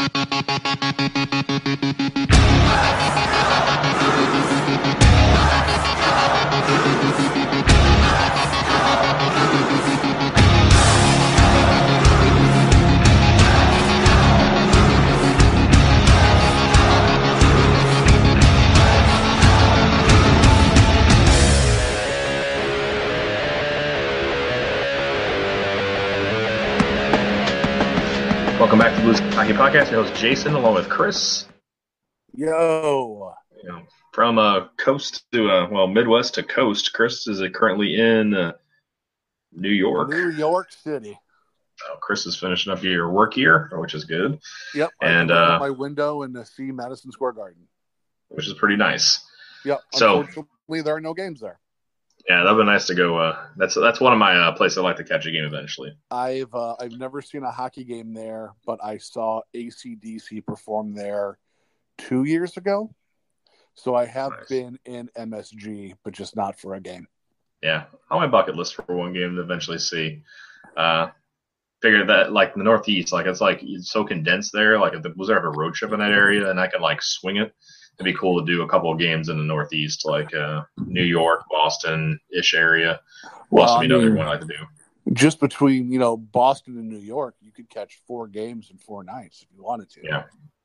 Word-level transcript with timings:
To 0.00 0.08
Blues 0.08 0.49
Hockey 29.52 29.78
Podcast. 29.78 29.90
Your 29.90 30.04
host 30.04 30.14
Jason, 30.20 30.54
along 30.54 30.74
with 30.74 30.88
Chris. 30.88 31.46
Yo. 32.32 33.32
You 33.62 33.68
know, 33.68 33.82
from 34.12 34.38
uh, 34.38 34.68
coast 34.78 35.24
to 35.32 35.50
uh, 35.50 35.68
well, 35.70 35.88
Midwest 35.88 36.34
to 36.34 36.44
coast. 36.44 36.92
Chris 36.92 37.26
is 37.26 37.42
uh, 37.42 37.48
currently 37.48 37.98
in 37.98 38.32
uh, 38.32 38.52
New 39.52 39.70
York. 39.70 40.10
New 40.10 40.30
York 40.30 40.70
City. 40.70 41.18
Uh, 41.90 41.96
Chris 41.96 42.26
is 42.26 42.38
finishing 42.38 42.72
up 42.72 42.84
your 42.84 43.10
work 43.10 43.36
year, 43.36 43.70
which 43.74 43.94
is 43.94 44.04
good. 44.04 44.38
Yep. 44.74 44.90
And, 45.02 45.30
uh, 45.32 45.58
my 45.58 45.70
window 45.70 46.22
and 46.22 46.36
see 46.46 46.70
Madison 46.70 47.10
Square 47.10 47.32
Garden. 47.32 47.66
which 48.28 48.46
is 48.46 48.54
pretty 48.54 48.76
nice. 48.76 49.20
Yep. 49.64 49.80
So- 49.94 50.20
Unfortunately, 50.20 50.82
there 50.82 50.94
are 50.94 51.00
no 51.00 51.14
games 51.14 51.40
there. 51.40 51.58
Yeah, 52.28 52.42
that'd 52.44 52.58
be 52.58 52.64
nice 52.64 52.86
to 52.86 52.94
go. 52.94 53.16
Uh, 53.18 53.46
that's 53.56 53.74
that's 53.74 54.00
one 54.00 54.12
of 54.12 54.18
my 54.18 54.36
uh, 54.36 54.52
places 54.52 54.78
I'd 54.78 54.82
like 54.82 54.96
to 54.96 55.04
catch 55.04 55.26
a 55.26 55.30
game 55.30 55.44
eventually. 55.44 55.96
I've 56.10 56.54
uh, 56.54 56.76
I've 56.78 56.92
never 56.98 57.22
seen 57.22 57.42
a 57.42 57.50
hockey 57.50 57.84
game 57.84 58.12
there, 58.12 58.52
but 58.66 58.78
I 58.84 58.98
saw 58.98 59.40
ACDC 59.54 60.44
perform 60.44 60.94
there 60.94 61.38
two 61.98 62.24
years 62.24 62.56
ago. 62.56 62.94
So 63.74 63.94
I 63.94 64.04
have 64.04 64.32
Nice. 64.32 64.48
been 64.48 64.78
in 64.84 65.08
MSG, 65.16 65.94
but 66.04 66.12
just 66.12 66.36
not 66.36 66.58
for 66.60 66.74
a 66.74 66.80
game. 66.80 67.06
Yeah, 67.62 67.84
on 68.10 68.20
my 68.20 68.26
bucket 68.26 68.56
list 68.56 68.74
for 68.74 68.94
one 68.94 69.12
game 69.12 69.36
to 69.36 69.42
eventually 69.42 69.78
see. 69.78 70.22
Uh, 70.76 71.08
figure 71.82 72.04
that 72.04 72.32
like 72.32 72.54
the 72.54 72.62
Northeast, 72.62 73.12
like 73.12 73.26
it's 73.26 73.40
like 73.40 73.60
it's 73.62 73.90
so 73.90 74.04
condensed 74.04 74.52
there. 74.52 74.78
Like 74.78 74.92
if 74.94 75.16
was 75.16 75.28
there 75.28 75.38
ever 75.38 75.48
a 75.48 75.56
road 75.56 75.74
trip 75.74 75.92
in 75.92 76.00
that 76.00 76.12
area 76.12 76.50
and 76.50 76.60
I 76.60 76.66
could 76.68 76.82
like 76.82 77.00
swing 77.02 77.36
it, 77.36 77.54
it'd 78.00 78.12
be 78.12 78.18
cool 78.18 78.40
to 78.40 78.46
do 78.50 78.62
a 78.62 78.68
couple 78.68 78.90
of 78.90 78.98
games 78.98 79.28
in 79.28 79.36
the 79.36 79.44
Northeast, 79.44 80.06
like 80.06 80.34
uh, 80.34 80.62
New 80.78 81.02
York, 81.04 81.42
Boston 81.50 82.18
ish 82.36 82.54
area. 82.54 83.00
Well, 83.50 83.68
I 83.68 83.84
another 83.84 84.06
mean- 84.06 84.16
one 84.16 84.28
I 84.28 84.38
do. 84.38 84.46
Just 85.14 85.40
between 85.40 85.90
you 85.90 85.98
know 85.98 86.16
Boston 86.16 86.76
and 86.78 86.88
New 86.88 86.98
York, 86.98 87.34
you 87.40 87.50
could 87.50 87.68
catch 87.68 88.00
four 88.06 88.28
games 88.28 88.68
in 88.70 88.78
four 88.78 89.02
nights 89.02 89.42
if 89.42 89.48
you 89.56 89.62
wanted 89.62 89.90
to. 89.90 90.00
Yeah. 90.04 90.24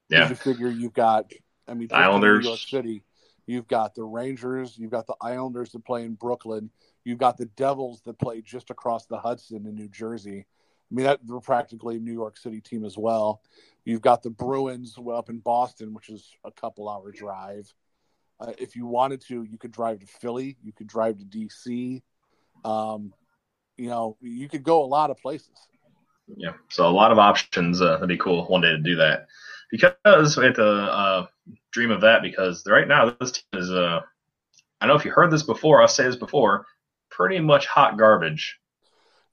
Yeah, 0.09 0.29
You 0.29 0.35
figure 0.35 0.69
you've 0.69 0.93
got, 0.93 1.31
I 1.67 1.73
mean, 1.73 1.87
Islanders. 1.91 2.43
New 2.43 2.49
York 2.49 2.59
City, 2.59 3.03
you've 3.47 3.67
got 3.67 3.95
the 3.95 4.03
Rangers, 4.03 4.77
you've 4.77 4.91
got 4.91 5.07
the 5.07 5.15
Islanders 5.19 5.71
that 5.71 5.83
play 5.83 6.03
in 6.03 6.13
Brooklyn, 6.13 6.69
you've 7.05 7.17
got 7.17 7.37
the 7.37 7.47
Devils 7.47 8.01
that 8.05 8.19
play 8.19 8.41
just 8.41 8.69
across 8.69 9.07
the 9.07 9.17
Hudson 9.17 9.65
in 9.65 9.73
New 9.73 9.87
Jersey. 9.89 10.45
I 10.91 10.95
mean, 10.95 11.05
that 11.05 11.19
they're 11.23 11.39
practically 11.39 11.97
a 11.97 11.99
New 11.99 12.13
York 12.13 12.37
City 12.37 12.61
team 12.61 12.85
as 12.85 12.97
well. 12.97 13.41
You've 13.85 14.01
got 14.01 14.23
the 14.23 14.29
Bruins 14.29 14.97
up 15.11 15.29
in 15.29 15.39
Boston, 15.39 15.93
which 15.93 16.09
is 16.09 16.29
a 16.43 16.51
couple 16.51 16.89
hour 16.89 17.11
drive. 17.11 17.73
Uh, 18.39 18.53
if 18.57 18.75
you 18.75 18.85
wanted 18.85 19.21
to, 19.21 19.43
you 19.43 19.57
could 19.57 19.71
drive 19.71 19.99
to 19.99 20.05
Philly, 20.05 20.57
you 20.63 20.73
could 20.73 20.87
drive 20.87 21.17
to 21.17 21.25
DC. 21.25 22.01
Um, 22.63 23.13
you 23.77 23.89
know, 23.89 24.17
you 24.21 24.47
could 24.47 24.63
go 24.63 24.83
a 24.83 24.85
lot 24.85 25.09
of 25.09 25.17
places. 25.17 25.55
yeah. 26.35 26.53
So 26.69 26.87
a 26.87 26.91
lot 26.91 27.11
of 27.11 27.19
options. 27.19 27.81
Uh, 27.81 27.93
that'd 27.93 28.07
be 28.07 28.17
cool 28.17 28.45
one 28.45 28.61
day 28.61 28.71
to 28.71 28.77
do 28.77 28.95
that 28.97 29.27
because 29.71 30.37
we 30.37 30.45
have 30.45 30.55
to 30.55 30.65
uh, 30.65 31.27
dream 31.71 31.91
of 31.91 32.01
that 32.01 32.21
because 32.21 32.63
right 32.67 32.87
now 32.87 33.15
this 33.19 33.31
team 33.31 33.43
is. 33.61 33.71
Uh, 33.71 34.01
I 34.81 34.87
don't 34.87 34.95
know 34.95 34.99
if 34.99 35.05
you 35.05 35.11
heard 35.11 35.31
this 35.31 35.43
before. 35.43 35.81
I'll 35.81 35.87
say 35.87 36.03
this 36.03 36.15
before. 36.15 36.65
Pretty 37.09 37.39
much 37.39 37.65
hot 37.65 37.97
garbage. 37.97 38.59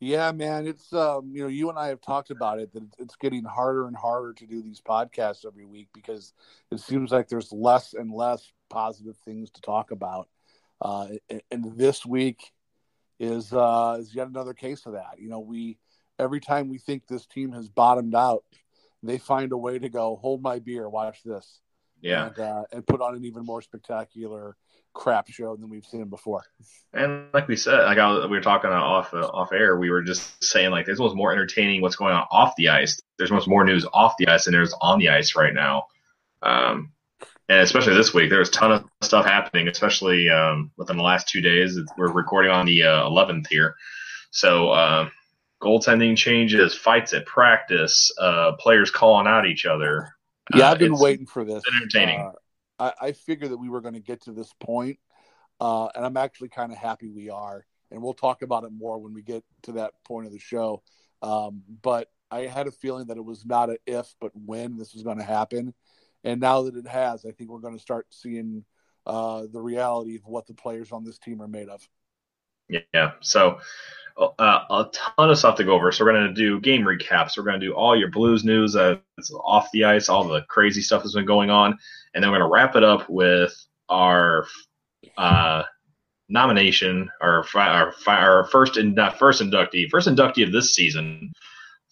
Yeah, 0.05 0.33
man, 0.33 0.67
it's 0.67 0.93
um, 0.93 1.31
you 1.33 1.43
know, 1.43 1.49
you 1.49 1.71
and 1.71 1.79
I 1.79 1.87
have 1.87 2.01
talked 2.01 2.33
about 2.33 2.59
it 2.59 2.73
that 2.73 2.83
it's 2.99 3.15
getting 3.15 3.45
harder 3.45 3.87
and 3.87 3.97
harder 3.97 4.33
to 4.33 4.47
do 4.49 4.61
these 4.61 4.81
podcasts 4.81 5.47
every 5.47 5.65
week 5.65 5.91
because 5.95 6.35
it 6.73 6.81
seems 6.81 7.13
like 7.13 7.29
there's 7.29 7.53
less 7.53 7.95
and 7.95 8.11
less 8.13 8.51
positive 8.69 9.17
things 9.19 9.53
to 9.53 9.61
talk 9.61 9.93
about. 9.93 10.29
Uh, 10.81 11.07
and- 11.53 11.79
this 11.79 12.05
week 12.05 12.51
is 13.21 13.53
uh, 13.53 13.97
is 14.01 14.13
yet 14.13 14.27
another 14.27 14.55
case 14.55 14.87
of 14.87 14.95
that. 14.95 15.21
You 15.21 15.29
know, 15.29 15.39
we 15.39 15.79
every 16.19 16.41
time 16.41 16.69
we 16.69 16.79
think 16.79 17.07
this 17.07 17.25
team 17.25 17.53
has 17.53 17.69
bottomed 17.69 18.17
out, 18.17 18.43
they 19.05 19.19
find 19.19 19.53
a 19.53 19.57
way 19.57 19.79
to 19.79 19.89
go 19.89 20.17
hold 20.17 20.43
my 20.43 20.59
beer, 20.59 20.89
watch 20.89 21.23
this, 21.23 21.61
Yeah. 22.03 22.27
and 22.27 22.39
uh, 22.39 22.65
and 22.73 22.87
put 22.87 23.01
on 23.01 23.15
an 23.15 23.25
even 23.25 23.45
more 23.45 23.63
spectacular 23.63 24.57
crap 24.93 25.29
show 25.29 25.57
than 25.57 25.71
we've 25.71 25.87
seen 25.87 26.05
before. 26.09 26.43
And 26.93 27.27
like 27.33 27.49
we 27.49 27.57
said, 27.57 27.85
like 27.85 27.99
I 27.99 28.13
was, 28.13 28.25
we 28.29 28.37
were 28.37 28.43
talking 28.43 28.71
off 28.71 29.15
uh, 29.15 29.27
off 29.27 29.53
air, 29.53 29.79
we 29.79 29.91
were 29.91 30.03
just 30.03 30.43
saying 30.45 30.71
like 30.71 30.87
this 30.87 30.99
was 30.99 31.15
more 31.15 31.33
entertaining. 31.33 31.81
What's 31.81 31.97
going 31.97 32.13
on 32.13 32.27
off 32.31 32.55
the 32.57 32.69
ice? 32.69 33.01
There's 33.19 33.31
much 33.31 33.47
more 33.47 33.65
news 33.65 33.87
off 33.93 34.15
the 34.19 34.29
ice 34.29 34.45
than 34.45 34.53
there's 34.53 34.75
on 34.81 34.99
the 34.99 35.09
ice 35.09 35.35
right 35.37 35.55
now. 35.55 35.87
Um, 36.43 36.93
and 37.49 37.61
especially 37.61 37.95
this 37.95 38.15
week, 38.15 38.31
there's 38.31 38.49
a 38.49 38.53
ton 38.53 38.73
of 38.73 38.85
stuff 39.03 39.25
happening, 39.25 39.69
especially 39.69 40.29
um, 40.31 40.71
within 40.77 40.97
the 40.97 41.03
last 41.03 41.29
two 41.29 41.41
days. 41.41 41.79
We're 41.97 42.13
recording 42.13 42.51
on 42.51 42.67
the 42.67 42.83
uh, 42.85 43.09
11th 43.09 43.47
here, 43.49 43.77
so 44.31 44.71
uh, 44.71 45.09
goaltending 45.63 46.17
changes, 46.17 46.75
fights 46.75 47.13
at 47.13 47.27
practice, 47.27 48.11
uh, 48.19 48.53
players 48.59 48.91
calling 48.91 49.27
out 49.27 49.47
each 49.47 49.67
other. 49.67 50.15
Yeah, 50.55 50.69
Uh, 50.69 50.73
I've 50.73 50.79
been 50.79 50.99
waiting 50.99 51.27
for 51.27 51.45
this. 51.45 51.63
entertaining. 51.73 52.21
Uh, 52.21 52.33
I, 52.79 53.09
I 53.09 53.13
figured 53.13 53.51
that 53.51 53.59
we 53.59 53.69
were 53.69 53.81
going 53.81 53.95
to 53.95 54.01
get 54.01 54.23
to 54.23 54.33
this 54.33 54.53
point, 54.61 54.99
uh, 55.61 55.87
and 55.95 56.05
I'm 56.05 56.17
actually 56.17 56.49
kind 56.49 56.73
of 56.73 56.79
happy 56.79 57.09
we 57.09 57.31
are. 57.31 57.67
And 57.91 58.03
we'll 58.03 58.15
talk 58.15 58.43
about 58.43 58.65
it 58.65 58.73
more 58.73 58.99
when 58.99 59.13
we 59.13 59.23
get 59.23 59.45
to 59.65 59.73
that 59.73 59.93
point 60.05 60.27
of 60.27 60.33
the 60.33 60.39
show. 60.39 60.83
Um, 61.21 61.63
but 61.83 62.09
I 62.31 62.47
had 62.47 62.67
a 62.67 62.73
feeling 62.73 63.07
that 63.09 63.19
it 63.19 63.25
was 63.25 63.45
not 63.45 63.69
an 63.69 63.77
if, 63.87 64.15
but 64.21 64.33
when 64.35 64.79
this 64.79 64.95
was 64.95 65.03
going 65.03 65.19
to 65.19 65.25
happen. 65.25 65.75
And 66.25 66.41
now 66.41 66.63
that 66.63 66.77
it 66.77 66.87
has, 66.87 67.27
I 67.27 67.33
think 67.33 67.51
we're 67.51 67.59
going 67.59 67.77
to 67.77 67.83
start 67.83 68.07
seeing 68.11 68.65
uh, 69.07 69.45
the 69.53 69.61
reality 69.61 70.17
of 70.17 70.25
what 70.25 70.47
the 70.47 70.55
players 70.55 70.91
on 70.91 71.05
this 71.05 71.19
team 71.19 71.43
are 71.43 71.49
made 71.49 71.69
of. 71.69 71.87
Yeah. 72.69 73.13
So 73.21 73.59
uh, 74.17 74.31
a 74.39 74.91
ton 74.93 75.31
of 75.31 75.39
stuff 75.39 75.57
to 75.57 75.65
go 75.65 75.73
over. 75.73 75.91
So 75.93 76.05
we're 76.05 76.13
going 76.13 76.29
to 76.29 76.35
do 76.35 76.61
game 76.61 76.83
recaps. 76.83 77.37
We're 77.37 77.45
going 77.45 77.61
to 77.61 77.67
do 77.67 77.75
all 77.75 77.97
your 77.97 78.11
Blues 78.11 78.45
news 78.45 78.73
that's 78.75 79.33
off 79.45 79.69
the 79.73 79.85
ice, 79.85 80.09
all 80.09 80.25
the 80.25 80.43
crazy 80.43 80.81
stuff 80.83 81.03
that's 81.03 81.15
been 81.15 81.27
going 81.27 81.51
on, 81.51 81.79
and 82.15 82.23
then 82.23 82.31
we're 82.31 82.39
going 82.39 82.49
to 82.49 82.53
wrap 82.53 82.77
it 82.77 82.85
up 82.85 83.09
with 83.09 83.55
our 83.89 84.47
uh, 85.17 85.63
nomination, 86.29 87.11
our 87.21 87.45
our, 87.55 87.95
our 88.07 88.45
first 88.45 88.77
in, 88.77 88.95
not 88.95 89.19
first 89.19 89.43
inductee, 89.43 89.89
first 89.91 90.09
inductee 90.09 90.45
of 90.45 90.53
this 90.53 90.75
season 90.75 91.33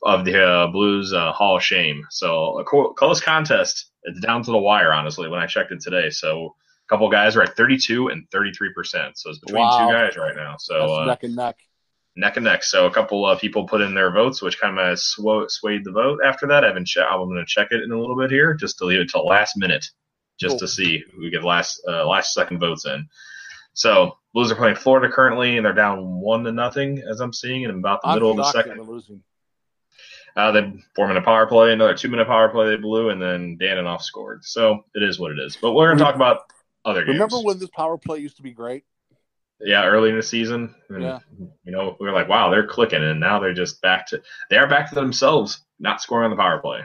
of 0.02 0.24
the 0.24 0.42
uh, 0.42 0.66
Blues 0.68 1.12
uh, 1.12 1.32
Hall 1.32 1.56
of 1.56 1.62
Shame. 1.62 2.06
So 2.10 2.58
a 2.58 2.64
co- 2.64 2.92
close 2.94 3.20
contest. 3.20 3.90
It's 4.04 4.20
down 4.20 4.42
to 4.44 4.50
the 4.50 4.58
wire, 4.58 4.92
honestly. 4.92 5.28
When 5.28 5.40
I 5.40 5.46
checked 5.46 5.72
it 5.72 5.80
today, 5.80 6.08
so 6.10 6.54
couple 6.90 7.08
guys 7.08 7.36
are 7.36 7.42
at 7.42 7.56
32 7.56 8.08
and 8.08 8.28
33 8.30 8.72
percent. 8.74 9.16
So 9.16 9.30
it's 9.30 9.38
between 9.38 9.62
Wow. 9.62 9.86
two 9.88 9.94
guys 9.94 10.16
right 10.16 10.36
now. 10.36 10.56
So 10.58 10.94
uh, 11.02 11.04
neck 11.06 11.22
and 11.22 11.36
neck. 11.36 11.56
neck 12.16 12.36
and 12.36 12.44
neck. 12.44 12.64
So 12.64 12.86
a 12.86 12.90
couple 12.90 13.26
of 13.26 13.40
people 13.40 13.66
put 13.66 13.80
in 13.80 13.94
their 13.94 14.10
votes, 14.10 14.42
which 14.42 14.60
kind 14.60 14.78
of 14.78 14.98
sw- 14.98 15.48
swayed 15.48 15.84
the 15.84 15.92
vote. 15.92 16.20
After 16.24 16.46
that, 16.48 16.64
I've 16.64 16.74
been 16.74 16.84
che- 16.84 17.00
I'm 17.00 17.24
going 17.28 17.36
to 17.38 17.46
check 17.46 17.68
it 17.70 17.82
in 17.82 17.92
a 17.92 17.98
little 17.98 18.16
bit 18.18 18.30
here, 18.30 18.52
just 18.54 18.76
to 18.78 18.84
leave 18.84 19.00
it 19.00 19.08
till 19.10 19.24
last 19.24 19.56
minute, 19.56 19.86
just 20.38 20.52
Cool. 20.54 20.58
to 20.60 20.68
see 20.68 21.04
who 21.14 21.20
we 21.22 21.30
get 21.30 21.44
last 21.44 21.80
uh, 21.88 22.04
last 22.06 22.34
second 22.34 22.58
votes 22.58 22.84
in. 22.84 23.08
So 23.72 24.16
Blues 24.34 24.50
are 24.52 24.56
playing 24.56 24.76
Florida 24.76 25.12
currently, 25.12 25.56
and 25.56 25.64
they're 25.66 25.72
down 25.72 26.20
one 26.20 26.44
to 26.44 26.52
nothing 26.52 27.02
as 27.08 27.20
I'm 27.20 27.32
seeing 27.32 27.62
in 27.62 27.70
about 27.70 28.02
the 28.02 28.08
I'm 28.08 28.14
middle 28.16 28.30
of 28.32 28.36
the 28.36 28.50
second. 28.52 28.80
losing. 28.86 29.22
Uh, 30.36 30.52
they 30.52 30.72
four 30.94 31.08
minute 31.08 31.24
power 31.24 31.46
play, 31.46 31.72
another 31.72 31.94
two 31.94 32.08
minute 32.08 32.26
power 32.28 32.48
play 32.48 32.68
they 32.68 32.76
blew, 32.76 33.10
and 33.10 33.20
then 33.20 33.58
Daninoff 33.60 34.02
scored. 34.02 34.44
So 34.44 34.84
it 34.94 35.02
is 35.02 35.18
what 35.18 35.32
it 35.32 35.38
is. 35.40 35.56
But 35.60 35.72
we're 35.72 35.88
going 35.88 35.98
to 35.98 36.04
talk 36.04 36.14
about 36.14 36.42
other 36.84 37.04
games. 37.04 37.14
Remember 37.14 37.40
when 37.40 37.58
this 37.58 37.70
power 37.70 37.98
play 37.98 38.18
used 38.18 38.36
to 38.36 38.42
be 38.42 38.52
great? 38.52 38.84
yeah, 39.62 39.84
early 39.84 40.08
in 40.08 40.16
the 40.16 40.22
season. 40.22 40.74
And, 40.88 41.02
Yeah. 41.02 41.18
You 41.64 41.72
know, 41.72 41.96
we 42.00 42.06
were 42.06 42.12
like, 42.14 42.28
wow, 42.28 42.48
they're 42.50 42.66
clicking, 42.66 43.02
and 43.04 43.20
now 43.20 43.38
they're 43.40 43.52
just 43.52 43.82
back 43.82 44.06
to 44.08 44.22
they 44.48 44.56
are 44.56 44.66
back 44.68 44.88
to 44.88 44.94
themselves, 44.94 45.62
not 45.78 46.00
scoring 46.00 46.24
on 46.24 46.30
the 46.30 46.36
power 46.42 46.58
play. 46.60 46.80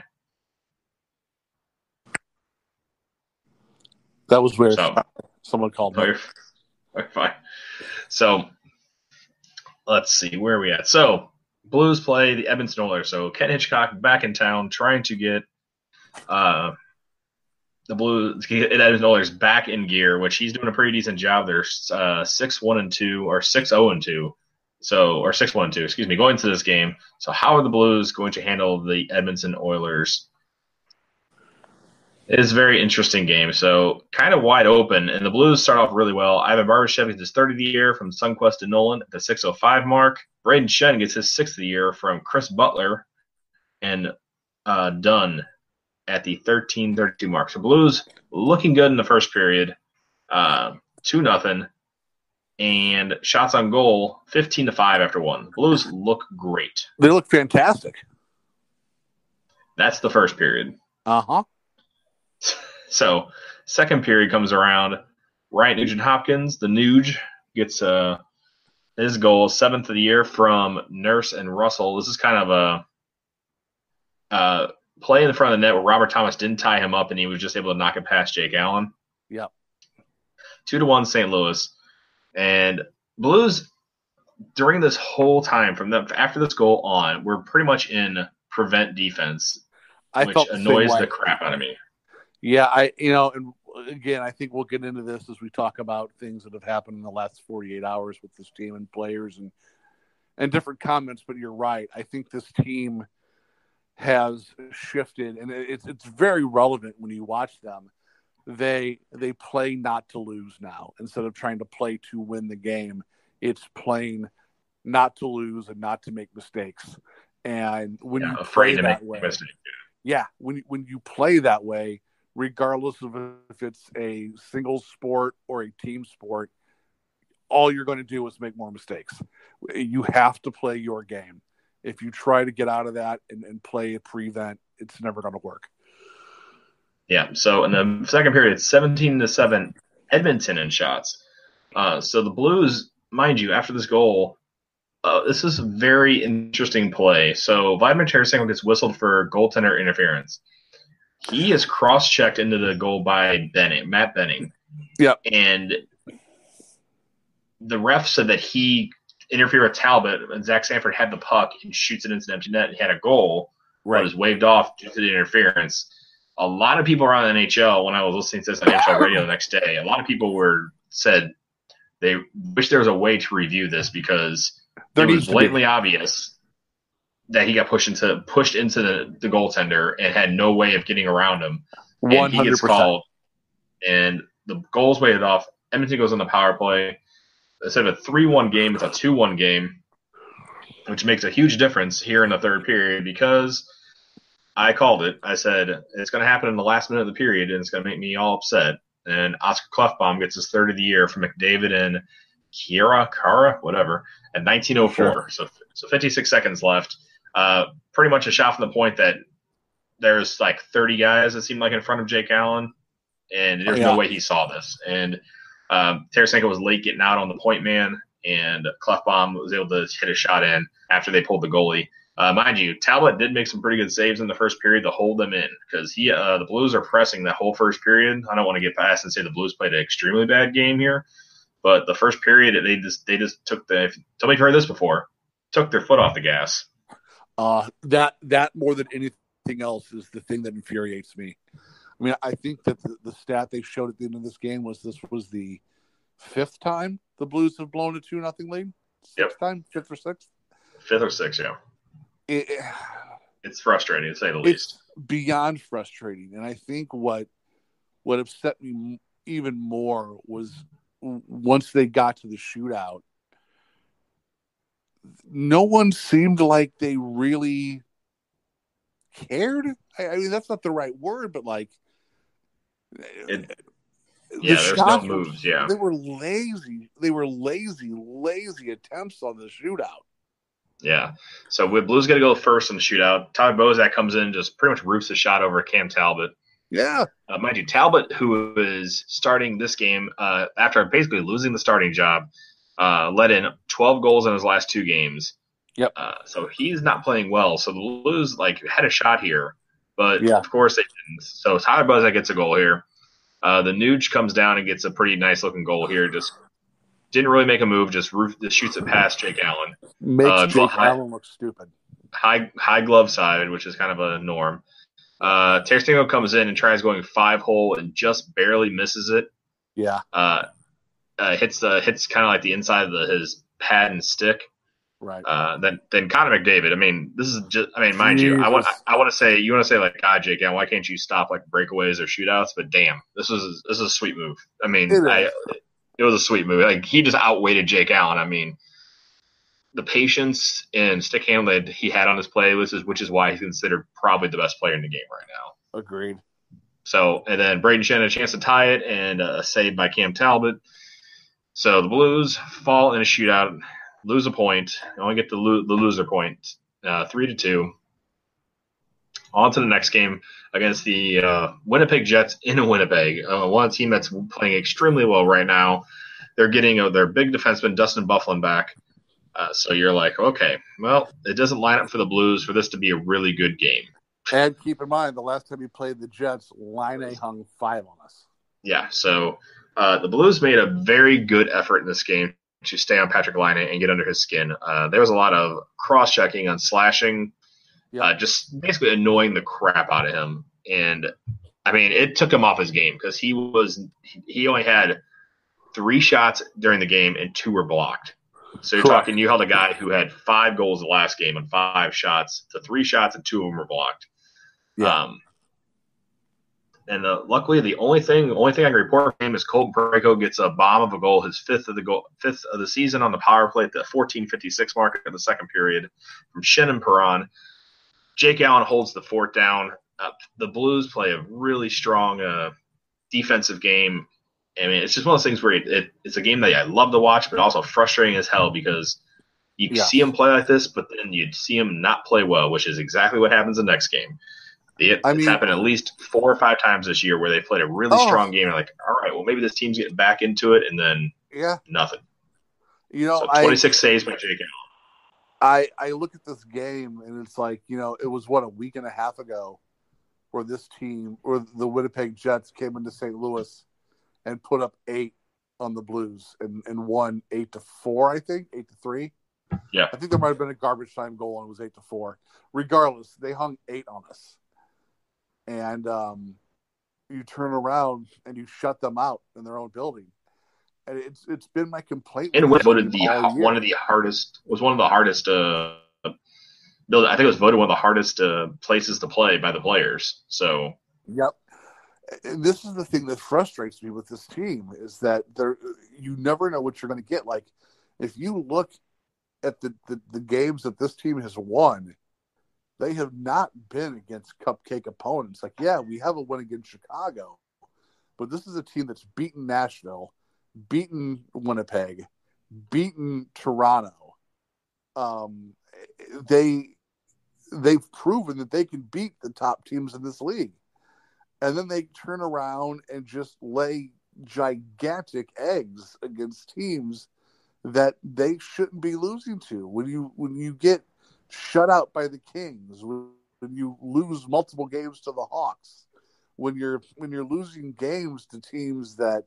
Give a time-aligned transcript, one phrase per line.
[4.28, 4.74] That was weird.
[4.74, 4.94] So-
[5.42, 6.04] Someone called me.
[6.96, 7.32] you're fine.
[8.08, 8.46] So
[9.86, 10.88] let's see where are we at.
[10.88, 11.30] So
[11.64, 13.08] Blues play the Edmonton Oilers.
[13.08, 15.44] So Ken Hitchcock back in town, trying to get
[16.28, 16.72] uh,
[17.88, 21.46] the Blues get Edmonton Oilers back in gear, which he's doing a pretty decent job.
[21.46, 24.34] They're uh, six one and two or six zero and two.
[24.82, 26.96] So or six one two, excuse me, going into this game.
[27.18, 30.28] So how are the Blues going to handle the Edmonton Oilers
[32.28, 33.52] It is a very interesting game.
[33.52, 36.38] So kind of wide open, and the Blues start off really well.
[36.38, 39.86] Ivan Barbashev gets his third of the year from Sundqvist and Nolan at the 6:05
[39.86, 40.20] mark.
[40.44, 43.06] Brayden Schenn gets his sixth of the year from Chris Butler
[43.82, 44.12] and
[44.66, 45.44] uh, Dunn
[46.08, 47.50] at the 13:32 mark.
[47.50, 49.76] So Blues looking good in the first period,
[50.28, 51.66] uh, two nothing,
[52.58, 55.50] and shots on goal 15 to five after one.
[55.54, 56.86] Blues look great.
[56.98, 57.96] They look fantastic.
[59.76, 60.78] That's the first period.
[61.04, 61.44] Uh huh.
[62.88, 63.30] So
[63.66, 65.00] second period comes around.
[65.50, 67.16] Ryan Nugent Hopkins, the Nuge,
[67.54, 68.18] gets uh,
[68.96, 71.96] his goal, seventh of the year from Nurse and Russell.
[71.96, 72.50] This is kind of
[74.30, 74.68] a uh,
[75.00, 77.18] play in the front of the net where Robert Thomas didn't tie him up and
[77.18, 78.92] he was just able to knock it past Jake Allen.
[79.28, 79.50] Yep.
[80.64, 81.28] Two to one St.
[81.28, 81.68] Louis.
[82.34, 82.82] And
[83.18, 83.70] Blues
[84.54, 88.94] during this whole time from the after this goal on, we're pretty much in prevent
[88.94, 89.64] defense,
[90.12, 91.00] I which felt the annoys way.
[91.00, 91.76] the crap out of me.
[92.42, 93.52] Yeah, I you know, and
[93.88, 96.98] again, I think we'll get into this as we talk about things that have happened
[96.98, 99.50] in the last 48 hours with this team and players and
[100.38, 101.24] and different comments.
[101.26, 101.88] But you're right.
[101.94, 103.06] I think this team
[103.96, 107.90] has shifted, and it's it's very relevant when you watch them.
[108.46, 112.56] They they play not to lose now instead of trying to play to win the
[112.56, 113.02] game.
[113.40, 114.26] It's playing
[114.84, 116.96] not to lose and not to make mistakes.
[117.44, 119.38] And when Yeah, you afraid play that way,
[120.04, 122.02] yeah, when when you play that way,
[122.34, 123.16] regardless of
[123.50, 126.50] if it's a single sport or a team sport,
[127.48, 129.20] all you're going to do is make more mistakes.
[129.74, 131.42] You have to play your game.
[131.86, 135.22] If you try to get out of that and, and play a prevent, it's never
[135.22, 135.68] going to work.
[137.08, 137.28] Yeah.
[137.34, 139.74] So in the second period, it's 17 to 7
[140.10, 141.22] Edmonton in shots.
[141.74, 144.38] Uh, so the Blues, mind you, after this goal,
[145.04, 147.34] uh, this is a very interesting play.
[147.34, 150.40] So Vladimir Tarasenko gets whistled for goaltender interference.
[151.30, 154.52] He is cross checked into the goal by Benning, Matt Benning.
[154.98, 155.20] Yep.
[155.30, 155.74] And
[157.60, 158.92] the ref said that he
[159.30, 162.50] interfered with Talbot, and Zach Sanford had the puck and shoots it into the empty
[162.50, 163.52] net and he had a goal
[163.86, 165.90] but was waved off due to the interference.
[166.38, 169.00] A lot of people around the NHL, when I was listening to this on NHL
[169.00, 171.32] radio the next day, a lot of people were said
[172.00, 172.16] they
[172.54, 174.60] wish there was a way to review this because
[174.94, 175.32] There it was to be.
[175.34, 176.36] blatantly obvious
[177.28, 180.84] that he got pushed into pushed into the, the goaltender and had no way of
[180.84, 181.64] getting around him.
[182.08, 182.78] He hundred gets percent.
[182.78, 183.02] called,
[183.86, 185.46] and the goal's weighted off.
[185.72, 186.98] Edmonton goes on the power play.
[187.64, 189.82] Instead of a three-one game, it's a two-one game,
[190.88, 193.68] which makes a huge difference here in the third period because
[194.56, 195.18] I called it.
[195.22, 197.70] I said it's going to happen in the last minute of the period, and it's
[197.70, 198.76] going to make me all upset.
[199.06, 201.98] And Oscar Klefbom gets his third of the year from McDavid and
[202.52, 204.04] Kiera, Kara, whatever,
[204.34, 204.94] at 1904.
[204.94, 205.26] Sure.
[205.30, 206.96] So, so 56 seconds left.
[207.34, 209.16] Uh, pretty much a shot from the point that
[209.98, 212.72] there's like 30 guys that seem like in front of Jake Allen,
[213.34, 213.86] and there's Yeah.
[213.92, 214.78] no way he saw this.
[214.86, 215.20] And
[215.70, 219.86] um, Tarasenko was late getting out on the point man, and Klefbom was able to
[220.00, 221.88] hit a shot in after they pulled the goalie.
[222.18, 224.90] Uh, mind you, Talbot did make some pretty good saves in the first period to
[224.90, 228.24] hold them in because he uh, the Blues are pressing that whole first period.
[228.30, 230.78] I don't want to get past and say the Blues played an extremely bad game
[230.78, 231.04] here,
[231.62, 233.84] but the first period they just they just took the.
[233.84, 235.08] If, tell me if you've heard this before.
[235.52, 236.66] Took their foot off the gas.
[237.38, 241.36] Uh, that that more than anything else is the thing that infuriates me.
[242.00, 244.36] I mean, I think that the, the stat they showed at the end of this
[244.36, 245.60] game was this was the
[246.18, 248.72] fifth time the Blues have blown a two nothing lead.
[249.04, 249.38] Sixth Yep.
[249.38, 250.28] time, fifth or sixth.
[250.78, 251.56] Fifth or sixth, yeah.
[252.28, 252.48] It,
[253.44, 254.78] It's frustrating to say the least.
[255.06, 257.28] beyond frustrating, and I think what
[258.02, 260.52] what upset me even more was
[261.00, 263.02] once they got to the shootout.
[265.28, 267.82] No one seemed like they really
[269.14, 269.66] cared.
[269.98, 271.70] I, I mean, that's not the right word, but like,
[273.28, 273.48] It-
[274.30, 275.44] the Yeah, there's no shots were- moves.
[275.44, 276.88] Yeah, They were lazy.
[277.00, 280.02] They were lazy, lazy attempts on the shootout.
[280.80, 281.12] yeah.
[281.48, 283.32] So with Blues got to go first in the shootout.
[283.32, 286.32] Tyler Bozak comes in, just pretty much roofs the shot over Cam Talbot.
[286.70, 291.58] Yeah, Uh, mind you, Talbot, who is starting this game uh, after basically losing the
[291.60, 292.24] starting job,
[292.78, 295.34] uh, let in 12 goals in his last two games.
[295.76, 295.92] Yep.
[295.94, 297.56] Uh, so he's not playing well.
[297.56, 299.54] So the Blues like had a shot here,
[299.96, 300.36] but Yeah.
[300.36, 301.22] of course they didn't.
[301.22, 302.84] So Tyler Bozak gets a goal here.
[303.42, 306.08] Uh, the Nuge comes down and gets a pretty nice looking goal here.
[306.08, 306.32] Just
[307.12, 307.90] didn't really make a move.
[307.90, 309.74] Just roof, just shoots it past Jake Allen.
[310.00, 311.70] makes Uh, Jake high- Allen look stupid.
[312.12, 314.62] high high glove side, which is kind of a norm.
[315.20, 315.60] Uh,
[316.08, 319.32] comes in and tries going five hole and just barely misses it.
[319.74, 320.44] Yeah, Uh,
[321.18, 324.42] uh, hits the hits kind of like the inside of the, his pad and stick,
[325.00, 325.22] Right.
[325.24, 326.72] Uh, then then Connor McDavid.
[326.72, 327.68] I mean, this is just.
[327.76, 330.00] I mean, mind you, I want I want to say you want to say like
[330.00, 332.50] God, Jake, why can't you stop like breakaways or shootouts?
[332.56, 334.38] But damn, this was this is a sweet move.
[334.64, 335.30] I mean, It I,
[335.98, 336.64] it was a sweet move.
[336.64, 338.16] Like he just outweighted Jake Allen.
[338.16, 338.56] I mean,
[339.74, 343.10] the patience and stick handle that he had on his play, which is which is
[343.10, 345.78] why he's considered probably the best player in the game right now.
[345.78, 346.16] Agreed.
[346.84, 349.76] So, and then Brayden Schenn had a chance to tie it and uh, a save
[349.76, 350.56] by Cam Talbot.
[351.52, 353.58] So the Blues fall in a shootout,
[354.06, 357.72] lose a point, only get the, lo- the loser point, uh, three to two.
[359.34, 360.22] On to the next game
[360.54, 363.24] against the uh, Winnipeg Jets in Winnipeg.
[363.28, 365.84] Uh, one team that's playing extremely well right now.
[366.36, 368.76] They're getting uh, their big defenseman Dustin Byfuglien back.
[369.34, 372.68] Uh, so you're like, okay, well, it doesn't line up for the Blues for this
[372.68, 373.84] to be a really good game.
[374.32, 377.96] And keep in mind, the last time he played the Jets, Laine hung five on
[378.02, 378.26] us.
[378.62, 379.38] Yeah, so
[379.76, 382.34] uh, the Blues made a very good effort in this game
[382.64, 384.52] to stay on Patrik Laine and get under his skin.
[384.62, 387.32] Uh, there was a lot of cross checking on slashing,
[387.92, 388.02] Yeah.
[388.02, 390.44] uh, just basically annoying the crap out of him.
[390.70, 391.06] And
[391.64, 393.80] I mean, it took him off his game because he was
[394.26, 395.00] he only had
[395.74, 398.14] three shots during the game and two were blocked.
[398.62, 399.00] So you're Correct.
[399.02, 402.46] talking you held a guy who had five goals the last game and five shots
[402.52, 404.06] to three shots and two of them were blocked.
[404.76, 404.86] Yeah.
[405.02, 405.20] Um,
[406.88, 409.72] and uh, luckily, the only thing, only thing I can report from him is Colton
[409.72, 412.66] Parayko gets a bomb of a goal, his fifth of the goal, fifth of the
[412.68, 415.88] season on the power play at the 14:56 mark of the second period
[416.32, 417.28] from Shannon Perron.
[418.16, 419.72] Jake Allen holds the fort down.
[419.98, 422.50] Uh, the Blues play a really strong uh,
[423.10, 424.06] defensive game.
[424.62, 426.54] I mean, it's just one of those things where it, it, it's a game that
[426.54, 429.00] I love to watch, but also frustrating as hell because
[429.58, 429.82] you Yeah.
[429.84, 432.78] see him play like this, but then you see him not play well, which is
[432.78, 434.18] exactly what happens the next game.
[434.78, 437.62] It, I it's happened at least four or five times this year where they played
[437.62, 438.06] a really Oh.
[438.06, 438.46] strong game.
[438.48, 441.56] And like, all right, well, maybe this team's getting back into it, and then Yeah.
[441.66, 442.00] nothing.
[442.90, 444.50] You know, So I, 26 saves by Jake Allen.
[445.40, 448.48] I I look at this game and it's like you know it was what a
[448.48, 449.60] week and a half ago
[450.30, 453.14] where this team or the Winnipeg Jets came into St.
[453.14, 453.64] Louis
[454.24, 455.12] and put up eight
[455.60, 459.12] on the Blues and, and won eight to four I think eight to three
[459.74, 459.88] Yeah.
[459.92, 461.82] I think there might have been a garbage time goal and it was eight to
[461.82, 462.18] four
[462.54, 464.38] regardless they hung eight on us
[465.46, 466.34] and um,
[467.08, 470.06] you turn around and you shut them out in their own building
[470.86, 473.22] and it's it's been my complaint And was voted the year.
[473.42, 475.28] one of the hardest was one of the hardest.
[475.28, 475.74] Uh,
[476.88, 479.52] build- I think it was voted one of the hardest uh, places to play by
[479.52, 480.22] the players.
[480.28, 480.74] So
[481.08, 481.30] Yep.
[482.22, 485.58] And this is the thing that frustrates me with this team is that there
[485.98, 487.26] you never know what you're going to get.
[487.26, 487.46] Like
[487.98, 488.70] if you look
[489.42, 491.96] at the, the the games that this team has won,
[492.78, 495.42] they have not been against cupcake opponents.
[495.42, 497.38] Like yeah, we have a win against Chicago,
[498.18, 500.12] but this is a team that's beaten Nashville,
[500.68, 502.06] beaten Winnipeg,
[502.70, 504.16] beaten Toronto.
[504.94, 505.54] Um,
[506.28, 506.68] they
[507.52, 510.52] they've proven that they can beat the top teams in this league
[511.40, 513.90] and then they turn around and just lay
[514.24, 517.08] gigantic eggs against teams
[517.64, 519.66] that they shouldn't be losing to.
[519.66, 520.82] When you when you get
[521.30, 525.86] shut out by the Kings, when you lose multiple games to the Hawks,
[526.36, 529.24] when you're when you're losing games to teams that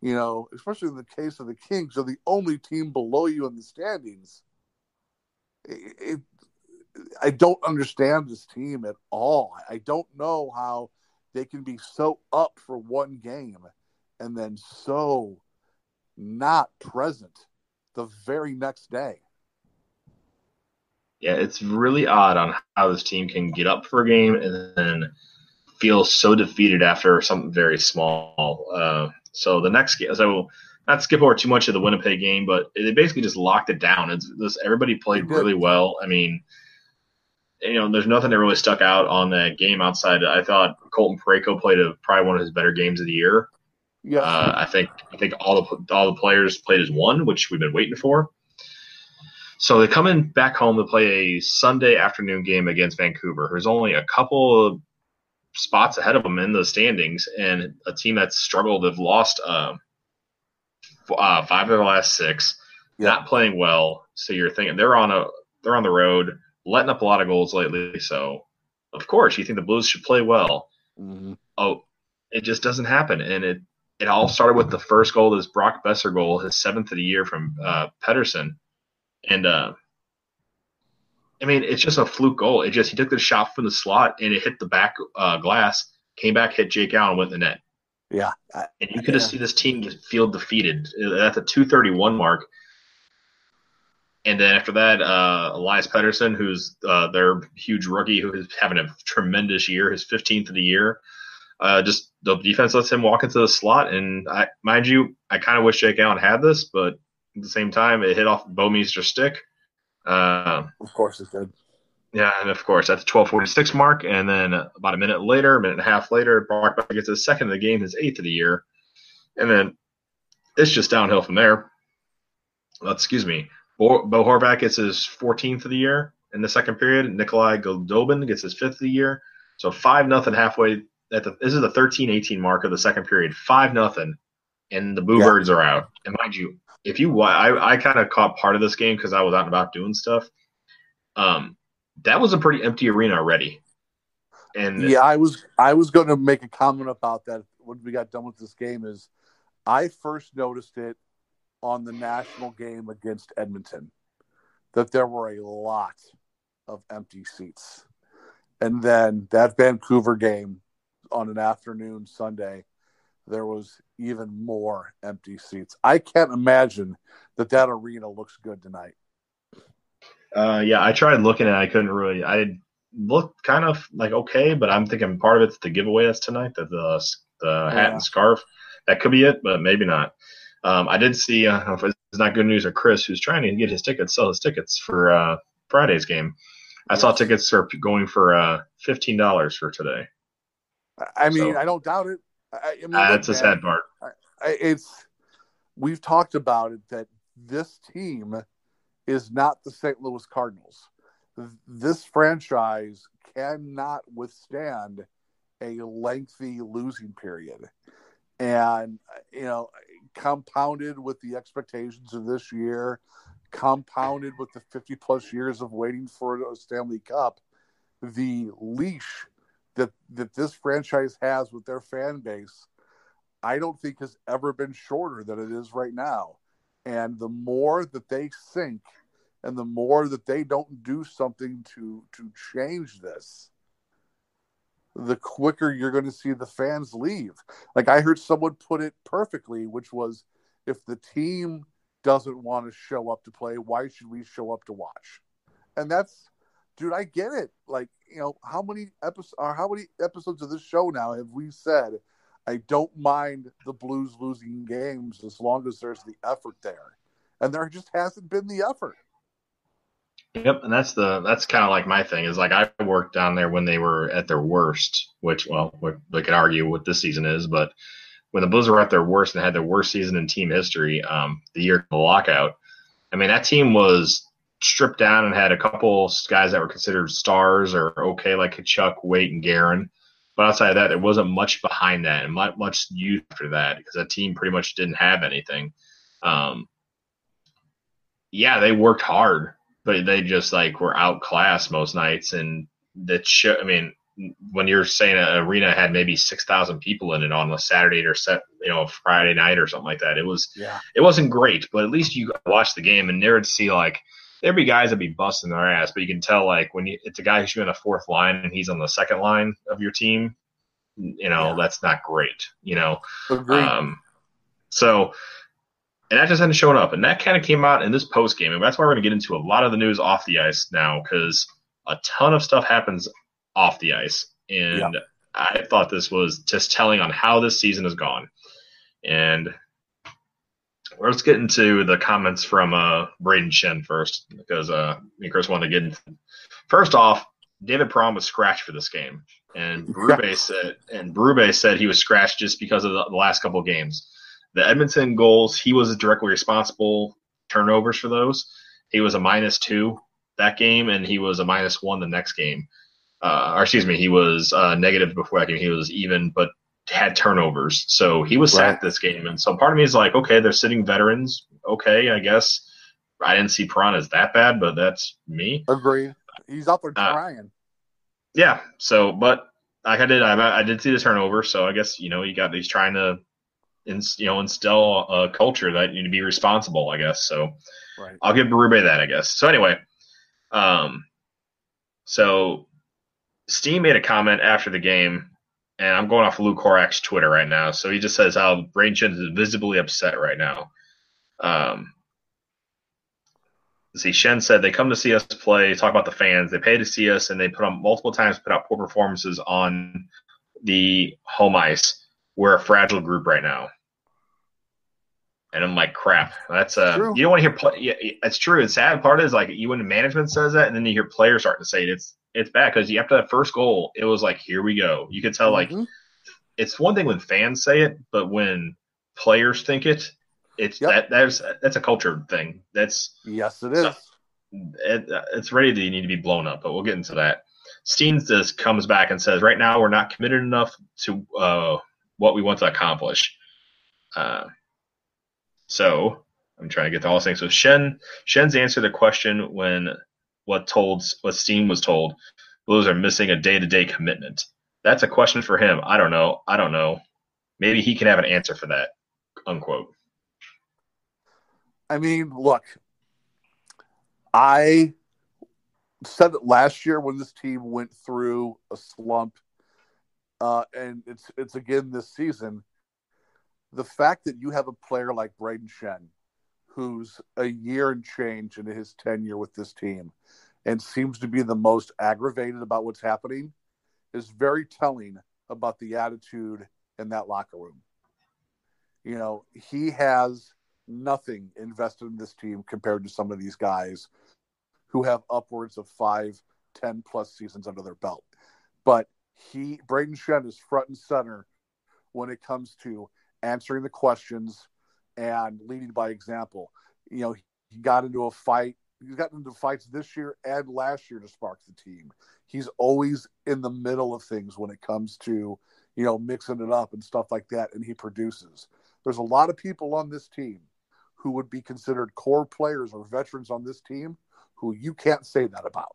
[0.00, 3.46] you know, especially in the case of the Kings, are the only team below you
[3.46, 4.42] in the standings.
[5.64, 6.20] It, it,
[7.20, 9.54] I don't understand this team at all.
[9.68, 10.90] I don't know how
[11.34, 13.58] they can be so up for one game
[14.20, 15.38] and then so
[16.16, 17.46] not present
[17.94, 19.20] the very next day.
[21.20, 24.76] Yeah, it's really odd on how this team can get up for a game and
[24.76, 25.12] then
[25.80, 28.66] feel so defeated after something very small.
[28.74, 30.48] Uh, so the next game, so
[30.86, 33.78] not skip over too much of the Winnipeg game, but they basically just locked it
[33.78, 34.10] down.
[34.10, 35.96] It's this everybody played really well.
[36.02, 36.42] I mean,
[37.60, 40.24] you know, there's nothing that really stuck out on that game outside.
[40.24, 43.48] I thought Colton Parayko played a, probably one of his better games of the year.
[44.04, 47.50] Yeah, Uh, I think I think all the all the players played as one, which
[47.50, 48.30] we've been waiting for.
[49.58, 53.66] So they come in back home to play a Sunday afternoon game against Vancouver, who's
[53.66, 54.80] only a couple of
[55.54, 58.84] spots ahead of them in the standings, and a team that's struggled.
[58.84, 59.74] They've lost uh,
[61.10, 62.56] f- uh, five of the last six,
[62.98, 63.08] Yeah.
[63.08, 64.06] not playing well.
[64.14, 65.24] So you're thinking they're on a
[65.64, 67.98] they're on the road, letting up a lot of goals lately.
[67.98, 68.44] So
[68.92, 71.36] of course you think the Blues should play well Mhm.
[71.58, 71.82] oh,
[72.30, 73.20] it just doesn't happen.
[73.20, 73.58] And it
[73.98, 77.02] it all started with the first goal, this Brock Boeser goal, his seventh of the
[77.02, 78.50] year from uh, Pettersson,
[79.28, 79.72] and uh,
[81.42, 82.62] I mean it's just a fluke goal.
[82.62, 85.38] It just he took the shot from the slot and it hit the back uh,
[85.38, 85.84] glass,
[86.16, 87.60] came back, hit Jake Allen, went in the net.
[88.10, 89.32] yeah, I- And you could just Yeah.
[89.32, 90.86] see this team just feel defeated
[91.18, 92.46] at the 231 mark.
[94.24, 98.76] And then after that, uh, Elias Pettersson, who's uh, their huge rookie, who is having
[98.78, 101.00] a tremendous year, his 15th of the year.
[101.60, 105.38] Uh, just the defense lets him walk into the slot, and I, mind you, I
[105.38, 106.98] kind of wish Jake Allen had this, but
[107.36, 109.38] at the same time, it hit off Bouwmeester's stick.
[110.06, 111.52] Uh, of course, it did.
[112.12, 115.60] Yeah, and of course at the 12:46 mark, and then about a minute later, a
[115.60, 118.24] minute and a half later, Brock gets his second of the game, his eighth of
[118.24, 118.64] the year,
[119.36, 119.76] and then
[120.56, 121.70] it's just downhill from there.
[122.80, 123.48] Well, excuse me.
[123.78, 127.12] Bo, Bo Horvat gets his 14th of the year in the second period.
[127.14, 129.22] Nikolai Goldobin gets his fifth of the year.
[129.58, 130.82] So five nothing halfway.
[131.12, 133.34] At the, this is the 13-18 mark of the second period.
[133.34, 134.14] Five nothing,
[134.70, 135.54] and the Bluebirds yeah.
[135.54, 135.90] are out.
[136.04, 139.12] And mind you, if you, I, I kind of caught part of this game because
[139.12, 140.28] I was out and about doing stuff.
[141.16, 141.56] Um,
[142.02, 143.60] that was a pretty empty arena already.
[144.54, 147.92] And yeah, I was I was going to make a comment about that when we
[147.92, 148.84] got done with this game.
[148.84, 149.08] Is
[149.66, 150.96] I first noticed it
[151.62, 153.90] on the national game against Edmonton
[154.72, 155.94] that there were a lot
[156.66, 157.84] of empty seats,
[158.60, 160.60] and then that Vancouver game
[161.12, 162.64] on an afternoon Sunday,
[163.28, 165.76] there was even more empty seats.
[165.84, 166.96] I can't imagine
[167.36, 168.94] that that arena looks good tonight.
[170.34, 171.56] Uh, yeah, I tried looking and.
[171.56, 172.24] I couldn't really.
[172.24, 172.58] I
[172.96, 176.52] looked kind of like okay, but I'm thinking part of it's the giveaway that's tonight,
[176.54, 177.04] the the,
[177.40, 177.92] the hat yeah.
[177.92, 178.42] and scarf.
[178.86, 180.14] That could be it, but maybe not.
[180.64, 181.46] Um, I did see.
[181.46, 184.28] Uh, if it's not good news or Chris, who's trying to get his tickets, sell
[184.28, 185.36] his tickets for uh,
[185.68, 186.34] Friday's game.
[186.90, 187.02] I yes.
[187.02, 190.08] saw tickets are going for uh, fifteen dollars for today.
[191.16, 192.20] I mean, so, I don't doubt it.
[192.52, 193.82] I, I mean, uh, that's a sad part.
[194.02, 195.06] I, it's
[195.76, 198.42] we've talked about it that this team
[199.06, 200.00] is not the St.
[200.00, 200.88] Louis Cardinals.
[201.66, 205.06] This franchise cannot withstand
[205.60, 207.68] a lengthy losing period.
[208.40, 208.98] And,
[209.32, 209.70] you know,
[210.14, 213.00] compounded with the expectations of this year,
[213.50, 217.40] compounded with the 50 plus years of waiting for a Stanley Cup,
[218.02, 219.26] the leash
[219.78, 222.66] that, that this franchise has with their fan base,
[223.42, 226.36] I don't think has ever been shorter than it is right now.
[226.84, 228.82] And the more that they sink
[229.44, 233.50] and the more that they don't do something to to change this
[234.96, 237.34] the quicker you're going to see the fans leave
[237.76, 240.24] like i heard someone put it perfectly which was
[240.66, 241.64] if the team
[242.02, 245.20] doesn't want to show up to play why should we show up to watch
[245.76, 246.30] and that's
[246.78, 247.50] dude i get it.
[247.66, 251.28] Like you know how many episodes or how many episodes of this show now have
[251.30, 251.98] we said
[252.46, 256.98] i don't mind the blues losing games as long as there's the effort there
[257.40, 258.96] and there just hasn't been the effort.
[260.34, 263.34] Yep, and that's the that's kind of like my thing is like I worked down
[263.34, 267.24] there when they were at their worst, which well we could argue what this season
[267.24, 267.72] is, but
[268.30, 271.02] when the Blues were at their worst and had their worst season in team history,
[271.02, 272.56] um, the year of the lockout,
[273.12, 274.27] I mean that team was
[274.62, 279.02] stripped down and had a couple guys that were considered stars or okay like Chuck,
[279.04, 279.90] Weight, and Guerin.
[280.36, 283.76] But outside of that, there wasn't much behind that and much, much youth after that
[283.76, 285.72] because that team pretty much didn't have anything.
[286.22, 286.68] Um,
[288.30, 289.54] yeah, they worked hard
[289.88, 292.34] but they just like were outclassed most nights.
[292.34, 292.66] And
[293.06, 293.94] that show, I mean,
[294.52, 298.04] when you're saying an arena had maybe six thousand people in it on a Saturday
[298.04, 301.30] or set, you know, Friday night or something like that, it was, yeah, it wasn't
[301.30, 303.98] great, but at least you watch the game and there would see like
[304.42, 306.98] there'd be guys that'd be busting their ass, but you can tell like when you,
[307.04, 309.80] it's a guy who's in the fourth line and he's on the second line of
[309.80, 310.36] your team,
[310.96, 311.54] you know, yeah.
[311.58, 312.98] that's not great, you know.
[313.30, 313.58] Agreed.
[313.58, 313.98] Um,
[314.70, 315.12] so
[316.10, 316.92] and that just hadn't shown up.
[316.92, 318.52] And that kind of came out in this post game.
[318.52, 320.38] And that's why we're going to get into a lot of the news off the
[320.38, 321.46] ice now because
[321.86, 323.08] a ton of stuff happens
[323.54, 324.26] off the ice.
[324.48, 325.00] And yeah.
[325.34, 328.28] I thought this was just telling on how this season has gone.
[329.04, 329.50] And
[331.00, 335.48] let's get into the comments from uh, Brayden Schenn first because uh, me and Chris
[335.48, 336.00] wanted to get into.
[336.68, 337.26] First off,
[337.64, 339.22] David Perron was scratched for this game,
[339.56, 343.42] and Brube said and Berube said he was scratched just because of the, the last
[343.42, 344.08] couple games.
[344.54, 347.16] The Edmonton goals, he was directly responsible
[347.48, 348.50] turnovers for those.
[348.90, 349.98] He was a minus two
[350.38, 352.68] that game, and he was a minus one the next game.
[353.20, 355.58] Uh, or excuse me, he was uh, negative before that game.
[355.58, 356.50] He was even, but
[356.90, 357.84] had turnovers.
[357.88, 358.72] So he was right.
[358.72, 359.26] sat this game.
[359.26, 361.46] And so part of me is like, okay, they're sitting veterans.
[361.66, 362.64] Okay, I guess.
[363.20, 365.64] I didn't see Perron as that bad, but that's me.
[365.68, 366.14] Agree.
[366.46, 367.50] He's out there uh, trying.
[368.34, 368.60] Yeah.
[368.78, 369.48] So, but
[369.84, 371.42] like I did, I, I did see the turnover.
[371.42, 373.18] So I guess you know you got he's trying to
[373.86, 376.90] in, you know instill a culture that you need to be responsible.
[376.90, 377.54] I guess so.
[377.98, 378.16] Right.
[378.22, 379.00] I'll give Berube that.
[379.00, 379.48] I guess so.
[379.48, 379.76] Anyway,
[380.52, 381.04] um,
[382.04, 382.68] so
[383.48, 385.30] Steen made a comment after the game,
[385.78, 387.70] and I'm going off Luke Korac's Twitter right now.
[387.70, 390.70] So he just says how Brain Schenn is visibly upset right now.
[391.40, 391.92] Um,
[393.96, 396.76] see, Schenn said they come to see us play, talk about the fans, they pay
[396.76, 400.08] to see us, and they put on multiple times put out poor performances on
[400.64, 402.04] the home ice.
[402.34, 403.68] We're a fragile group right now.
[405.52, 406.34] And I'm like, crap.
[406.48, 407.12] That's uh, True.
[407.16, 407.56] you don't want to hear.
[407.56, 408.60] Play, yeah, it's true.
[408.62, 411.42] The sad part is like you when management says that, and then you hear players
[411.42, 411.88] starting to say it.
[411.88, 415.08] It's it's bad because after that first goal, it was like, here we go.
[415.10, 415.86] You could tell like Mhm.
[416.56, 418.76] it's one thing when fans say it, but when
[419.16, 420.10] players think it,
[420.58, 420.90] it's Yep.
[420.90, 422.62] that that's that's a culture thing.
[422.74, 423.86] That's yes, it is.
[424.52, 427.44] it, it's ready to need to be blown up, but we'll get into that.
[427.84, 431.76] Steens just comes back and says, right now we're not committed enough to uh,
[432.16, 433.36] what we want to accomplish.
[434.16, 434.44] Uh,
[435.66, 436.24] so
[436.58, 437.40] I'm trying to get to all things.
[437.40, 439.88] So Schenn Schenn's answer the question when
[440.48, 442.14] what told what Steen was told,
[442.66, 444.46] Blues are missing a day to day commitment.
[444.82, 445.80] That's a question for him.
[445.84, 446.40] I don't know.
[446.48, 447.00] I don't know.
[447.60, 448.90] Maybe he can have an answer for that.
[449.46, 449.92] Unquote.
[451.90, 452.64] I mean, look,
[454.32, 454.94] I
[456.06, 459.34] said that last year when this team went through a slump,
[460.40, 462.64] uh, and it's it's again this season.
[463.74, 466.06] The fact that you have a player like Brayden Schenn,
[466.78, 470.12] who's a year and change into his tenure with this team,
[470.64, 473.52] and seems to be the most aggravated about what's happening,
[474.14, 475.16] is very telling
[475.50, 476.68] about the attitude
[477.00, 477.82] in that locker room.
[479.02, 480.54] You know, he has
[480.86, 484.06] nothing invested in this team compared to some of these guys
[484.86, 486.40] who have upwards of five,
[486.74, 488.22] ten plus seasons under their belt.
[488.84, 491.48] But he, Brayden Schenn, is front and center
[492.12, 493.10] when it comes to
[493.42, 494.68] answering the questions
[495.18, 496.70] and leading by example.
[497.10, 497.32] You know,
[497.70, 498.76] he got into a fight.
[499.04, 502.10] He's gotten into fights this year and last year to spark the team.
[502.46, 505.58] He's always in the middle of things when it comes to,
[505.96, 508.68] you know, mixing it up and stuff like that, and he produces.
[509.04, 510.60] There's a lot of people on this team
[511.14, 514.16] who would be considered core players or veterans on this team
[514.54, 515.94] who you can't say that about.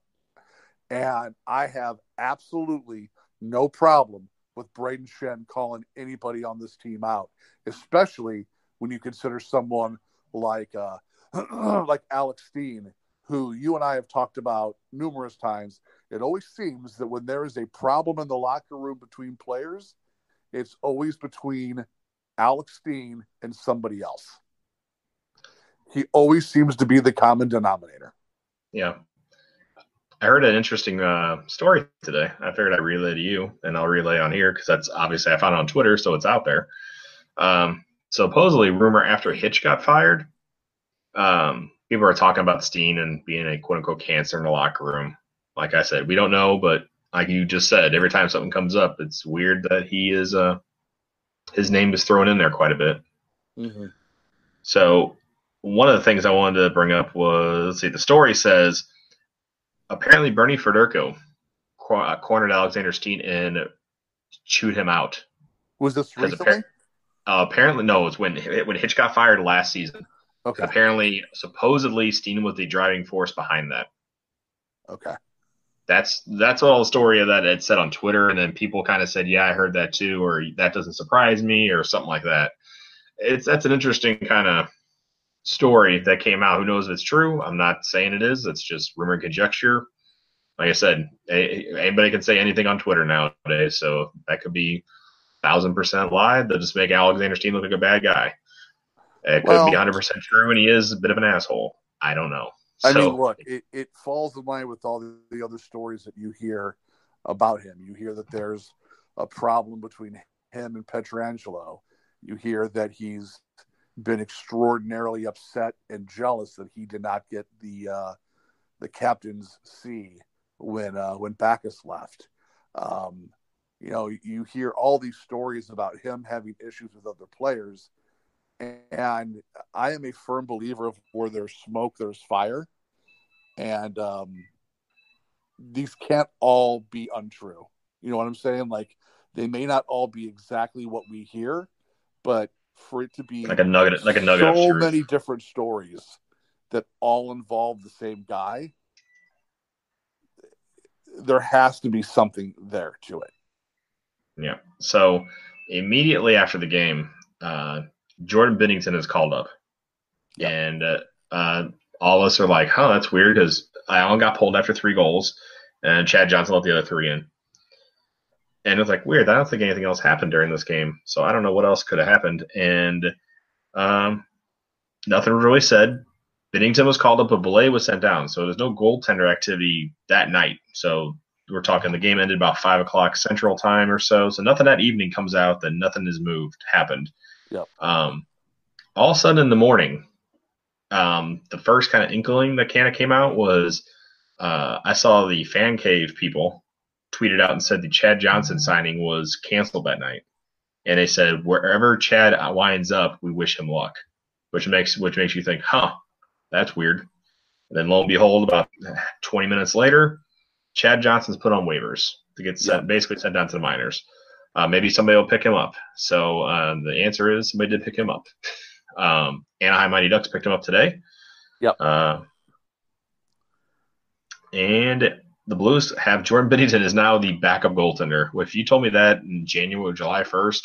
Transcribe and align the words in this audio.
And 0.89 1.35
I 1.47 1.67
have 1.67 1.97
absolutely 2.17 3.09
no 3.41 3.67
problem 3.67 4.29
with 4.55 4.73
Brayden 4.73 5.09
Schenn 5.09 5.47
calling 5.47 5.83
anybody 5.97 6.43
on 6.43 6.59
this 6.59 6.77
team 6.77 7.03
out, 7.03 7.29
especially 7.65 8.47
when 8.83 8.91
you 8.91 8.99
consider 8.99 9.39
someone 9.39 9.97
like 10.33 10.75
uh, 10.75 10.97
like 11.87 12.01
Alex 12.11 12.43
Steen, 12.49 12.91
who 13.21 13.53
you 13.53 13.75
and 13.75 13.83
I 13.83 13.95
have 13.95 14.09
talked 14.09 14.37
about 14.37 14.75
numerous 14.91 15.37
times. 15.37 15.79
It 16.11 16.21
always 16.21 16.47
seems 16.47 16.97
that 16.97 17.07
when 17.07 17.25
there 17.25 17.45
is 17.45 17.55
a 17.55 17.65
problem 17.67 18.19
in 18.19 18.27
the 18.27 18.35
locker 18.35 18.77
room 18.77 18.97
between 18.99 19.37
players, 19.37 19.95
it's 20.51 20.75
always 20.81 21.15
between 21.15 21.85
Alex 22.37 22.75
Steen 22.75 23.23
and 23.41 23.55
somebody 23.55 24.01
else. 24.01 24.37
He 25.93 26.03
always 26.11 26.45
seems 26.45 26.75
to 26.75 26.85
be 26.85 26.99
the 26.99 27.13
common 27.13 27.47
denominator. 27.47 28.13
Yeah. 28.73 28.95
I 30.21 30.25
heard 30.25 30.43
an 30.43 30.55
interesting 30.55 30.99
uh, 30.99 31.43
story 31.47 31.85
today. 32.01 32.29
I 32.41 32.49
figured 32.51 32.73
I'd 32.73 32.81
relay 32.81 33.13
to 33.13 33.21
you, 33.21 33.49
and 33.63 33.77
I'll 33.77 33.87
relay 33.87 34.19
on 34.19 34.33
here 34.33 34.51
because 34.51 34.67
that's 34.67 34.89
obviously 34.89 35.31
I 35.31 35.37
found 35.37 35.55
it 35.55 35.59
on 35.59 35.67
Twitter, 35.67 35.95
so 35.95 36.15
it's 36.15 36.25
out 36.25 36.43
there. 36.43 36.67
Um, 37.37 37.85
supposedly, 38.13 38.69
rumor 38.69 39.03
after 39.03 39.33
Hitch 39.33 39.63
got 39.63 39.83
fired, 39.83 40.27
um, 41.15 41.71
people 41.89 42.05
are 42.05 42.13
talking 42.13 42.41
about 42.41 42.63
Steen 42.63 42.99
and 42.99 43.25
being 43.25 43.47
a 43.47 43.57
quote 43.57 43.77
unquote 43.77 44.01
cancer 44.01 44.37
in 44.37 44.43
the 44.43 44.51
locker 44.51 44.85
room. 44.85 45.17
Like 45.57 45.73
I 45.73 45.81
said, 45.81 46.07
we 46.07 46.15
don't 46.15 46.31
know, 46.31 46.59
but 46.59 46.83
like 47.11 47.27
you 47.29 47.43
just 47.43 47.69
said, 47.69 47.95
every 47.95 48.11
time 48.11 48.29
something 48.29 48.51
comes 48.51 48.75
up, 48.75 48.97
it's 48.99 49.25
weird 49.25 49.63
that 49.63 49.87
he 49.87 50.11
is 50.11 50.35
uh, 50.35 50.59
his 51.53 51.71
name 51.71 51.93
is 51.93 52.03
thrown 52.03 52.27
in 52.27 52.37
there 52.37 52.51
quite 52.51 52.71
a 52.71 52.75
bit. 52.75 53.01
Mm-hmm. 53.57 53.85
So 54.61 55.17
one 55.61 55.89
of 55.89 55.95
the 55.95 56.03
things 56.03 56.25
I 56.25 56.31
wanted 56.31 56.61
to 56.61 56.69
bring 56.69 56.91
up 56.91 57.15
was 57.15 57.65
let's 57.65 57.81
see, 57.81 57.89
the 57.89 57.97
story 57.97 58.35
says 58.35 58.83
apparently 59.89 60.29
Bernie 60.29 60.57
Federko 60.57 61.17
cor- 61.77 62.05
uh, 62.05 62.19
cornered 62.19 62.51
Alexander 62.51 62.91
Steen 62.91 63.21
and 63.21 63.57
chewed 64.45 64.77
him 64.77 64.87
out. 64.87 65.23
Was 65.79 65.95
this 65.95 66.13
Because 66.13 66.33
recently? 66.33 66.63
Uh, 67.25 67.45
apparently, 67.49 67.83
no, 67.83 68.07
it's 68.07 68.19
when 68.19 68.35
when 68.35 68.75
Hitch 68.77 68.95
got 68.95 69.15
fired 69.15 69.39
last 69.39 69.71
season. 69.71 70.05
okay. 70.45 70.63
Apparently, 70.63 71.23
supposedly 71.33 72.11
Steen 72.11 72.43
was 72.43 72.55
the 72.55 72.65
driving 72.65 73.05
force 73.05 73.31
behind 73.31 73.71
that. 73.71 73.87
Okay. 74.89 75.15
That's 75.87 76.21
that's 76.25 76.63
all 76.63 76.79
the 76.79 76.85
story 76.85 77.21
of 77.21 77.27
that 77.27 77.45
it 77.45 77.63
said 77.63 77.77
on 77.77 77.91
Twitter, 77.91 78.29
and 78.29 78.37
then 78.37 78.53
people 78.53 78.83
kind 78.83 79.01
of 79.01 79.09
said, 79.09 79.27
"Yeah, 79.27 79.45
I 79.45 79.53
heard 79.53 79.73
that 79.73 79.93
too," 79.93 80.23
or 80.23 80.43
"That 80.57 80.73
doesn't 80.73 80.93
surprise 80.93 81.43
me," 81.43 81.69
or 81.69 81.83
something 81.83 82.09
like 82.09 82.23
that. 82.23 82.53
It's 83.17 83.45
that's 83.45 83.65
an 83.65 83.71
interesting 83.71 84.17
kind 84.17 84.47
of 84.47 84.67
story 85.43 85.99
that 85.99 86.21
came 86.21 86.41
out. 86.41 86.59
Who 86.59 86.65
knows 86.65 86.87
if 86.87 86.93
it's 86.93 87.03
true? 87.03 87.41
I'm 87.41 87.57
not 87.57 87.85
saying 87.85 88.13
it 88.13 88.21
is. 88.23 88.45
It's 88.45 88.63
just 88.63 88.93
rumor 88.97 89.13
and 89.13 89.21
conjecture. 89.21 89.87
Like 90.57 90.69
I 90.69 90.73
said, 90.73 91.09
anybody 91.29 92.11
can 92.11 92.21
say 92.21 92.39
anything 92.39 92.67
on 92.67 92.79
Twitter 92.79 93.05
nowadays, 93.05 93.77
so 93.79 94.11
that 94.27 94.41
could 94.41 94.53
be 94.53 94.83
thousand 95.43 95.75
percent 95.75 96.11
lie. 96.11 96.41
They'll 96.43 96.57
just 96.59 96.75
make 96.75 96.89
Alexander 96.91 97.35
Steen 97.35 97.53
look 97.53 97.63
like 97.63 97.71
a 97.71 97.77
bad 97.77 98.01
guy. 98.03 98.33
It 99.23 99.41
could 99.41 99.49
Well- 99.49 99.69
be 99.69 99.75
hundred 99.75 99.93
percent 99.93 100.21
true, 100.23 100.49
and 100.49 100.57
he 100.57 100.67
is 100.67 100.91
a 100.91 100.97
bit 100.97 101.11
of 101.11 101.17
an 101.17 101.23
asshole. 101.23 101.75
I 102.01 102.13
don't 102.13 102.29
know. 102.31 102.49
I 102.83 102.91
So- 102.91 102.99
mean, 103.11 103.15
look, 103.21 103.37
it, 103.39 103.63
it 103.71 103.89
falls 103.93 104.35
in 104.35 104.43
line 104.45 104.67
with 104.67 104.83
all 104.83 104.99
the, 104.99 105.17
the 105.31 105.43
other 105.43 105.57
stories 105.57 106.03
that 106.03 106.17
you 106.17 106.31
hear 106.31 106.75
about 107.25 107.61
him. 107.61 107.81
You 107.81 107.93
hear 107.93 108.13
that 108.15 108.29
there's 108.31 108.73
a 109.15 109.25
problem 109.27 109.79
between 109.79 110.21
him 110.51 110.75
and 110.75 110.85
Pietrangelo. 110.85 111.79
You 112.21 112.35
hear 112.35 112.67
that 112.69 112.91
he's 112.91 113.39
been 114.01 114.19
extraordinarily 114.19 115.25
upset 115.27 115.75
and 115.89 116.07
jealous 116.07 116.55
that 116.55 116.69
he 116.75 116.85
did 116.85 117.01
not 117.01 117.23
get 117.29 117.45
the 117.61 117.89
uh, 117.89 118.13
the 118.79 118.89
captain's 118.89 119.57
C 119.63 120.17
when 120.57 120.97
uh, 120.97 121.13
when 121.13 121.33
Backes 121.33 121.85
left. 121.85 122.27
Um, 122.75 123.29
you 123.83 123.91
know, 123.91 124.07
you 124.07 124.45
hear 124.45 124.69
all 124.69 124.97
these 124.97 125.17
stories 125.17 125.69
about 125.69 125.99
him 125.99 126.25
having 126.27 126.55
issues 126.65 126.89
with 126.95 127.05
other 127.05 127.25
players, 127.37 127.89
and 128.61 129.41
I 129.73 129.91
am 129.91 130.05
a 130.05 130.13
firm 130.13 130.45
believer 130.45 130.87
of 130.87 130.95
where 131.11 131.29
there's 131.29 131.53
smoke, 131.53 131.95
there's 131.99 132.21
fire, 132.21 132.65
and 133.57 133.99
um, 133.99 134.45
these 135.59 135.95
can't 135.95 136.29
all 136.39 136.85
be 136.91 137.09
untrue. 137.13 137.67
You 138.01 138.11
know 138.11 138.17
what 138.17 138.27
I'm 138.27 138.35
saying? 138.35 138.69
Like 138.69 138.95
they 139.33 139.47
may 139.47 139.65
not 139.65 139.83
all 139.89 140.07
be 140.07 140.29
exactly 140.29 140.85
what 140.85 141.03
we 141.11 141.23
hear, 141.23 141.67
but 142.23 142.51
for 142.75 143.03
it 143.03 143.13
to 143.15 143.23
be 143.25 143.45
like 143.45 143.59
a 143.59 143.65
nugget, 143.65 144.05
like 144.05 144.15
a 144.15 144.21
nugget 144.21 144.55
so 144.55 144.73
many 144.73 145.03
different 145.03 145.41
stories 145.41 146.19
that 146.71 146.85
all 147.01 147.33
involve 147.33 147.83
the 147.83 147.89
same 147.89 148.23
guy, 148.25 148.73
there 151.17 151.41
has 151.41 151.81
to 151.81 151.89
be 151.89 152.01
something 152.01 152.53
there 152.57 152.93
to 153.07 153.19
it. 153.19 153.31
Yeah. 154.37 154.57
So 154.79 155.25
immediately 155.69 156.35
after 156.35 156.57
the 156.57 156.67
game, 156.67 157.09
uh, 157.41 157.81
Jordan 158.25 158.57
Binnington 158.57 158.95
is 158.95 159.07
called 159.07 159.33
up, 159.33 159.47
Yep. 160.37 160.51
and 160.51 160.83
uh, 160.83 160.97
uh, 161.31 161.67
all 161.99 162.21
of 162.21 162.27
us 162.27 162.39
are 162.39 162.47
like, 162.47 162.69
"Huh, 162.69 162.89
that's 162.93 163.11
weird," 163.11 163.35
because 163.35 163.67
Allen 163.89 164.19
got 164.19 164.37
pulled 164.37 164.55
after 164.55 164.73
three 164.73 164.93
goals, 164.93 165.37
and 165.83 166.07
Chad 166.07 166.29
Johnson 166.29 166.55
let 166.55 166.63
the 166.63 166.71
other 166.77 166.85
three 166.85 167.09
in. 167.09 167.25
And 168.65 168.79
it's 168.79 168.89
like 168.89 169.05
weird. 169.05 169.27
I 169.27 169.35
don't 169.35 169.49
think 169.49 169.61
anything 169.61 169.83
else 169.83 169.99
happened 169.99 170.31
during 170.31 170.51
this 170.51 170.63
game, 170.63 170.99
so 171.05 171.23
I 171.23 171.31
don't 171.31 171.43
know 171.43 171.53
what 171.53 171.65
else 171.65 171.83
could 171.83 171.99
have 171.99 172.07
happened. 172.07 172.45
And 172.55 173.05
um, 173.73 174.25
nothing 175.05 175.33
was 175.35 175.43
really 175.43 175.61
said. 175.61 176.05
Binnington 176.55 176.85
was 176.85 176.97
called 176.97 177.19
up, 177.19 177.29
but 177.29 177.41
Belay 177.41 177.69
was 177.69 177.85
sent 177.85 178.01
down. 178.01 178.29
So 178.29 178.45
there's 178.45 178.57
no 178.57 178.73
goaltender 178.73 179.29
activity 179.29 179.93
that 180.07 180.29
night. 180.29 180.59
So 180.73 181.17
we're 181.53 181.61
talking 181.61 181.91
the 181.91 181.97
game 181.97 182.19
ended 182.19 182.35
about 182.35 182.57
five 182.57 182.81
o'clock 182.81 183.15
Central 183.15 183.57
Time 183.57 183.89
or 183.91 183.99
so. 183.99 184.29
So 184.29 184.41
nothing 184.41 184.65
that 184.65 184.79
evening 184.79 185.11
comes 185.11 185.35
out 185.35 185.61
that 185.61 185.73
nothing 185.73 186.05
has 186.07 186.19
moved 186.19 186.57
happened. 186.69 187.11
Yep. 187.51 187.67
Um, 187.79 188.25
all 188.95 189.11
of 189.11 189.17
a 189.17 189.19
sudden 189.19 189.41
in 189.41 189.49
the 189.49 189.55
morning, 189.55 190.05
um, 190.91 191.41
the 191.51 191.57
first 191.57 191.91
kind 191.91 192.03
of 192.03 192.11
inkling 192.11 192.55
that 192.57 192.73
kind 192.73 192.87
of 192.87 192.95
came 192.95 193.11
out 193.11 193.35
was 193.35 193.87
uh, 194.39 194.79
I 194.83 194.93
saw 194.93 195.27
the 195.27 195.43
fan 195.43 195.77
cave 195.77 196.13
people 196.19 196.63
tweeted 197.13 197.39
out 197.39 197.51
and 197.51 197.63
said 197.63 197.81
the 197.81 197.89
Chad 197.89 198.19
Johnson 198.19 198.59
signing 198.59 198.99
was 198.99 199.35
canceled 199.35 199.85
that 199.85 199.99
night, 199.99 200.23
and 200.85 200.99
they 200.99 201.07
said 201.07 201.45
wherever 201.45 201.97
Chad 201.97 202.35
winds 202.53 202.91
up, 202.91 203.19
we 203.21 203.31
wish 203.31 203.59
him 203.59 203.69
luck, 203.69 203.95
which 204.51 204.67
makes 204.67 204.97
which 204.97 205.17
makes 205.17 205.35
you 205.35 205.43
think, 205.43 205.61
huh, 205.61 205.93
that's 206.51 206.75
weird. 206.75 207.07
And 207.69 207.77
then 207.77 207.89
lo 207.89 208.01
and 208.01 208.07
behold, 208.07 208.47
about 208.47 208.69
20 209.21 209.47
minutes 209.47 209.75
later, 209.75 210.19
Chad 210.73 211.01
Johnson's 211.01 211.37
put 211.37 211.53
on 211.53 211.65
waivers 211.65 212.11
to 212.37 212.43
get 212.43 212.59
sent, 212.59 212.87
basically 212.87 213.17
sent 213.17 213.33
down 213.33 213.47
to 213.47 213.53
the 213.53 213.59
minors. 213.59 214.03
Uh, 214.55 214.67
maybe 214.67 214.89
somebody 214.89 215.15
will 215.15 215.27
pick 215.27 215.43
him 215.43 215.53
up. 215.53 215.75
So 215.95 216.43
uh, 216.43 216.75
the 216.83 217.03
answer 217.03 217.35
is 217.35 217.51
somebody 217.51 217.71
did 217.71 217.83
pick 217.83 217.97
him 217.97 218.09
up. 218.09 218.25
Um, 218.95 219.47
Anaheim 219.59 219.89
Mighty 219.89 220.07
Ducks 220.07 220.27
picked 220.27 220.45
him 220.45 220.51
up 220.51 220.61
today. 220.61 220.99
Yep. 221.61 221.77
Uh, 221.79 222.19
and 224.53 225.15
the 225.47 225.55
Blues 225.55 225.97
have 225.97 226.23
Jordan 226.23 226.49
Binnington 226.49 226.83
is 226.83 226.93
now 226.93 227.17
the 227.17 227.33
backup 227.33 227.73
goaltender. 227.73 228.29
If 228.35 228.53
you 228.53 228.63
told 228.63 228.83
me 228.83 228.89
that 228.89 229.21
in 229.23 229.45
January, 229.45 229.93
July 229.93 230.21
1st, 230.21 230.61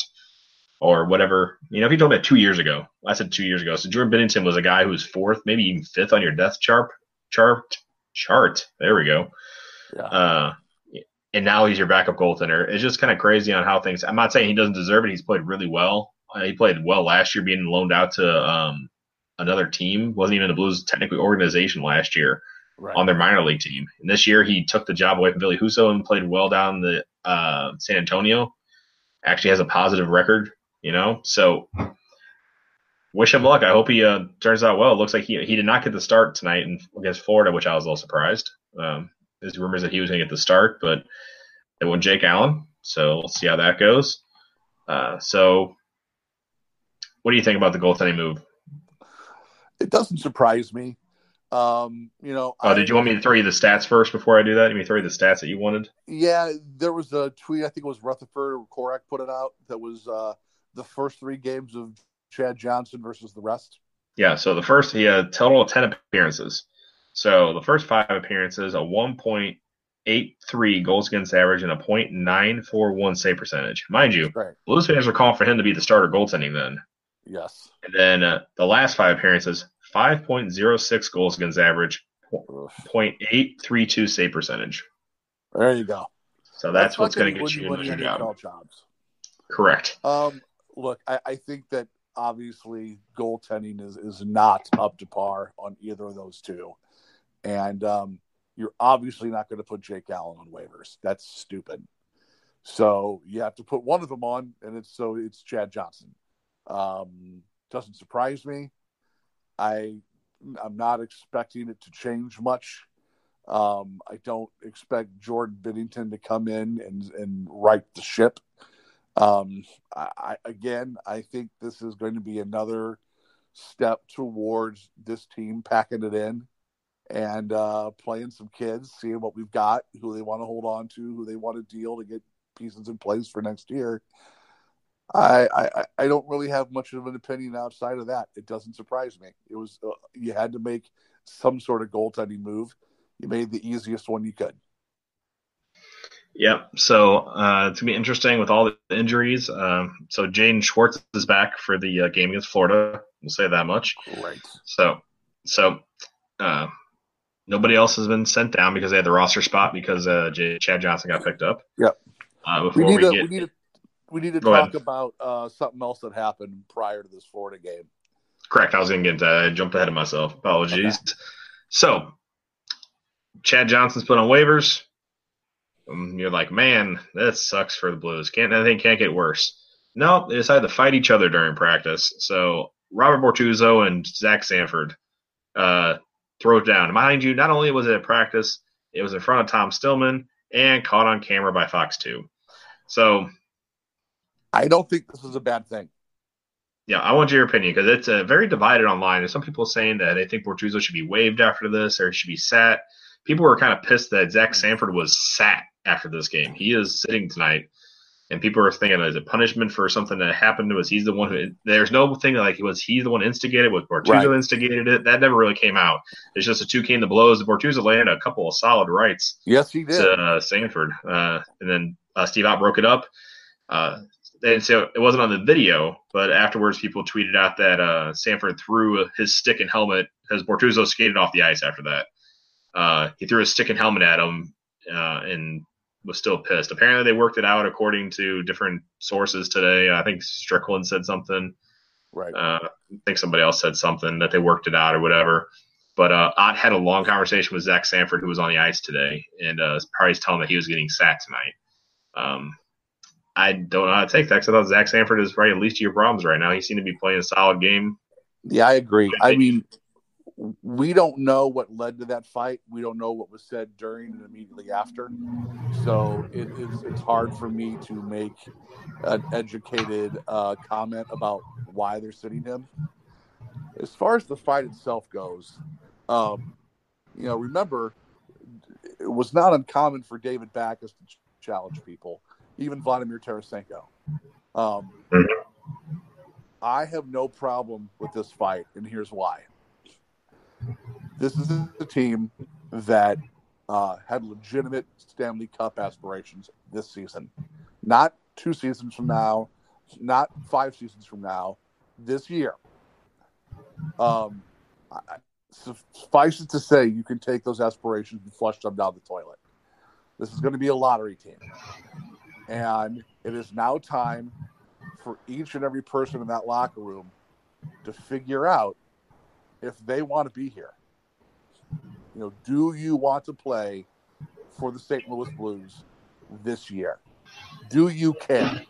or 0.81 1.07
whatever, 1.07 1.59
you 1.71 1.81
know, 1.81 1.87
if 1.87 1.92
you 1.92 1.99
told 1.99 2.11
me 2.11 2.18
that 2.18 2.25
two 2.25 2.37
years 2.37 2.59
ago, 2.59 2.87
I 3.07 3.14
said 3.14 3.33
two 3.33 3.44
years 3.44 3.62
ago. 3.62 3.75
So 3.77 3.88
Jordan 3.88 4.12
Binnington 4.12 4.44
was 4.44 4.57
a 4.57 4.62
guy 4.62 4.85
who 4.85 4.90
was 4.90 5.05
fourth, 5.05 5.40
maybe 5.44 5.64
even 5.64 5.83
fifth 5.83 6.12
on 6.12 6.23
your 6.23 6.33
death 6.33 6.61
chart, 6.61 6.90
chart, 7.31 7.79
chart. 8.12 8.66
There 8.79 8.94
we 8.94 9.05
go. 9.05 9.31
Yeah. 9.96 10.03
Uh, 10.03 10.55
and 11.35 11.44
now 11.44 11.66
he's 11.66 11.79
your 11.79 11.87
backup 11.87 12.16
goaltender. 12.16 12.68
It's 12.68 12.83
just 12.83 13.01
kind 13.01 13.12
of 13.12 13.18
crazy 13.18 13.53
on 13.53 13.64
how 13.64 13.81
things. 13.81 14.03
I'm 14.03 14.16
not 14.16 14.33
saying 14.33 14.48
he 14.48 14.55
doesn't 14.55 14.74
deserve 14.74 15.05
it. 15.05 15.11
He's 15.11 15.22
played 15.22 15.42
really 15.42 15.68
well. 15.68 16.12
Uh, 16.35 16.42
he 16.44 16.53
played 16.53 16.85
well 16.85 17.05
last 17.05 17.35
year, 17.35 17.44
being 17.44 17.66
loaned 17.66 17.92
out 17.92 18.12
to 18.12 18.48
um, 18.48 18.88
another 19.38 19.66
team. 19.66 20.14
wasn't 20.14 20.37
even 20.37 20.48
the 20.48 20.55
Blues 20.55 20.85
technically 20.85 21.18
organization 21.18 21.83
last 21.83 22.16
year 22.16 22.42
Right. 22.81 22.94
on 22.94 23.07
their 23.07 23.16
minor 23.16 23.42
league 23.42 23.59
team. 23.59 23.87
And 24.01 24.09
this 24.09 24.24
year 24.29 24.44
he 24.44 24.64
took 24.64 24.87
the 24.87 24.94
job 24.94 25.18
away 25.18 25.33
from 25.33 25.40
Billy 25.40 25.59
Husso 25.59 25.90
and 25.90 26.05
played 26.05 26.22
well 26.29 26.48
down 26.48 26.81
the 26.81 27.05
uh, 27.24 27.72
San 27.81 27.96
Antonio. 27.96 28.55
Actually 29.24 29.51
has 29.51 29.59
a 29.59 29.64
positive 29.64 30.09
record, 30.09 30.51
you 30.81 30.92
know. 30.92 31.18
So 31.24 31.68
wish 33.12 33.35
him 33.35 33.42
luck. 33.42 33.64
I 33.64 33.70
hope 33.70 33.88
he 33.88 34.05
uh, 34.05 34.20
turns 34.40 34.62
out 34.62 34.79
well. 34.79 34.92
It 34.92 34.96
looks 34.96 35.12
like 35.12 35.24
he 35.24 35.44
he 35.44 35.57
did 35.57 35.64
not 35.64 35.83
get 35.83 35.92
the 35.92 36.01
start 36.01 36.37
tonight 36.37 36.62
in, 36.62 36.79
against 36.96 37.22
Florida, 37.22 37.51
which 37.53 37.66
I 37.66 37.74
was 37.74 37.85
a 37.85 37.88
little 37.88 37.96
surprised. 37.96 38.48
Um, 38.79 39.11
there's 39.40 39.59
rumors 39.59 39.83
that 39.83 39.92
he 39.92 40.01
was 40.01 40.11
going 40.11 40.18
to 40.18 40.24
get 40.24 40.31
the 40.31 40.37
start, 40.37 40.81
but 40.81 41.05
they 41.81 41.87
won 41.87 42.01
Jake 42.01 42.24
Allen, 42.24 42.66
so 42.83 43.16
we'll 43.18 43.29
see 43.29 43.46
how 43.46 43.57
that 43.57 43.79
goes. 43.79 44.22
Uh, 44.88 45.18
so, 45.18 45.77
what 47.22 47.33
do 47.33 47.37
you 47.37 47.42
think 47.42 47.57
about 47.57 47.72
the 47.72 47.79
goaltending 47.79 48.16
move? 48.16 48.38
It 49.81 49.90
doesn't 49.90 50.18
surprise 50.18 50.72
me. 50.72 50.96
Um, 51.51 52.11
you 52.22 52.35
know, 52.35 52.55
Oh, 52.61 52.74
did 52.74 52.88
you 52.88 52.94
want 52.94 53.07
me 53.07 53.14
to 53.14 53.20
throw 53.20 53.33
you 53.33 53.42
the 53.42 53.51
stats 53.51 53.87
first 53.87 54.12
before 54.12 54.38
I 54.38 54.42
do 54.42 54.55
that? 54.57 54.66
Let 54.66 54.77
me 54.77 54.85
throw 54.85 54.96
you 54.96 55.03
the 55.03 55.09
stats 55.09 55.40
that 55.40 55.48
you 55.48 55.59
wanted. 55.59 55.88
Yeah, 56.07 56.53
there 56.77 56.92
was 56.92 57.12
a 57.12 57.31
tweet. 57.31 57.64
I 57.64 57.68
think 57.68 57.87
it 57.87 57.88
was 57.88 58.03
Rutherford 58.03 58.55
or 58.55 58.66
Korac 58.66 59.01
put 59.09 59.20
it 59.20 59.31
out. 59.31 59.55
That 59.68 59.79
was 59.79 60.07
uh, 60.07 60.35
the 60.74 60.85
first 60.85 61.18
three 61.20 61.38
games 61.38 61.74
of 61.74 61.92
Chad 62.31 62.57
Johnson 62.57 63.01
versus 63.01 63.33
the 63.33 63.40
rest. 63.40 63.79
Yeah, 64.16 64.35
so 64.35 64.55
the 64.55 64.62
first 64.62 64.92
he 64.92 65.05
had 65.05 65.27
a 65.27 65.31
total 65.31 65.62
of 65.62 65.70
ten 65.70 65.85
appearances. 65.85 66.64
So 67.12 67.53
the 67.53 67.62
first 67.62 67.87
five 67.87 68.11
appearances, 68.11 68.75
a 68.75 68.83
one 68.83 69.16
point 69.16 69.59
eight 70.07 70.37
three 70.49 70.83
goals 70.83 71.09
against 71.09 71.35
average 71.35 71.62
and 71.62 71.73
a 71.73 71.77
point 71.77 72.12
nine 72.12 72.62
four 72.62 72.92
one 72.92 73.14
save 73.14 73.37
percentage. 73.37 73.87
Mind 73.90 74.14
you, 74.14 74.31
Right. 74.35 74.55
Blues 74.66 74.87
fans 74.87 75.07
were 75.07 75.12
calling 75.12 75.37
for 75.37 75.44
him 75.44 75.59
to 75.59 75.62
be 75.62 75.73
the 75.73 75.81
starter 75.81 76.09
goaltending 76.09 76.53
then. 76.53 76.81
Yes. 77.27 77.71
And 77.85 77.94
then 77.94 78.23
uh, 78.23 78.44
the 78.57 78.64
last 78.64 78.97
five 78.97 79.18
appearances, 79.18 79.66
five 79.92 80.25
point 80.25 80.53
zero 80.53 80.77
six 80.77 81.09
goals 81.09 81.37
against 81.37 81.59
average, 81.59 82.05
Ugh. 82.33 82.71
point 82.87 83.16
eight 83.31 83.61
three 83.62 83.87
two 83.87 84.07
save 84.07 84.33
percentage. 84.33 84.85
There 85.53 85.75
you 85.75 85.85
go. 85.85 86.07
So 86.53 86.73
that's, 86.73 86.99
what's 86.99 87.16
not 87.16 87.23
going 87.23 87.35
to 87.35 87.40
get 87.40 87.55
you 87.55 87.73
into 87.73 87.87
your 87.87 87.97
job. 87.97 88.38
Jobs. 88.38 88.83
Correct. 89.51 89.99
Um, 90.05 90.42
look, 90.77 91.01
I, 91.07 91.21
I 91.25 91.35
think 91.37 91.64
that 91.71 91.87
obviously 92.16 92.99
goaltending 93.16 93.81
is, 93.81 93.97
is 93.97 94.25
not 94.25 94.68
up 94.77 94.99
to 94.99 95.07
par 95.07 95.53
on 95.57 95.77
either 95.81 96.05
of 96.05 96.16
those 96.16 96.40
two. 96.40 96.75
And 97.44 97.83
um, 97.85 98.18
you're 98.57 98.74
obviously 98.81 99.31
not 99.31 99.48
going 99.48 99.59
to 99.59 99.64
put 99.64 99.81
Jake 99.81 100.11
Allen 100.11 100.38
on 100.40 100.48
waivers. 100.48 100.96
That's 101.03 101.24
stupid. 101.24 101.87
So 102.62 103.22
you 103.24 103.42
have 103.42 103.55
to 103.57 103.64
put 103.64 103.85
one 103.85 104.03
of 104.03 104.09
them 104.09 104.24
on, 104.24 104.53
and 104.62 104.77
it's 104.77 104.94
so 104.94 105.16
it's 105.16 105.42
Chad 105.42 105.70
Johnson. 105.70 106.14
Um, 106.66 107.42
doesn't 107.70 107.96
surprise 107.96 108.44
me. 108.44 108.70
I 109.59 109.96
I'm 110.62 110.77
not 110.77 111.01
expecting 111.01 111.68
it 111.68 111.81
to 111.83 111.90
change 111.90 112.40
much. 112.40 112.85
Um, 113.46 114.01
I 114.07 114.16
don't 114.24 114.51
expect 114.62 115.18
Jordan 115.18 115.57
Binnington 115.62 116.11
to 116.11 116.18
come 116.18 116.48
in 116.48 116.81
and 116.81 117.11
and 117.14 117.46
right 117.51 117.85
the 117.94 118.03
ship. 118.03 118.40
Um, 119.16 119.64
I, 119.96 120.09
I 120.18 120.37
again, 120.44 120.96
I 121.07 121.22
think 121.22 121.51
this 121.61 121.81
is 121.81 121.94
going 121.94 122.14
to 122.14 122.20
be 122.20 122.40
another 122.40 122.98
step 123.53 124.01
towards 124.14 124.90
this 125.03 125.27
team 125.35 125.62
packing 125.62 126.05
it 126.05 126.14
in 126.14 126.46
and 127.11 127.53
uh, 127.53 127.90
playing 128.03 128.31
some 128.31 128.49
kids, 128.57 128.92
seeing 129.01 129.21
what 129.21 129.37
we've 129.37 129.51
got, 129.51 129.85
who 130.01 130.14
they 130.14 130.23
want 130.23 130.40
to 130.40 130.47
hold 130.47 130.64
on 130.64 130.88
to, 130.88 131.16
who 131.16 131.25
they 131.25 131.37
want 131.37 131.57
to 131.57 131.77
deal 131.77 131.97
to 131.97 132.05
get 132.05 132.23
pieces 132.59 132.88
in 132.88 132.99
place 132.99 133.29
for 133.29 133.42
next 133.42 133.71
year. 133.71 134.03
I, 135.14 135.49
I 135.57 135.85
I 135.97 136.07
don't 136.07 136.29
really 136.29 136.49
have 136.49 136.71
much 136.71 136.92
of 136.92 137.07
an 137.07 137.14
opinion 137.14 137.57
outside 137.57 137.99
of 137.99 138.09
that. 138.09 138.29
It 138.37 138.44
doesn't 138.44 138.77
surprise 138.77 139.18
me. 139.18 139.29
It 139.49 139.57
was 139.57 139.79
uh, 139.83 139.90
you 140.14 140.35
had 140.35 140.53
to 140.53 140.59
make 140.59 140.90
some 141.25 141.61
sort 141.61 141.83
of 141.83 141.88
goaltending 141.88 142.40
move. 142.40 142.75
You 143.18 143.29
made 143.29 143.51
the 143.51 143.66
easiest 143.66 144.09
one 144.09 144.25
you 144.25 144.33
could. 144.33 144.55
Yep. 146.35 146.71
So 146.77 147.18
uh, 147.27 147.68
it's 147.71 147.81
gonna 147.81 147.92
be 147.92 147.97
interesting 147.97 148.38
with 148.38 148.51
all 148.51 148.66
the 148.66 148.97
injuries. 148.97 149.49
Um, 149.49 150.07
so 150.11 150.27
Jaden 150.27 150.62
Schwartz 150.62 151.03
is 151.14 151.27
back 151.27 151.59
for 151.59 151.79
the 151.79 152.03
uh, 152.03 152.09
game 152.09 152.31
against 152.31 152.49
Florida. 152.49 153.01
We'll 153.23 153.31
say 153.31 153.49
that 153.49 153.66
much. 153.66 153.97
Great. 154.21 154.40
So, 154.64 155.01
so 155.44 155.81
uh, 156.38 156.68
nobody 157.49 157.75
else 157.75 157.97
has 157.97 158.07
been 158.07 158.25
sent 158.25 158.53
down 158.53 158.75
because 158.75 158.91
they 158.93 158.97
had 158.99 159.05
the 159.07 159.11
roster 159.11 159.43
spot 159.43 159.73
because 159.73 160.07
uh, 160.07 160.31
J- 160.33 160.59
Chad 160.59 160.81
Johnson 160.81 161.11
got 161.11 161.25
picked 161.25 161.43
up. 161.43 161.63
Yep. 161.79 161.99
Uh, 162.47 162.71
We 162.77 162.85
need 162.85 162.97
we, 162.97 163.03
to 163.03 163.11
get, 163.11 163.23
we 163.23 163.29
need 163.29 163.41
to 163.41 163.51
we 164.11 164.21
need 164.21 164.35
to 164.35 164.41
Go 164.41 164.53
talk 164.53 164.69
ahead. 164.69 164.81
about 164.81 165.15
uh, 165.19 165.49
something 165.49 165.83
else 165.83 165.99
that 166.01 166.15
happened 166.15 166.63
prior 166.73 167.03
to 167.03 167.09
this 167.09 167.25
Florida 167.25 167.59
game. 167.59 167.83
correct, 168.49 168.75
I 168.75 168.79
was 168.79 168.89
gonna 168.91 169.03
get 169.03 169.15
into 169.15 169.25
that. 169.25 169.45
I 169.47 169.51
jumped 169.51 169.75
ahead 169.75 169.89
of 169.89 169.95
myself. 169.95 170.35
Apologies. 170.35 170.99
So, 171.71 172.13
Chad 173.43 173.69
Johnson's 173.69 174.05
put 174.05 174.17
on 174.19 174.29
waivers. 174.29 174.83
Um, 175.91 176.19
you're 176.19 176.31
like, 176.31 176.51
man, 176.51 176.99
that 177.15 177.37
sucks 177.37 177.77
for 177.77 177.91
the 177.91 177.97
Blues. 177.97 178.31
Can't 178.31 178.53
anything 178.53 178.79
can't 178.79 178.99
get 178.99 179.13
worse. 179.13 179.55
No, 179.95 180.27
they 180.29 180.37
decided 180.37 180.63
to 180.63 180.75
fight 180.75 180.95
each 180.95 181.11
other 181.11 181.29
during 181.29 181.55
practice. 181.57 182.13
So 182.19 182.73
Robert 182.93 183.21
Bortuzzo 183.23 183.87
and 183.87 184.07
Zach 184.07 184.45
Sanford 184.45 184.97
uh, 185.57 185.97
throw 186.40 186.59
it 186.59 186.66
down. 186.66 186.92
Mind 186.92 187.22
you, 187.22 187.35
not 187.35 187.51
only 187.51 187.70
was 187.70 187.87
it 187.87 187.94
at 187.94 188.03
practice, 188.03 188.61
it 188.92 189.03
was 189.03 189.14
in 189.14 189.20
front 189.20 189.42
of 189.42 189.46
Tom 189.48 189.70
Stillman 189.70 190.29
and 190.53 190.85
caught 190.85 191.07
on 191.07 191.20
camera 191.20 191.53
by 191.53 191.66
Fox 191.66 191.98
2. 191.98 192.29
So, 192.88 193.29
I 194.53 194.68
don't 194.68 194.88
think 194.88 195.12
this 195.12 195.24
is 195.24 195.37
a 195.37 195.40
bad 195.40 195.66
thing. 195.68 195.90
yeah, 196.87 197.01
I 197.01 197.12
want 197.12 197.31
your 197.31 197.44
opinion 197.44 197.74
because 197.74 197.88
it's 197.88 198.09
uh, 198.09 198.24
very 198.24 198.48
divided 198.48 198.87
online. 198.87 199.20
There's 199.20 199.33
some 199.33 199.42
people 199.42 199.66
saying 199.66 199.98
that 199.98 200.14
they 200.14 200.27
think 200.27 200.44
Bortuzzo 200.44 200.81
should 200.81 200.94
be 200.94 201.07
waived 201.07 201.40
after 201.40 201.68
this 201.68 202.01
or 202.01 202.12
should 202.12 202.29
be 202.29 202.37
sat. 202.37 202.81
People 203.24 203.44
were 203.44 203.59
kind 203.59 203.74
of 203.74 203.83
pissed 203.83 204.11
that 204.11 204.33
Zach 204.33 204.55
Sanford 204.55 204.94
was 204.94 205.18
sat 205.37 205.64
after 205.85 206.09
this 206.09 206.29
game. 206.29 206.55
He 206.55 206.72
is 206.72 207.03
sitting 207.03 207.29
tonight, 207.29 207.68
and 208.31 208.41
people 208.43 208.64
are 208.64 208.71
thinking 208.71 209.01
as 209.01 209.17
a 209.17 209.21
punishment 209.23 209.73
for 209.73 209.88
something 209.88 210.19
that 210.19 210.35
happened 210.35 210.71
to 210.71 210.79
us. 210.79 210.88
He's 210.88 211.05
the 211.05 211.12
one 211.12 211.31
who. 211.31 211.47
There's 211.64 211.91
no 211.91 212.14
thing 212.14 212.35
like 212.35 212.59
was. 212.59 212.83
he 212.83 213.01
the 213.01 213.11
one 213.11 213.23
instigated. 213.23 213.73
Was 213.73 213.85
Bortuzzo 213.85 214.09
Right. 214.29 214.37
instigated 214.37 214.87
it? 214.88 215.05
That 215.05 215.21
never 215.21 215.35
really 215.37 215.55
came 215.55 215.77
out. 215.77 216.01
It's 216.35 216.45
just 216.47 216.61
the 216.61 216.67
two 216.67 216.83
came 216.83 217.01
to 217.01 217.07
blows. 217.07 217.43
Bortuzzo 217.43 217.83
landed 217.83 218.09
a 218.09 218.21
couple 218.21 218.47
of 218.47 218.55
solid 218.55 218.88
rights 218.88 219.38
Yes, 219.47 219.73
he 219.73 219.85
did. 219.85 219.97
to 219.99 220.11
uh, 220.12 220.41
Sanford, 220.41 220.91
uh, 221.09 221.41
and 221.61 221.71
then 221.71 221.97
uh, 222.17 222.27
Steve 222.27 222.45
Ott 222.45 222.59
broke 222.59 222.79
it 222.79 222.85
up. 222.85 223.07
Uh, 223.69 223.99
and 224.43 224.62
so 224.62 224.88
it 224.95 225.01
wasn't 225.01 225.23
on 225.23 225.31
the 225.31 225.45
video, 225.45 225.97
but 226.12 226.31
afterwards 226.33 226.79
people 226.79 227.05
tweeted 227.05 227.35
out 227.37 227.57
that 227.57 227.81
uh, 227.81 228.14
Sanford 228.14 228.59
threw 228.61 229.09
his 229.17 229.37
stick 229.37 229.61
and 229.61 229.69
helmet 229.71 230.07
as 230.31 230.43
Bortuzzo 230.43 230.87
skated 230.87 231.17
off 231.17 231.33
the 231.33 231.43
ice 231.43 231.62
after 231.62 231.83
that. 231.83 232.07
Uh, 232.75 233.11
he 233.19 233.27
threw 233.27 233.41
his 233.41 233.51
stick 233.51 233.69
and 233.71 233.79
helmet 233.79 234.03
at 234.03 234.21
him 234.21 234.55
uh, 234.93 235.21
and 235.25 235.62
was 236.05 236.19
still 236.19 236.39
pissed. 236.39 236.71
Apparently, 236.71 237.05
they 237.05 237.17
worked 237.17 237.39
it 237.39 237.45
out 237.45 237.67
according 237.67 238.11
to 238.13 238.43
different 238.45 238.83
sources 238.99 239.49
today. 239.49 239.93
I 239.93 240.03
think 240.03 240.23
Strickland 240.23 240.87
said 240.87 241.05
something. 241.05 241.55
right. 242.13 242.35
Uh, 242.35 242.61
I 242.63 242.97
think 243.07 243.19
somebody 243.19 243.43
else 243.43 243.61
said 243.61 243.77
something 243.77 244.19
that 244.21 244.31
they 244.31 244.39
worked 244.39 244.67
it 244.67 244.75
out 244.75 244.95
or 244.95 245.01
whatever. 245.01 245.49
But 245.97 246.13
uh, 246.13 246.31
Ott 246.37 246.57
had 246.57 246.73
a 246.73 246.79
long 246.79 247.05
conversation 247.05 247.55
with 247.55 247.65
Zach 247.65 247.85
Sanford, 247.85 248.21
who 248.21 248.29
was 248.29 248.39
on 248.39 248.51
the 248.51 248.59
ice 248.59 248.81
today, 248.81 249.25
and 249.45 249.61
uh, 249.61 249.81
Party's 249.99 250.21
telling 250.21 250.39
him 250.39 250.43
that 250.43 250.49
he 250.49 250.57
was 250.57 250.69
getting 250.69 250.89
sacked 250.89 251.25
tonight. 251.27 251.55
Um, 252.17 252.57
I 253.35 253.53
don't 253.53 253.87
know 253.87 253.95
how 253.95 254.05
to 254.05 254.11
take 254.11 254.29
that 254.29 254.37
because 254.37 254.49
I 254.49 254.53
thought 254.53 254.69
Zach 254.69 254.89
Sanford 254.89 255.21
is 255.21 255.37
right 255.37 255.51
at 255.51 255.59
least 255.59 255.77
to 255.77 255.83
your 255.83 255.93
problems 255.93 256.25
right 256.25 256.39
now. 256.39 256.53
He 256.53 256.61
seemed 256.61 256.79
to 256.79 256.85
be 256.85 256.97
playing 257.01 257.19
a 257.19 257.23
solid 257.23 257.61
game. 257.61 257.97
Yeah, 258.45 258.69
I 258.69 258.75
agree. 258.75 259.11
I 259.21 259.37
mean, 259.37 259.65
we 260.62 260.92
don't 260.92 261.18
know 261.18 261.48
what 261.48 261.74
led 261.74 261.98
to 261.98 262.05
that 262.07 262.27
fight. 262.27 262.61
We 262.70 262.81
don't 262.81 262.96
know 262.96 263.12
what 263.12 263.31
was 263.31 263.42
said 263.42 263.70
during 263.77 264.12
and 264.12 264.24
immediately 264.24 264.70
after. 264.70 265.11
So 265.85 266.27
it 266.33 266.48
is 266.59 266.83
it's 266.83 267.01
hard 267.01 267.35
for 267.35 267.48
me 267.48 267.77
to 267.83 267.94
make 267.94 268.37
an 269.05 269.24
educated 269.33 270.16
uh, 270.29 270.55
comment 270.57 271.07
about 271.11 271.42
why 271.66 271.98
they're 271.98 272.12
sitting 272.12 272.42
him. 272.42 272.68
As 273.81 273.94
far 273.94 274.16
as 274.16 274.24
the 274.24 274.37
fight 274.37 274.64
itself 274.64 275.09
goes, 275.11 275.59
um, 276.09 276.55
you 277.16 277.24
know, 277.24 277.37
remember 277.37 277.94
it 279.01 279.11
was 279.11 279.35
not 279.35 279.53
uncommon 279.53 280.03
for 280.03 280.18
David 280.18 280.53
Backes 280.53 280.92
to 280.92 281.16
challenge 281.40 281.85
people, 281.85 282.20
even 282.59 282.81
Vladimir 282.81 283.18
Tarasenko. 283.18 283.85
Um, 284.55 284.90
mm-hmm. 285.12 285.98
I 286.62 286.85
have 286.85 287.09
no 287.09 287.29
problem 287.29 287.88
with 287.98 288.12
this 288.12 288.33
fight, 288.33 288.66
and 288.74 288.87
here's 288.87 289.12
why. 289.12 289.42
This 291.18 291.37
is 291.37 291.50
a 291.81 291.85
team 291.85 292.31
that 292.70 293.18
uh, 293.68 293.96
had 294.07 294.22
legitimate 294.22 294.87
Stanley 294.96 295.48
Cup 295.48 295.78
aspirations 295.78 296.48
this 296.72 296.88
season, 296.88 297.28
not 297.83 298.14
two 298.37 298.52
seasons 298.52 298.94
from 298.94 299.09
now, 299.09 299.48
not 300.00 300.31
five 300.48 300.76
seasons 300.76 301.04
from 301.04 301.20
now, 301.20 301.59
this 301.98 302.31
year. 302.31 302.54
Um, 303.98 304.42
I, 304.92 305.16
suffice 305.50 306.40
it 306.40 306.50
to 306.50 306.61
say, 306.61 306.87
you 306.87 307.02
can 307.02 307.18
take 307.18 307.42
those 307.42 307.61
aspirations 307.61 308.20
and 308.22 308.33
flush 308.33 308.61
them 308.61 308.76
down 308.76 308.94
the 308.94 309.00
toilet. 309.00 309.38
This 310.20 310.33
is 310.33 310.38
going 310.38 310.52
to 310.52 310.59
be 310.59 310.68
a 310.68 310.74
lottery 310.74 311.16
team. 311.16 311.38
And 312.48 313.02
it 313.24 313.35
is 313.35 313.52
now 313.52 313.78
time 313.78 314.31
for 315.02 315.18
each 315.26 315.57
and 315.57 315.64
every 315.64 315.83
person 315.83 316.20
in 316.20 316.28
that 316.28 316.46
locker 316.46 316.81
room 316.81 317.11
to 317.85 317.92
figure 317.92 318.46
out 318.46 318.76
if 319.62 319.76
they 319.85 320.02
want 320.02 320.33
to 320.33 320.38
be 320.38 320.48
here. 320.48 320.70
You 322.14 322.20
know, 322.20 322.33
do 322.44 322.74
you 322.74 322.96
want 322.96 323.24
to 323.26 323.33
play 323.33 323.87
for 324.50 324.72
the 324.72 324.78
St. 324.78 325.09
Louis 325.09 325.28
Blues 325.37 325.85
this 326.42 326.70
year? 326.70 326.98
Do 327.70 327.88
you 327.88 328.14
care? 328.14 328.62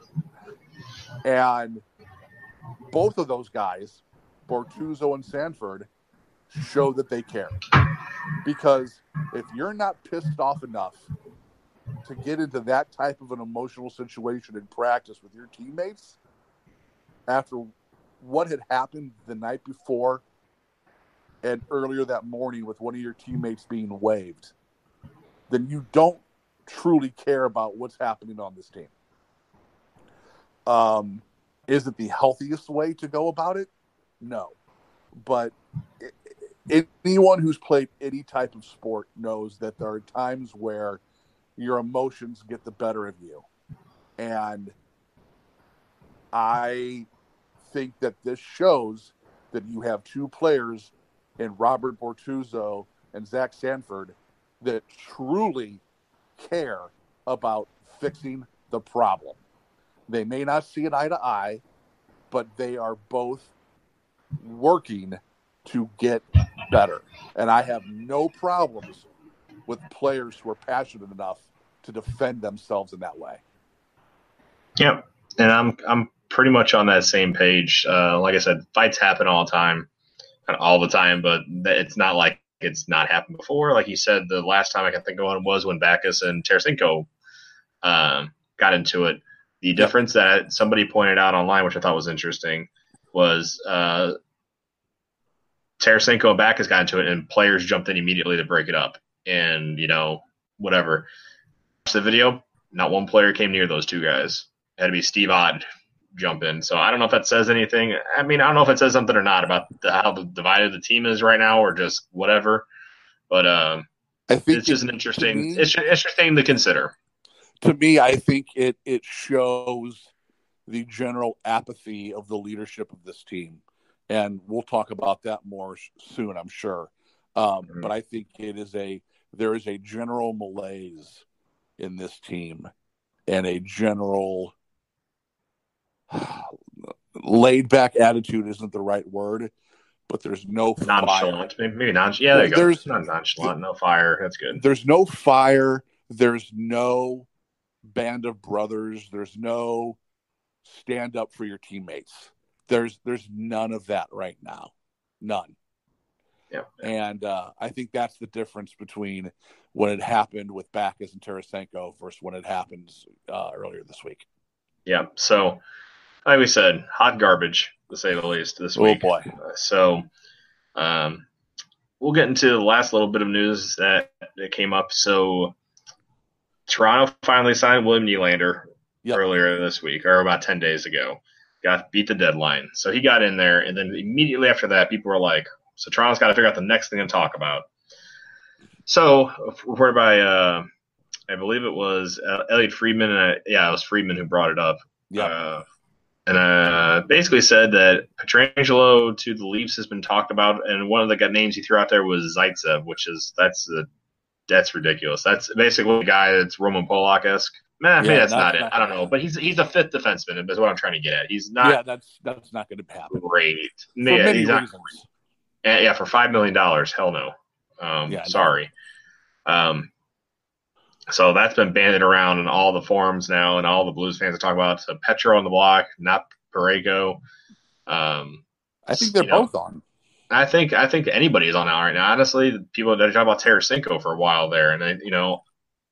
And 1.24 1.80
both 2.90 3.18
of 3.18 3.28
those 3.28 3.48
guys, 3.48 4.02
Bortuzzo 4.48 5.14
and 5.14 5.24
Sanford, 5.24 5.88
show 6.48 6.92
that 6.92 7.08
they 7.08 7.22
care. 7.22 7.50
Because 8.44 9.00
if 9.34 9.46
you're 9.54 9.74
not 9.74 10.02
pissed 10.04 10.38
off 10.38 10.62
enough 10.62 10.96
to 12.06 12.14
get 12.14 12.40
into 12.40 12.61
that 12.61 12.90
type 12.92 13.20
of 13.20 13.32
an 13.32 13.40
emotional 13.40 13.90
situation 13.90 14.56
in 14.56 14.66
practice 14.66 15.22
with 15.22 15.34
your 15.34 15.46
teammates 15.46 16.18
after 17.26 17.64
what 18.20 18.48
had 18.48 18.61
happened 18.70 19.12
the 19.26 19.34
night 19.34 19.62
before 19.64 20.22
and 21.42 21.62
earlier 21.70 22.05
that 22.05 22.24
morning 22.24 22.66
with 22.66 22.81
one 22.81 22.94
of 22.94 23.01
your 23.01 23.12
teammates 23.12 23.64
being 23.64 24.01
waived, 24.01 24.53
then 25.51 25.66
you 25.68 25.87
don't 25.92 26.18
truly 26.66 27.11
care 27.11 27.44
about 27.44 27.77
what's 27.77 27.96
happening 27.98 28.38
on 28.40 28.55
this 28.55 28.68
team. 28.68 28.88
Um, 30.66 31.22
is 31.66 31.87
it 31.87 31.96
the 31.96 32.09
healthiest 32.09 32.68
way 32.68 32.92
to 32.94 33.09
go 33.09 33.29
about 33.29 33.57
it? 33.57 33.68
No. 34.20 34.48
But 35.24 35.53
anyone 37.05 37.40
who's 37.40 37.59
played 37.59 37.88
any 38.01 38.22
type 38.22 38.55
of 38.55 38.64
sport 38.64 39.09
knows 39.16 39.59
that 39.59 39.79
there 39.79 39.88
are 39.88 40.01
times 40.01 40.53
where 40.53 41.01
your 41.57 41.79
emotions 41.79 42.42
get 42.46 42.64
the 42.64 42.70
better 42.70 43.07
of 43.07 43.14
you. 43.20 43.42
And 44.18 44.70
I 46.33 47.07
think 47.72 47.94
that 48.01 48.14
this 48.24 48.38
shows 48.38 49.12
that 49.53 49.64
you 49.66 49.81
have 49.81 50.05
two 50.05 50.29
players 50.29 50.92
in 51.38 51.55
Robert 51.57 51.98
Bortuzzo 52.01 52.87
and 53.14 53.27
Zach 53.27 53.53
Sanford 53.53 54.14
that 54.62 54.83
truly 54.88 55.81
care 56.37 56.83
about 57.27 57.68
fixing 58.01 58.46
the 58.70 58.81
problem. 58.81 59.37
They 60.09 60.24
may 60.24 60.44
not 60.44 60.64
see 60.64 60.85
it 60.85 60.94
eye 60.94 61.09
to 61.09 61.22
eye, 61.22 61.61
but 62.31 62.46
they 62.57 62.77
are 62.77 62.96
both 63.09 63.48
working 64.44 65.14
to 65.66 65.88
get 65.98 66.22
better. 66.70 67.03
And 67.37 67.51
I 67.51 67.62
have 67.62 67.87
no 67.87 68.29
problems 68.29 69.07
with 69.66 69.79
players 69.90 70.37
who 70.37 70.51
are 70.51 70.55
passionate 70.55 71.11
enough 71.12 71.40
to 71.83 71.92
defend 71.92 72.40
themselves 72.40 72.92
in 72.92 73.01
that 73.01 73.18
way. 73.18 73.37
Yep. 74.79 75.07
And 75.38 75.53
I'm 75.53 75.77
I'm 75.87 76.11
pretty 76.29 76.51
much 76.51 76.74
on 76.74 76.87
that 76.87 77.05
same 77.05 77.33
page. 77.33 77.87
Uh, 77.88 78.20
like 78.20 78.35
I 78.35 78.38
said, 78.38 78.66
fights 78.74 78.98
happen 78.98 79.27
all 79.27 79.44
the 79.44 79.51
time, 79.51 79.88
all 80.56 80.80
the 80.80 80.88
time, 80.88 81.22
but 81.22 81.42
it's 81.48 81.96
not 81.96 82.16
like 82.16 82.40
it's 82.61 82.88
not 82.88 83.11
happened 83.11 83.37
before. 83.37 83.72
Like 83.72 83.88
you 83.88 83.96
said, 83.96 84.24
the 84.28 84.42
last 84.42 84.72
time 84.72 84.84
I 84.84 84.90
can 84.90 85.02
think 85.02 85.18
of 85.20 85.26
one 85.26 85.44
was 85.44 85.64
when 85.64 85.78
Backes 85.78 86.22
and 86.22 86.42
Tarasenko 86.42 87.06
um, 87.82 88.32
got 88.58 88.74
into 88.74 89.04
it. 89.04 89.20
The 89.61 89.74
difference 89.74 90.12
that 90.12 90.52
somebody 90.52 90.87
pointed 90.87 91.18
out 91.18 91.34
online, 91.34 91.64
which 91.64 91.76
I 91.76 91.80
thought 91.80 91.94
was 91.94 92.08
interesting, 92.08 92.68
was 93.12 93.61
uh, 93.66 94.12
Tarasenko 95.82 96.30
and 96.30 96.38
Backes 96.38 96.66
got 96.66 96.82
into 96.82 97.00
it, 97.00 97.08
and 97.08 97.28
players 97.28 97.64
jumped 97.64 97.88
in 97.88 97.96
immediately 97.96 98.37
to 98.37 98.44
break 98.44 98.68
it 98.68 98.74
up, 98.74 98.98
and 99.26 99.78
you 99.78 99.88
know 99.88 100.22
whatever. 100.58 101.08
The 101.92 102.00
video, 102.00 102.44
not 102.72 102.90
one 102.90 103.06
player 103.06 103.32
came 103.32 103.52
near 103.52 103.66
those 103.66 103.87
two 103.87 104.02
guys. 104.02 104.46
It 104.76 104.82
had 104.82 104.87
to 104.88 104.92
be 104.92 105.02
Steve 105.02 105.30
Ott 105.30 105.64
jump 106.18 106.42
in. 106.42 106.61
So 106.61 106.76
I 106.76 106.90
don't 106.90 106.98
know 106.98 107.07
if 107.07 107.11
that 107.12 107.26
says 107.26 107.48
anything. 107.48 107.94
I 108.16 108.22
mean, 108.22 108.40
I 108.40 108.46
don't 108.46 108.54
know 108.54 108.62
if 108.62 108.68
it 108.68 108.78
says 108.78 108.92
something 108.92 109.16
or 109.16 109.22
not 109.22 109.44
about 109.44 109.66
the, 109.81 109.90
how 109.90 110.12
the 110.12 110.24
divided 110.24 110.72
the 110.72 110.81
team 110.81 111.07
is 111.07 111.22
right 111.22 111.38
now, 111.38 111.61
or 111.62 111.72
just 111.72 112.09
whatever. 112.12 112.66
But 113.31 113.46
um, 113.46 113.87
I 114.28 114.37
think 114.37 114.59
it's 114.59 114.66
just 114.66 114.83
an 114.83 114.90
interesting. 114.90 115.52
Me, 115.52 115.59
it's 115.59 115.76
interesting 115.76 116.37
to 116.37 116.42
consider. 116.42 116.94
To 117.62 117.74
me, 117.74 117.98
I 117.98 118.16
think 118.16 118.48
it 118.54 118.76
it 118.85 119.04
shows 119.04 120.09
the 120.66 120.85
general 120.85 121.38
apathy 121.44 122.12
of 122.12 122.28
the 122.28 122.37
leadership 122.37 122.92
of 122.92 123.02
this 123.04 123.24
team, 123.24 123.62
and 124.09 124.40
we'll 124.46 124.62
talk 124.62 124.90
about 124.90 125.22
that 125.22 125.40
more 125.44 125.76
soon, 125.98 126.37
I'm 126.37 126.48
sure. 126.48 126.90
Um, 127.35 127.44
mm-hmm. 127.44 127.81
But 127.81 127.90
I 127.90 128.00
think 128.00 128.28
it 128.38 128.59
is 128.59 128.74
a 128.74 129.02
there 129.35 129.54
is 129.54 129.66
a 129.66 129.78
general 129.78 130.33
malaise 130.33 131.24
in 131.78 131.96
this 131.96 132.18
team, 132.20 132.68
and 133.26 133.46
a 133.46 133.61
general 133.61 134.54
laid 137.23 137.68
back 137.68 137.97
attitude 137.97 138.47
isn't 138.47 138.73
the 138.73 138.81
right 138.81 139.07
word, 139.07 139.51
but 140.09 140.23
there's 140.23 140.47
no 140.47 140.75
nonchalant. 140.87 141.55
Fire. 141.55 141.68
Maybe 141.68 141.92
nonchalant. 141.92 142.21
Yeah, 142.21 142.37
there 142.37 142.66
there's 142.66 142.87
not 142.87 143.07
nonchalant. 143.07 143.61
No 143.61 143.75
fire. 143.75 144.18
That's 144.21 144.37
good. 144.37 144.62
There's 144.62 144.87
no 144.87 145.05
fire. 145.05 145.83
There's 146.11 146.51
no 146.55 147.27
band 147.85 148.25
of 148.25 148.40
brothers. 148.40 149.09
There's 149.11 149.37
no 149.37 149.99
stand 150.81 151.16
up 151.16 151.33
for 151.33 151.44
your 151.44 151.59
teammates. 151.59 152.31
There's 152.68 152.99
there's 153.05 153.29
none 153.33 153.73
of 153.73 153.87
that 153.87 154.09
right 154.12 154.37
now. 154.42 154.73
None. 155.21 155.57
Yeah. 156.51 156.62
And 156.83 157.25
uh, 157.25 157.51
I 157.59 157.68
think 157.68 157.90
that's 157.92 158.16
the 158.16 158.27
difference 158.27 158.75
between 158.79 159.31
when 159.73 159.90
it 159.90 160.03
happened 160.03 160.51
with 160.51 160.73
Backes 160.73 161.12
and 161.12 161.21
Tarasenko 161.21 161.99
versus 161.99 162.23
when 162.23 162.35
it 162.35 162.47
happens 162.47 163.07
uh, 163.31 163.51
earlier 163.55 163.83
this 163.85 164.03
week. 164.03 164.27
Yeah. 164.87 165.07
So 165.14 165.61
like 166.29 166.38
we 166.38 166.47
said, 166.47 166.85
hot 166.93 167.19
garbage 167.19 167.73
to 167.91 167.97
say 167.97 168.14
the 168.14 168.27
least 168.27 168.59
this 168.59 168.77
oh, 168.77 168.83
week. 168.83 169.01
boy! 169.01 169.25
So, 169.55 170.03
um, 170.75 171.27
we'll 172.01 172.12
get 172.12 172.29
into 172.29 172.51
the 172.51 172.61
last 172.61 172.93
little 172.93 173.09
bit 173.09 173.23
of 173.23 173.29
news 173.29 173.77
that, 173.77 174.11
that 174.37 174.53
came 174.53 174.74
up. 174.74 174.93
So, 174.93 175.55
Toronto 176.66 177.14
finally 177.22 177.55
signed 177.55 177.87
William 177.87 178.07
Nylander 178.07 178.64
yep. 179.05 179.16
earlier 179.16 179.59
this 179.59 179.83
week, 179.83 180.05
or 180.05 180.20
about 180.20 180.43
ten 180.43 180.61
days 180.61 180.85
ago. 180.85 181.20
Got 181.64 181.91
beat 181.91 182.07
the 182.07 182.14
deadline, 182.14 182.68
so 182.74 182.93
he 182.93 183.01
got 183.01 183.22
in 183.22 183.39
there, 183.39 183.61
and 183.61 183.76
then 183.76 183.95
immediately 183.97 184.49
after 184.49 184.68
that, 184.68 184.91
people 184.91 185.11
were 185.11 185.18
like, 185.18 185.49
"So 185.76 185.91
Toronto's 185.91 186.18
got 186.18 186.29
to 186.29 186.35
figure 186.35 186.47
out 186.47 186.55
the 186.55 186.61
next 186.61 186.91
thing 186.91 186.99
to 186.99 187.07
talk 187.07 187.37
about." 187.37 187.62
So, 188.85 189.31
reported 189.66 189.95
by, 189.95 190.20
uh, 190.20 190.64
I 191.29 191.37
believe 191.37 191.64
it 191.64 191.74
was 191.74 192.20
uh, 192.20 192.45
Elliotte 192.51 192.72
Friedman, 192.72 193.11
and 193.11 193.18
I, 193.18 193.37
yeah, 193.47 193.66
it 193.66 193.72
was 193.72 193.83
Friedman 193.83 194.18
who 194.18 194.24
brought 194.24 194.51
it 194.51 194.59
up. 194.59 194.79
Yeah. 195.11 195.24
Uh, 195.24 195.64
and 196.29 196.37
uh, 196.37 197.03
basically 197.09 197.41
said 197.41 197.72
that 197.72 198.07
Pietrangelo 198.20 199.16
to 199.16 199.35
the 199.35 199.47
Leafs 199.47 199.76
has 199.76 199.87
been 199.87 200.03
talked 200.03 200.31
about, 200.31 200.68
and 200.68 200.89
one 200.89 201.01
of 201.01 201.09
the 201.09 201.29
names 201.29 201.57
he 201.57 201.62
threw 201.62 201.79
out 201.79 201.89
there 201.89 202.05
was 202.05 202.37
Zaitsev, 202.39 202.85
which 202.85 203.09
is 203.09 203.33
that's 203.39 203.68
a, 203.70 203.87
that's 204.49 204.74
ridiculous. 204.74 205.22
That's 205.22 205.53
basically 205.55 206.01
a 206.01 206.05
guy 206.05 206.33
that's 206.33 206.61
Roman 206.61 206.87
Polak 206.87 207.24
esque. 207.24 207.53
Man, 207.81 208.05
yeah, 208.05 208.16
that's 208.16 208.33
not, 208.33 208.55
not 208.55 208.55
it. 208.57 208.62
I 208.72 208.79
don't 208.79 208.91
know, 208.91 209.07
but 209.07 209.22
he's 209.22 209.37
he's 209.37 209.59
a 209.59 209.64
fifth 209.64 209.91
defenseman. 209.91 210.47
That's 210.47 210.59
what 210.59 210.68
I'm 210.68 210.76
trying 210.76 210.95
to 210.95 211.01
get 211.01 211.14
at. 211.14 211.26
He's 211.29 211.51
not. 211.51 211.70
Yeah, 211.70 211.83
that's 211.83 212.18
that's 212.22 212.53
not 212.53 212.68
going 212.68 212.85
to 212.85 212.93
happen. 212.93 213.20
Great. 213.20 213.59
For 213.95 214.11
yeah, 214.11 214.31
reasons. 214.31 214.70
And, 215.64 215.85
yeah, 215.85 215.93
for 215.93 216.05
five 216.05 216.31
million 216.31 216.55
dollars, 216.55 216.93
hell 216.93 217.12
no. 217.12 217.31
Um, 217.81 218.11
yeah, 218.11 218.24
sorry. 218.24 218.70
No. 219.47 219.55
Um, 219.55 219.93
so 221.11 221.32
that's 221.32 221.54
been 221.54 221.72
banded 221.72 222.02
around 222.02 222.38
in 222.38 222.48
all 222.48 222.72
the 222.72 222.82
forums 222.82 223.28
now, 223.28 223.59
and 223.59 223.66
all 223.66 223.84
the 223.84 223.92
Blues 223.92 224.18
fans 224.18 224.34
are 224.34 224.38
talking 224.38 224.56
about 224.56 224.80
so 224.80 224.98
Petro 225.02 225.36
on 225.38 225.44
the 225.44 225.50
block, 225.50 225.86
not 225.98 226.26
Parayko. 226.54 227.20
Um, 227.86 228.44
I 228.86 228.94
think 228.94 229.12
they're 229.12 229.24
both 229.24 229.54
know, 229.54 229.61
on. 229.61 229.82
I 230.30 230.44
think 230.44 230.72
I 230.72 230.88
think 230.88 231.09
anybody 231.09 231.48
is 231.48 231.54
on 231.54 231.66
now 231.66 231.80
right 231.82 231.94
now. 231.94 232.12
Honestly, 232.12 232.59
people 232.72 232.96
that 232.96 233.06
talking 233.06 233.22
about 233.22 233.40
Tarasenko 233.40 234.02
for 234.02 234.12
a 234.12 234.18
while 234.18 234.50
there, 234.50 234.72
and 234.72 234.84
I, 234.84 234.96
you 235.02 235.11
know, 235.11 235.42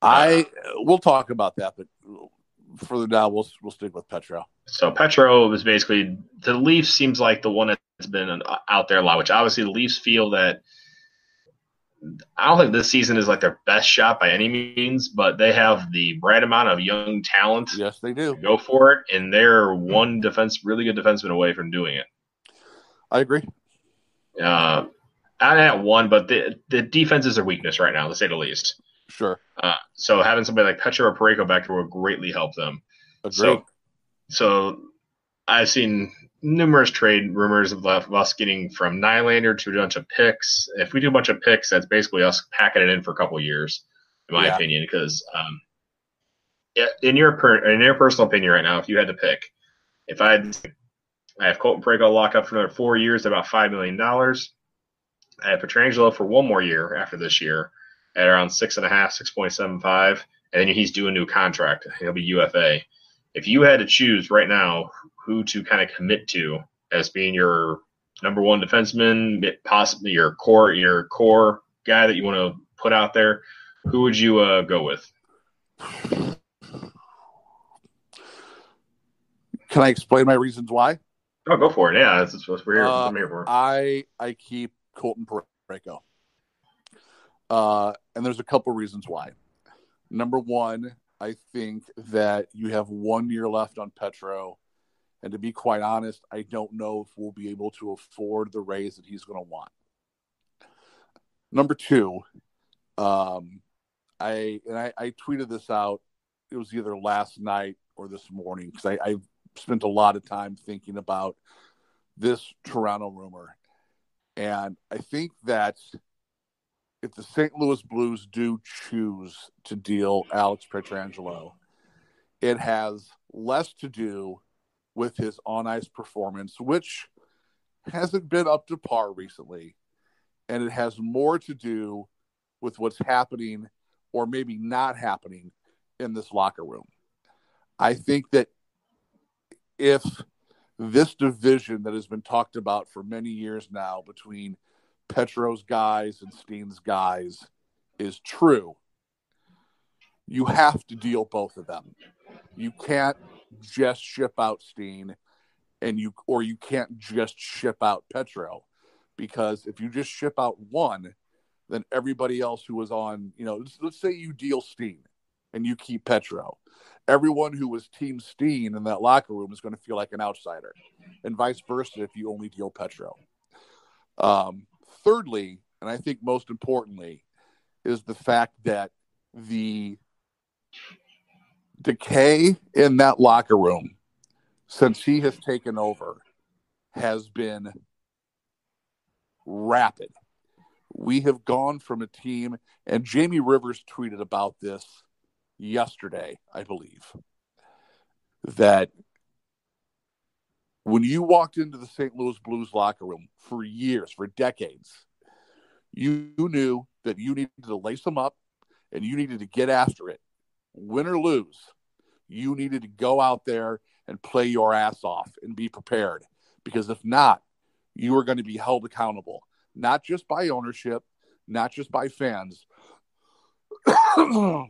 I 0.03 0.47
uh, 0.65 0.71
we'll 0.77 0.99
talk 0.99 1.31
about 1.31 1.57
that, 1.57 1.75
but 1.77 1.87
further 2.87 3.07
down, 3.07 3.33
we'll 3.33 3.49
we'll 3.63 3.73
stick 3.73 3.95
with 3.95 4.09
Petro. 4.09 4.45
So 4.67 4.91
Petro 4.91 5.51
is 5.53 5.65
basically 5.65 6.19
the 6.41 6.55
Leafs 6.55 6.91
seems 6.91 7.21
like 7.21 7.43
the 7.43 7.51
one 7.51 7.69
that's 7.69 8.11
been 8.11 8.43
out 8.69 8.89
there 8.89 8.99
a 8.99 9.03
lot, 9.03 9.19
which 9.19 9.31
obviously 9.31 9.65
the 9.65 9.71
Leafs 9.71 9.99
feel 9.99 10.31
that 10.31 10.63
I 12.37 12.49
don't 12.49 12.59
think 12.59 12.73
this 12.73 12.91
season 12.91 13.17
is 13.17 13.29
like 13.29 13.41
their 13.41 13.61
best 13.67 13.89
shot 13.89 14.21
by 14.21 14.31
any 14.31 14.49
means, 14.49 15.09
but 15.09 15.39
they 15.39 15.53
have 15.53 15.91
the 15.93 16.19
right 16.23 16.43
amount 16.43 16.69
of 16.69 16.81
young 16.81 17.23
talent. 17.23 17.71
Yes, 17.77 18.01
they 18.01 18.13
do. 18.13 18.37
Go 18.37 18.59
for 18.59 18.93
it, 18.93 19.05
and 19.13 19.33
they're 19.33 19.75
one 19.75 20.21
defense, 20.21 20.65
really 20.65 20.85
good 20.85 20.97
defenseman 20.97 21.31
away 21.31 21.53
from 21.53 21.71
doing 21.71 21.97
it. 21.97 22.07
I 23.11 23.21
agree. 23.21 23.43
Uh, 24.41 24.87
I 25.41 25.59
at 25.67 25.83
one, 25.83 26.09
but 26.09 26.29
the 26.29 26.57
the 26.69 26.83
defense 26.83 27.27
is 27.27 27.39
a 27.39 27.45
weakness 27.45 27.79
right 27.79 27.93
now, 27.93 28.09
to 28.09 28.15
say 28.15 28.29
the 28.29 28.37
least. 28.37 28.81
Sure. 29.09 29.41
Uh, 29.57 29.77
so 29.95 30.23
having 30.23 30.45
somebody 30.45 30.67
like 30.67 30.79
Petro 30.79 31.09
or 31.09 31.17
Parayko 31.17 31.47
back 31.47 31.67
there 31.67 31.77
will 31.77 31.85
greatly 31.85 32.33
help 32.33 32.55
them. 32.55 32.83
Agreed. 33.23 33.35
So, 33.35 33.65
so 34.29 34.81
I've 35.47 35.69
seen 35.69 36.13
numerous 36.43 36.91
trade 36.91 37.35
rumors 37.35 37.73
of 37.73 37.87
us 37.87 38.33
getting 38.35 38.71
from 38.71 39.01
Nylander 39.01 39.59
to 39.59 39.71
a 39.71 39.75
bunch 39.75 39.97
of 39.97 40.09
picks. 40.09 40.69
If 40.77 40.93
we 40.93 41.01
do 41.01 41.09
a 41.09 41.13
bunch 41.13 41.29
of 41.29 41.41
picks, 41.41 41.71
that's 41.71 41.87
basically 41.87 42.23
us 42.23 42.45
packing 42.53 42.83
it 42.83 42.89
in 42.89 43.03
for 43.03 43.13
a 43.13 43.17
couple 43.17 43.39
years, 43.41 43.85
in 44.29 44.37
my 44.37 44.47
yeah. 44.47 44.55
opinion. 44.55 44.83
Because 44.83 45.25
um, 45.35 45.61
in 47.03 47.17
your 47.17 47.33
per, 47.33 47.71
in 47.71 47.81
your 47.81 47.95
personal 47.95 48.29
opinion 48.29 48.53
right 48.53 48.63
now, 48.63 48.79
if 48.79 48.89
you 48.89 48.99
had 48.99 49.09
to 49.09 49.15
pick, 49.15 49.41
if 50.07 50.21
I 50.21 50.33
had, 50.33 50.57
I 51.41 51.47
have 51.47 51.59
Colton 51.59 51.83
Parayko 51.83 52.13
locked 52.13 52.37
up 52.37 52.47
for 52.47 52.59
another 52.59 52.73
four 52.73 52.97
years, 52.97 53.27
at 53.27 53.33
about 53.33 53.47
five 53.47 53.71
million 53.71 53.97
dollars. 53.97 54.53
I 55.43 55.51
have 55.51 55.61
Pietrangelo 55.61 56.15
for 56.15 56.25
one 56.25 56.47
more 56.47 56.63
year 56.63 56.97
after 56.97 57.17
this 57.17 57.41
year 57.41 57.71
at 58.17 58.27
around 58.27 58.51
six 58.51 58.77
and 58.77 58.87
a 58.87 58.89
half, 58.89 59.13
six 59.13 59.31
point 59.31 59.53
seven 59.53 59.81
five, 59.81 60.25
and 60.53 60.61
then 60.61 60.75
he's 60.75 60.93
due 60.93 61.09
a 61.09 61.11
new 61.11 61.27
contract. 61.27 61.87
He'll 61.99 62.13
be 62.13 62.23
UFA. 62.23 62.81
If 63.35 63.47
you 63.47 63.63
had 63.63 63.81
to 63.81 63.87
choose 63.87 64.31
right 64.31 64.49
now 64.49 64.91
who 65.27 65.43
to 65.45 65.65
kind 65.65 65.83
of 65.83 65.95
commit 65.95 66.29
to 66.29 66.61
as 66.93 67.11
being 67.11 67.35
your 67.35 67.81
number 68.23 68.41
one 68.41 68.61
defenseman, 68.61 69.45
possibly 69.65 70.13
your 70.13 70.35
core 70.37 70.73
your 70.73 71.05
core 71.09 71.61
guy 71.85 72.07
that 72.07 72.17
you 72.17 72.25
want 72.25 72.37
to 72.37 72.61
put 72.81 72.93
out 72.93 73.13
there, 73.13 73.43
who 73.85 74.03
would 74.03 74.17
you 74.17 74.39
uh, 74.39 74.63
go 74.63 74.83
with? 74.85 75.13
Can 79.69 79.83
I 79.83 79.89
explain 79.89 80.27
my 80.27 80.35
reasons 80.35 80.71
why? 80.71 81.01
Oh, 81.49 81.57
go 81.57 81.71
for 81.71 81.93
it. 81.93 81.99
Yeah, 81.99 82.19
that's, 82.19 82.49
what 82.49 82.65
we're 82.65 82.75
here, 82.75 82.87
uh, 82.87 83.09
I'm 83.09 83.17
here 83.17 83.29
for. 83.29 83.45
I 83.49 84.05
I 84.19 84.33
keep 84.33 84.73
Colton 84.95 85.27
Parayko. 85.27 86.01
Uh, 87.51 87.93
and 88.15 88.25
there's 88.25 88.41
a 88.41 88.45
couple 88.45 88.73
reasons 88.73 89.07
why. 89.07 89.31
Number 90.11 90.39
one, 90.39 90.97
I 91.21 91.35
think 91.53 91.85
that 91.97 92.49
you 92.53 92.71
have 92.71 92.89
one 92.89 93.31
year 93.31 93.49
left 93.49 93.79
on 93.79 93.91
Petro 93.91 94.59
and 95.23 95.33
to 95.33 95.39
be 95.39 95.53
quite 95.53 95.83
honest, 95.83 96.23
I 96.31 96.43
don't 96.43 96.73
know 96.73 97.03
if 97.03 97.09
we'll 97.17 97.33
be 97.33 97.51
able 97.51 97.71
to 97.73 97.93
afford 97.93 98.53
the 98.53 98.61
raise 98.61 98.97
that 98.97 99.07
he's 99.07 99.25
going 99.25 99.43
to 99.43 99.49
want. 99.49 99.71
Number 101.51 101.75
two, 101.75 102.21
um, 102.99 103.61
I 104.21 104.61
and 104.67 104.79
I, 104.79 104.93
I, 104.99 105.13
tweeted 105.13 105.49
this 105.49 105.71
out. 105.71 106.01
It 106.51 106.57
was 106.57 106.73
either 106.75 106.97
last 106.97 107.39
night 107.41 107.77
or 107.97 108.09
this 108.09 108.31
morning 108.31 108.71
because 108.71 108.87
I, 108.87 108.99
I 109.11 109.17
spent 109.57 109.83
a 109.83 109.89
lot 109.89 110.17
of 110.17 110.25
time 110.25 110.57
thinking 110.57 110.97
about 110.97 111.37
this 112.17 112.53
Toronto 112.65 113.11
rumor, 113.11 113.57
and 114.37 114.77
I 114.91 114.99
think 114.99 115.33
that 115.45 115.77
if 117.03 117.15
the 117.15 117.23
St. 117.23 117.53
Louis 117.55 117.83
Blues 117.83 118.27
do 118.31 118.61
choose 118.89 119.37
to 119.65 119.77
deal 119.77 120.25
Alex 120.33 120.67
Pietrangelo, 120.71 121.53
it 122.41 122.59
has 122.59 123.09
less 123.33 123.73
to 123.75 123.89
do 123.89 124.41
with 124.97 125.17
his 125.17 125.39
on 125.47 125.67
ice 125.67 125.87
performance, 125.87 126.59
which 126.59 127.07
hasn't 127.93 128.29
been 128.29 128.49
up 128.49 128.67
to 128.67 128.77
par 128.77 129.13
recently. 129.13 129.77
And 130.49 130.63
it 130.63 130.73
has 130.73 130.99
more 130.99 131.39
to 131.41 131.55
do 131.55 132.09
with 132.61 132.79
what's 132.79 132.99
happening 132.99 133.69
or 134.13 134.27
maybe 134.27 134.57
not 134.57 134.97
happening 134.97 135.53
in 136.01 136.15
this 136.15 136.33
locker 136.33 136.65
room. 136.65 136.87
I 137.79 137.95
think 137.95 138.31
that 138.31 138.49
if 139.79 140.03
this 140.79 141.15
division 141.15 141.83
that 141.83 141.95
has 141.95 142.07
been 142.07 142.23
talked 142.23 142.57
about 142.57 142.89
for 142.89 143.03
many 143.03 143.29
years 143.29 143.69
now 143.71 144.03
between 144.07 144.57
Petro's 145.09 145.63
guys 145.63 146.23
and 146.23 146.33
Steen's 146.33 146.79
guys 146.79 147.47
is 147.99 148.19
true, 148.21 148.77
you 150.27 150.45
have 150.47 150.87
to 150.89 150.97
deal 150.97 151.25
both 151.25 151.57
of 151.57 151.67
them. 151.67 151.95
You 152.57 152.73
can't 152.73 153.17
just 153.61 154.03
ship 154.03 154.35
out 154.39 154.63
Steen 154.63 155.17
and 155.83 155.99
you 155.99 156.15
or 156.27 156.43
you 156.43 156.57
can't 156.57 156.99
just 156.99 157.39
ship 157.39 157.77
out 157.83 158.05
Petro 158.13 158.65
because 159.17 159.67
if 159.67 159.81
you 159.81 159.89
just 159.89 160.11
ship 160.11 160.35
out 160.39 160.59
one, 160.61 161.15
then 161.69 161.85
everybody 161.93 162.41
else 162.41 162.65
who 162.67 162.77
was 162.77 162.91
on, 162.91 163.33
you 163.37 163.45
know, 163.45 163.57
let's, 163.57 163.79
let's 163.81 164.01
say 164.01 164.13
you 164.13 164.33
deal 164.33 164.61
Steen 164.61 165.01
and 165.53 165.67
you 165.67 165.77
keep 165.77 166.05
Petro. 166.05 166.59
Everyone 167.09 167.53
who 167.53 167.69
was 167.69 167.89
Team 167.89 168.21
Steen 168.21 168.75
in 168.75 168.85
that 168.85 169.01
locker 169.01 169.33
room 169.33 169.53
is 169.53 169.61
going 169.61 169.75
to 169.75 169.81
feel 169.81 169.97
like 169.97 170.13
an 170.13 170.21
outsider, 170.21 170.73
and 171.25 171.37
vice 171.37 171.63
versa 171.67 172.03
if 172.03 172.11
you 172.17 172.31
only 172.31 172.49
deal 172.49 172.71
Petro. 172.71 173.17
Um, 174.19 174.67
thirdly, 175.05 175.61
and 175.81 175.89
I 175.89 175.97
think 175.99 176.19
most 176.23 176.51
importantly, 176.51 177.25
is 177.85 178.03
the 178.03 178.15
fact 178.15 178.55
that 178.65 178.91
the 179.33 179.99
decay 181.81 182.57
in 182.75 182.97
that 182.99 183.21
locker 183.21 183.57
room 183.57 183.97
since 184.67 185.03
he 185.03 185.21
has 185.21 185.39
taken 185.39 185.79
over 185.79 186.19
has 186.95 187.29
been 187.29 187.73
rapid. 189.45 190.09
We 190.95 191.21
have 191.23 191.45
gone 191.45 191.79
from 191.79 192.03
a 192.03 192.07
team, 192.07 192.57
and 192.87 193.05
Jamie 193.05 193.41
Rivers 193.41 193.83
tweeted 193.91 194.21
about 194.21 194.57
this 194.61 194.85
yesterday, 195.59 196.37
I 196.55 196.65
believe, 196.65 197.05
that 198.57 198.91
when 200.85 201.03
you 201.03 201.23
walked 201.23 201.59
into 201.59 201.79
the 201.79 201.87
St. 201.87 202.15
Louis 202.15 202.37
Blues 202.45 202.71
locker 202.73 203.05
room 203.05 203.29
for 203.39 203.63
years, 203.63 204.13
for 204.13 204.27
decades, 204.29 205.07
you 205.93 206.33
knew 206.39 206.87
that 207.05 207.19
you 207.19 207.35
needed 207.35 207.51
to 207.65 207.77
lace 207.77 208.03
them 208.03 208.19
up 208.19 208.35
and 208.93 209.05
you 209.05 209.17
needed 209.17 209.41
to 209.41 209.47
get 209.47 209.69
after 209.69 210.09
it 210.09 210.21
win 210.77 211.07
or 211.07 211.19
lose, 211.19 211.59
you 212.29 212.55
needed 212.55 212.83
to 212.83 212.89
go 212.89 213.21
out 213.21 213.45
there 213.45 213.81
and 214.09 214.23
play 214.23 214.47
your 214.47 214.73
ass 214.75 215.03
off 215.03 215.31
and 215.43 215.57
be 215.57 215.69
prepared. 215.69 216.25
Because 216.65 216.89
if 216.89 217.05
not, 217.05 217.43
you 217.95 218.17
are 218.17 218.25
going 218.25 218.39
to 218.39 218.45
be 218.45 218.57
held 218.57 218.85
accountable, 218.85 219.43
not 219.75 220.05
just 220.05 220.29
by 220.29 220.49
ownership, 220.49 221.03
not 221.49 221.73
just 221.73 221.91
by 221.91 222.09
fans, 222.09 222.67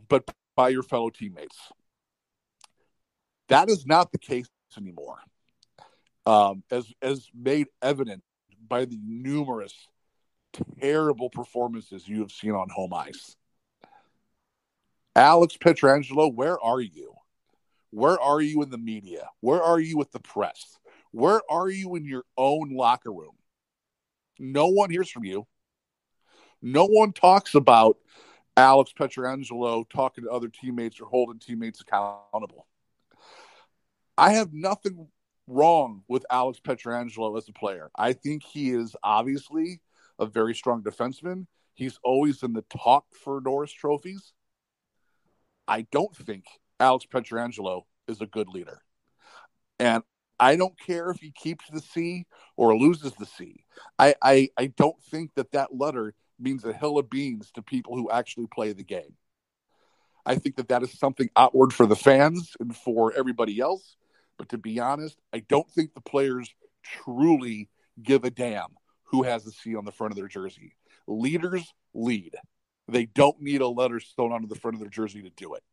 but 0.07 0.29
by 0.55 0.69
your 0.69 0.83
fellow 0.83 1.09
teammates. 1.09 1.57
That 3.49 3.69
is 3.69 3.85
not 3.85 4.11
the 4.11 4.19
case 4.19 4.47
anymore, 4.77 5.19
um, 6.25 6.63
as 6.69 6.91
as 7.01 7.29
made 7.33 7.67
evident 7.81 8.23
by 8.67 8.85
the 8.85 8.99
numerous 9.01 9.73
terrible 10.81 11.29
performances 11.29 12.07
you 12.07 12.21
have 12.21 12.31
seen 12.31 12.51
on 12.51 12.69
home 12.69 12.93
ice. 12.93 13.35
Alex 15.17 15.57
Pietrangelo, 15.57 16.31
where 16.31 16.61
are 16.63 16.79
you? 16.79 17.15
Where 17.89 18.19
are 18.21 18.39
you 18.39 18.61
in 18.61 18.69
the 18.69 18.77
media? 18.77 19.27
Where 19.39 19.61
are 19.63 19.79
you 19.79 19.97
with 19.97 20.11
the 20.11 20.19
press? 20.19 20.77
Where 21.11 21.41
are 21.49 21.67
you 21.67 21.95
in 21.95 22.05
your 22.05 22.23
own 22.37 22.69
locker 22.69 23.11
room? 23.11 23.35
No 24.37 24.67
one 24.67 24.91
hears 24.91 25.09
from 25.09 25.23
you. 25.23 25.47
No 26.61 26.85
one 26.85 27.13
talks 27.13 27.55
about 27.55 27.97
Alex 28.55 28.93
Pietrangelo 28.97 29.89
talking 29.89 30.25
to 30.25 30.29
other 30.29 30.49
teammates 30.49 31.01
or 31.01 31.05
holding 31.07 31.39
teammates 31.39 31.81
accountable. 31.81 32.67
I 34.19 34.33
have 34.33 34.53
nothing 34.53 35.07
wrong 35.47 36.03
with 36.07 36.27
Alex 36.29 36.59
Pietrangelo 36.63 37.35
as 37.39 37.49
a 37.49 37.53
player. 37.53 37.89
I 37.95 38.13
think 38.13 38.43
he 38.43 38.69
is 38.69 38.95
obviously 39.01 39.81
a 40.19 40.27
very 40.27 40.53
strong 40.53 40.83
defenseman. 40.83 41.47
He's 41.73 41.99
always 42.03 42.43
in 42.43 42.53
the 42.53 42.63
talk 42.63 43.05
for 43.23 43.41
Norris 43.41 43.71
trophies. 43.71 44.33
I 45.67 45.87
don't 45.91 46.15
think 46.15 46.45
Alex 46.79 47.05
Pietrangelo 47.11 47.83
is 48.07 48.21
a 48.21 48.25
good 48.25 48.49
leader. 48.49 48.81
And 49.79 50.03
I 50.39 50.55
don't 50.55 50.79
care 50.79 51.09
if 51.09 51.19
he 51.19 51.31
keeps 51.31 51.65
the 51.69 51.81
C 51.81 52.25
or 52.55 52.77
loses 52.77 53.13
the 53.13 53.25
C. 53.25 53.63
I, 53.97 54.15
I, 54.21 54.49
I 54.57 54.67
don't 54.67 55.01
think 55.03 55.33
that 55.35 55.51
that 55.51 55.75
letter 55.75 56.13
means 56.39 56.63
a 56.63 56.73
hill 56.73 56.97
of 56.97 57.09
beans 57.09 57.51
to 57.51 57.61
people 57.61 57.95
who 57.95 58.09
actually 58.11 58.47
play 58.47 58.71
the 58.73 58.83
game. 58.83 59.15
I 60.25 60.35
think 60.35 60.57
that 60.57 60.67
that 60.67 60.83
is 60.83 60.97
something 60.97 61.29
outward 61.35 61.73
for 61.73 61.85
the 61.85 61.95
fans 61.95 62.55
and 62.59 62.75
for 62.75 63.13
everybody 63.13 63.59
else. 63.59 63.95
But 64.37 64.49
to 64.49 64.57
be 64.57 64.79
honest, 64.79 65.17
I 65.33 65.39
don't 65.39 65.69
think 65.71 65.93
the 65.93 66.01
players 66.01 66.53
truly 66.83 67.69
give 68.03 68.23
a 68.23 68.29
damn 68.29 68.67
who 69.05 69.23
has 69.23 69.43
the 69.43 69.51
C 69.51 69.75
on 69.75 69.85
the 69.85 69.91
front 69.91 70.11
of 70.11 70.17
their 70.17 70.27
jersey. 70.27 70.75
Leaders 71.07 71.73
lead. 71.93 72.35
They 72.87 73.05
don't 73.05 73.41
need 73.41 73.61
a 73.61 73.67
letter 73.67 73.99
sewn 73.99 74.31
onto 74.31 74.47
the 74.47 74.55
front 74.55 74.75
of 74.75 74.81
their 74.81 74.89
jersey 74.89 75.21
to 75.23 75.29
do 75.29 75.55
it. 75.55 75.63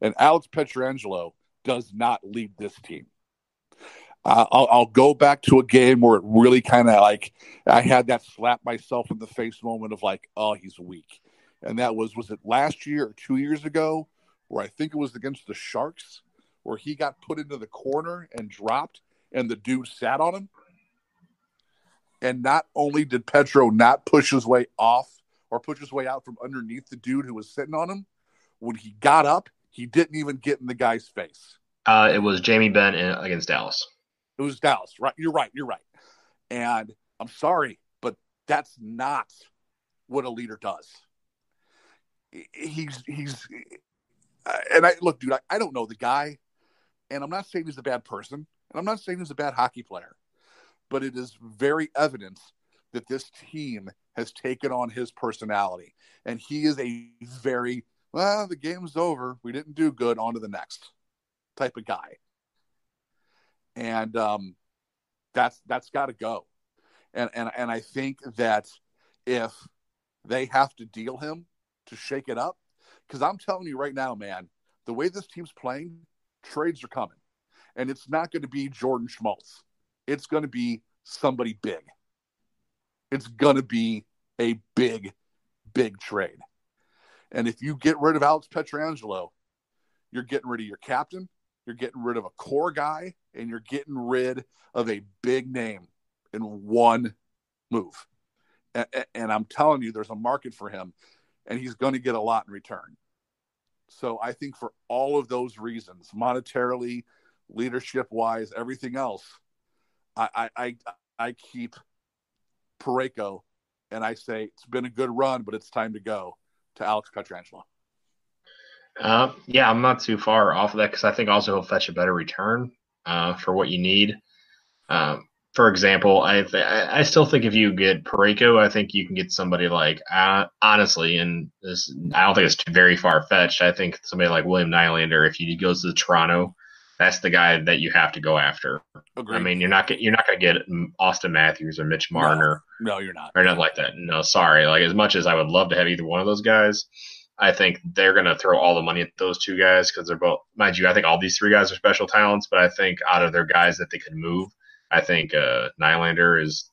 And 0.00 0.14
Alex 0.18 0.46
Pietrangelo 0.50 1.32
does 1.64 1.92
not 1.92 2.20
lead 2.24 2.52
this 2.56 2.74
team. 2.82 3.06
Uh, 4.24 4.46
I'll, 4.50 4.68
I'll, 4.70 4.86
go 4.86 5.14
back 5.14 5.42
to 5.42 5.60
a 5.60 5.64
game 5.64 6.00
where 6.00 6.16
it 6.16 6.24
really 6.24 6.60
kind 6.60 6.88
of 6.88 7.00
like 7.00 7.32
I 7.64 7.80
had 7.80 8.08
that 8.08 8.24
slap 8.24 8.60
myself 8.64 9.10
in 9.12 9.18
the 9.18 9.26
face 9.26 9.62
moment 9.62 9.92
of 9.92 10.02
like, 10.02 10.28
oh, 10.36 10.54
he's 10.54 10.80
weak. 10.80 11.20
And 11.62 11.78
that 11.78 11.94
was, 11.94 12.16
was 12.16 12.30
it 12.30 12.40
last 12.44 12.86
year 12.86 13.06
or 13.06 13.14
two 13.16 13.36
years 13.36 13.64
ago 13.64 14.08
where 14.48 14.64
I 14.64 14.68
think 14.68 14.94
it 14.94 14.98
was 14.98 15.14
against 15.14 15.46
the 15.46 15.54
Sharks 15.54 16.22
where 16.64 16.76
he 16.76 16.96
got 16.96 17.22
put 17.22 17.38
into 17.38 17.56
the 17.56 17.68
corner 17.68 18.28
and 18.36 18.50
dropped 18.50 19.00
and 19.30 19.48
the 19.48 19.54
dude 19.54 19.86
sat 19.86 20.20
on 20.20 20.34
him? 20.34 20.48
And 22.20 22.42
not 22.42 22.66
only 22.74 23.04
did 23.04 23.26
Petro 23.26 23.70
not 23.70 24.06
push 24.06 24.32
his 24.32 24.44
way 24.44 24.66
off 24.76 25.08
or 25.50 25.60
push 25.60 25.78
his 25.78 25.92
way 25.92 26.06
out 26.06 26.24
from 26.24 26.36
underneath 26.42 26.88
the 26.88 26.96
dude 26.96 27.26
who 27.26 27.34
was 27.34 27.52
sitting 27.52 27.74
on 27.74 27.90
him, 27.90 28.06
when 28.58 28.76
he 28.76 28.96
got 29.00 29.26
up, 29.26 29.48
he 29.70 29.86
didn't 29.86 30.16
even 30.16 30.36
get 30.36 30.60
in 30.60 30.66
the 30.66 30.74
guy's 30.74 31.08
face. 31.08 31.58
Uh, 31.84 32.10
it 32.12 32.18
was 32.18 32.40
Jamie 32.40 32.68
Benn 32.68 32.94
against 32.94 33.48
Dallas. 33.48 33.86
It 34.38 34.42
was 34.42 34.58
Dallas, 34.58 34.94
right? 34.98 35.14
You're 35.16 35.32
right. 35.32 35.50
You're 35.54 35.66
right. 35.66 35.80
And 36.50 36.92
I'm 37.20 37.28
sorry, 37.28 37.78
but 38.00 38.16
that's 38.46 38.74
not 38.80 39.32
what 40.06 40.24
a 40.24 40.30
leader 40.30 40.58
does. 40.60 40.90
He's 42.52 43.02
he's 43.06 43.46
and 44.72 44.86
I 44.86 44.94
look, 45.00 45.20
dude. 45.20 45.32
I, 45.32 45.38
I 45.48 45.58
don't 45.58 45.74
know 45.74 45.86
the 45.86 45.94
guy, 45.94 46.38
and 47.10 47.22
I'm 47.22 47.30
not 47.30 47.46
saying 47.46 47.66
he's 47.66 47.78
a 47.78 47.82
bad 47.82 48.04
person, 48.04 48.46
and 48.70 48.78
I'm 48.78 48.84
not 48.84 49.00
saying 49.00 49.18
he's 49.18 49.30
a 49.30 49.36
bad 49.36 49.54
hockey 49.54 49.82
player, 49.82 50.16
but 50.90 51.02
it 51.02 51.16
is 51.16 51.36
very 51.40 51.90
evident 51.96 52.38
that 52.92 53.08
this 53.08 53.30
team 53.50 53.90
has 54.16 54.32
taken 54.32 54.72
on 54.72 54.90
his 54.90 55.10
personality, 55.12 55.94
and 56.24 56.40
he 56.40 56.64
is 56.64 56.78
a 56.78 57.08
very 57.40 57.84
well. 58.12 58.48
The 58.48 58.56
game's 58.56 58.96
over. 58.96 59.38
We 59.42 59.52
didn't 59.52 59.74
do 59.74 59.92
good. 59.92 60.18
On 60.18 60.34
to 60.34 60.40
the 60.40 60.48
next 60.48 60.90
type 61.56 61.76
of 61.76 61.84
guy 61.84 62.16
and 63.76 64.16
um, 64.16 64.56
that's 65.34 65.60
that's 65.66 65.90
got 65.90 66.06
to 66.06 66.14
go. 66.14 66.46
And 67.14 67.30
and 67.34 67.50
and 67.56 67.70
I 67.70 67.80
think 67.80 68.18
that 68.36 68.66
if 69.26 69.52
they 70.26 70.46
have 70.46 70.74
to 70.76 70.86
deal 70.86 71.18
him 71.18 71.46
to 71.86 71.96
shake 71.96 72.28
it 72.28 72.38
up, 72.38 72.56
because 73.06 73.22
I'm 73.22 73.38
telling 73.38 73.68
you 73.68 73.78
right 73.78 73.94
now, 73.94 74.14
man, 74.14 74.48
the 74.86 74.94
way 74.94 75.08
this 75.08 75.26
team's 75.26 75.52
playing, 75.52 75.98
trades 76.42 76.82
are 76.82 76.88
coming, 76.88 77.18
and 77.76 77.90
it's 77.90 78.08
not 78.08 78.32
going 78.32 78.42
to 78.42 78.48
be 78.48 78.68
Jordan 78.68 79.08
Schmaltz. 79.08 79.62
It's 80.06 80.26
going 80.26 80.42
to 80.42 80.48
be 80.48 80.82
somebody 81.04 81.58
big. 81.62 81.84
It's 83.10 83.26
going 83.26 83.56
to 83.56 83.62
be 83.62 84.04
a 84.40 84.58
big, 84.74 85.12
big 85.72 85.98
trade. 85.98 86.38
And 87.32 87.48
if 87.48 87.62
you 87.62 87.76
get 87.76 87.98
rid 87.98 88.16
of 88.16 88.22
Alex 88.22 88.48
Pietrangelo, 88.48 89.28
you're 90.12 90.22
getting 90.22 90.48
rid 90.48 90.60
of 90.60 90.66
your 90.66 90.78
captain, 90.78 91.28
you're 91.66 91.76
getting 91.76 92.02
rid 92.02 92.16
of 92.16 92.24
a 92.24 92.30
core 92.30 92.72
guy 92.72 93.14
and 93.34 93.50
you're 93.50 93.60
getting 93.60 93.98
rid 93.98 94.44
of 94.74 94.88
a 94.88 95.02
big 95.22 95.50
name 95.52 95.88
in 96.32 96.42
one 96.42 97.14
move. 97.70 98.06
And, 99.14 99.32
I'm 99.32 99.46
telling 99.46 99.82
you, 99.82 99.90
there's 99.90 100.10
a 100.10 100.14
market 100.14 100.52
for 100.52 100.68
him, 100.68 100.92
and 101.46 101.58
he's 101.58 101.74
going 101.74 101.94
to 101.94 101.98
get 101.98 102.14
a 102.14 102.20
lot 102.20 102.44
in 102.46 102.52
return. 102.52 102.96
So 103.88 104.18
I 104.22 104.32
think 104.32 104.54
for 104.56 104.72
all 104.88 105.18
of 105.18 105.28
those 105.28 105.56
reasons, 105.56 106.10
monetarily, 106.14 107.04
leadership 107.48 108.08
wise, 108.10 108.52
everything 108.54 108.96
else, 108.96 109.24
I, 110.14 110.50
I, 110.56 110.76
I 111.18 111.32
keep 111.32 111.76
Parayko 112.80 113.40
and 113.90 114.04
I 114.04 114.14
say 114.14 114.44
it's 114.44 114.66
been 114.66 114.84
a 114.84 114.90
good 114.90 115.10
run, 115.10 115.42
but 115.42 115.54
it's 115.54 115.70
time 115.70 115.94
to 115.94 116.00
go 116.00 116.36
to 116.76 116.86
Alex 116.86 117.10
Pietrangelo. 117.14 117.62
Uh, 119.00 119.32
yeah, 119.46 119.70
I'm 119.70 119.82
not 119.82 120.00
too 120.00 120.18
far 120.18 120.52
off 120.52 120.72
of 120.72 120.78
that 120.78 120.90
because 120.90 121.04
I 121.04 121.12
think 121.12 121.28
also 121.28 121.54
he'll 121.54 121.62
fetch 121.62 121.88
a 121.88 121.92
better 121.92 122.14
return 122.14 122.72
uh, 123.04 123.34
for 123.34 123.54
what 123.54 123.68
you 123.68 123.78
need. 123.78 124.16
Um, 124.88 125.28
for 125.54 125.68
example, 125.68 126.22
I 126.22 126.44
I 126.52 127.02
still 127.02 127.24
think 127.24 127.44
if 127.44 127.54
you 127.54 127.72
get 127.72 128.04
Parayko, 128.04 128.58
I 128.58 128.68
think 128.68 128.92
you 128.92 129.06
can 129.06 129.14
get 129.14 129.32
somebody 129.32 129.68
like 129.68 130.02
uh, 130.12 130.46
honestly, 130.60 131.16
and 131.16 131.50
this 131.62 131.94
I 132.14 132.24
don't 132.24 132.34
think 132.34 132.46
it's 132.46 132.62
very 132.70 132.96
far 132.96 133.22
fetched. 133.22 133.62
I 133.62 133.72
think 133.72 133.98
somebody 134.02 134.28
like 134.28 134.44
William 134.44 134.70
Nylander, 134.70 135.26
if 135.26 135.36
he 135.36 135.56
goes 135.56 135.80
to 135.82 135.94
Toronto, 135.94 136.54
that's 136.98 137.20
the 137.20 137.30
guy 137.30 137.60
that 137.60 137.80
you 137.80 137.90
have 137.92 138.12
to 138.12 138.20
go 138.20 138.38
after. 138.38 138.80
Agreed. 139.16 139.36
I 139.36 139.40
mean, 139.40 139.60
you're 139.60 139.68
not 139.68 139.90
you're 140.00 140.12
not 140.12 140.26
going 140.26 140.38
to 140.38 140.44
get 140.44 140.68
Auston 141.00 141.32
Matthews 141.32 141.78
or 141.78 141.84
Mitch 141.84 142.10
Marner. 142.10 142.62
No, 142.80 142.92
no, 142.92 142.98
you're 142.98 143.12
not. 143.12 143.32
Or 143.34 143.44
nothing 143.44 143.60
like 143.60 143.74
that. 143.76 143.92
No, 143.96 144.22
sorry. 144.22 144.66
Like 144.66 144.82
as 144.82 144.94
much 144.94 145.16
as 145.16 145.26
I 145.26 145.34
would 145.34 145.48
love 145.48 145.70
to 145.70 145.76
have 145.76 145.88
either 145.88 146.04
one 146.04 146.20
of 146.20 146.26
those 146.26 146.40
guys, 146.40 146.86
I 147.38 147.52
think 147.52 147.80
they're 147.94 148.14
going 148.14 148.24
to 148.26 148.36
throw 148.36 148.58
all 148.58 148.74
the 148.74 148.82
money 148.82 149.02
at 149.02 149.10
those 149.18 149.38
two 149.38 149.58
guys 149.58 149.90
because 149.90 150.08
they're 150.08 150.16
both, 150.16 150.40
mind 150.56 150.78
you, 150.78 150.88
I 150.88 150.94
think 150.94 151.06
all 151.06 151.18
these 151.18 151.36
three 151.36 151.50
guys 151.50 151.70
are 151.70 151.76
special 151.76 152.06
talents, 152.06 152.48
but 152.50 152.58
I 152.58 152.70
think 152.70 152.98
out 153.08 153.22
of 153.22 153.32
their 153.32 153.44
guys 153.44 153.76
that 153.76 153.90
they 153.90 153.98
could 153.98 154.14
move, 154.14 154.48
I 154.90 155.02
think 155.02 155.34
uh, 155.34 155.68
Nylander 155.80 156.42
is 156.42 156.70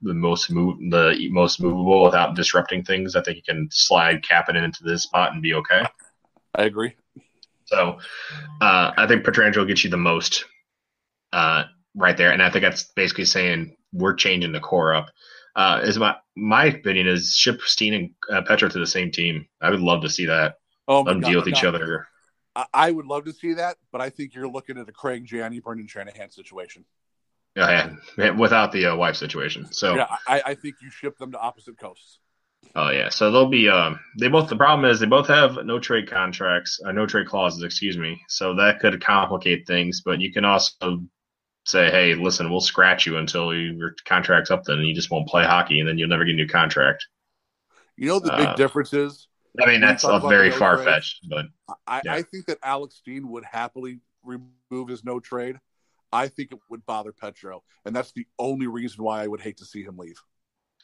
the 0.00 0.14
most 0.14 0.50
move, 0.50 0.78
the 0.90 1.28
most 1.30 1.60
movable 1.60 2.02
without 2.02 2.34
disrupting 2.34 2.82
things. 2.82 3.14
I 3.14 3.22
think 3.22 3.36
he 3.36 3.42
can 3.42 3.68
slide 3.70 4.22
Kapanen 4.22 4.64
into 4.64 4.84
this 4.84 5.02
spot 5.02 5.32
and 5.32 5.42
be 5.42 5.52
okay. 5.54 5.84
I 6.54 6.64
agree. 6.64 6.94
So 7.70 7.98
uh, 8.60 8.92
I 8.96 9.06
think 9.06 9.24
Pietrangelo 9.24 9.66
gets 9.66 9.84
you 9.84 9.90
the 9.90 9.96
most 9.96 10.44
uh, 11.32 11.64
right 11.94 12.16
there, 12.16 12.32
and 12.32 12.42
I 12.42 12.50
think 12.50 12.62
that's 12.62 12.84
basically 12.96 13.24
saying 13.24 13.76
we're 13.92 14.14
changing 14.14 14.52
the 14.52 14.60
core 14.60 14.94
up 14.94 15.08
uh, 15.56 15.80
is 15.82 15.98
my 15.98 16.16
my 16.36 16.66
opinion 16.66 17.06
is 17.06 17.34
ship 17.34 17.60
Steen 17.62 17.94
and 17.94 18.10
uh, 18.30 18.42
Petro 18.42 18.68
to 18.68 18.78
the 18.78 18.86
same 18.86 19.10
team. 19.10 19.46
I 19.60 19.70
would 19.70 19.80
love 19.80 20.02
to 20.02 20.08
see 20.08 20.26
that. 20.26 20.56
Oh, 20.88 21.02
Let 21.02 21.12
them 21.12 21.20
deal 21.20 21.40
with 21.40 21.48
each 21.48 21.64
other. 21.64 22.06
I 22.74 22.90
would 22.90 23.06
love 23.06 23.24
to 23.26 23.32
see 23.32 23.54
that, 23.54 23.76
but 23.92 24.00
I 24.00 24.10
think 24.10 24.34
you're 24.34 24.48
looking 24.48 24.76
at 24.76 24.88
a 24.88 24.92
Craig 24.92 25.24
Janney, 25.24 25.60
Brendan 25.60 25.86
Shanahan 25.86 26.30
situation. 26.30 26.84
Yeah, 27.56 27.90
yeah. 28.16 28.30
without 28.30 28.72
the 28.72 28.86
uh, 28.86 28.96
wife 28.96 29.16
situation. 29.16 29.72
So 29.72 29.94
yeah, 29.94 30.06
I, 30.26 30.42
I, 30.46 30.54
think 30.54 30.76
you 30.80 30.90
ship 30.90 31.18
them 31.18 31.32
to 31.32 31.38
opposite 31.38 31.78
coasts. 31.78 32.20
Oh 32.76 32.90
yeah, 32.90 33.08
so 33.08 33.30
they'll 33.30 33.48
be. 33.48 33.68
Um, 33.68 33.98
they 34.18 34.28
both. 34.28 34.48
The 34.48 34.56
problem 34.56 34.88
is 34.88 35.00
they 35.00 35.06
both 35.06 35.26
have 35.26 35.58
no 35.64 35.80
trade 35.80 36.08
contracts, 36.08 36.80
uh, 36.84 36.92
no 36.92 37.04
trade 37.04 37.26
clauses. 37.26 37.62
Excuse 37.64 37.98
me. 37.98 38.20
So 38.28 38.54
that 38.54 38.78
could 38.80 39.04
complicate 39.04 39.66
things. 39.66 40.02
But 40.04 40.20
you 40.20 40.32
can 40.32 40.44
also 40.44 41.00
say, 41.64 41.90
hey, 41.90 42.14
listen, 42.14 42.48
we'll 42.48 42.60
scratch 42.60 43.06
you 43.06 43.16
until 43.16 43.54
your 43.54 43.94
contract's 44.04 44.50
up, 44.50 44.64
then 44.64 44.78
and 44.78 44.86
you 44.86 44.94
just 44.94 45.10
won't 45.10 45.28
play 45.28 45.44
hockey, 45.44 45.80
and 45.80 45.88
then 45.88 45.98
you'll 45.98 46.08
never 46.08 46.24
get 46.24 46.32
a 46.32 46.36
new 46.36 46.48
contract. 46.48 47.06
You 47.96 48.06
know 48.06 48.20
the 48.20 48.30
big 48.36 48.46
uh, 48.46 48.54
difference 48.54 48.92
is. 48.92 49.26
I 49.60 49.66
mean, 49.66 49.80
that's 49.80 50.04
a 50.04 50.20
very 50.20 50.50
far 50.50 50.78
fetched, 50.78 51.28
but 51.28 51.46
I, 51.88 52.02
yeah. 52.04 52.14
I 52.14 52.22
think 52.22 52.46
that 52.46 52.58
Alex 52.62 52.94
Steen 52.94 53.28
would 53.30 53.44
happily 53.44 53.98
remove 54.22 54.88
his 54.88 55.04
no 55.04 55.18
trade. 55.18 55.56
I 56.12 56.28
think 56.28 56.52
it 56.52 56.58
would 56.68 56.86
bother 56.86 57.12
Petro, 57.12 57.62
and 57.84 57.94
that's 57.94 58.12
the 58.12 58.26
only 58.38 58.68
reason 58.68 59.02
why 59.02 59.22
I 59.22 59.26
would 59.26 59.40
hate 59.40 59.56
to 59.58 59.64
see 59.64 59.82
him 59.82 59.96
leave. 59.96 60.20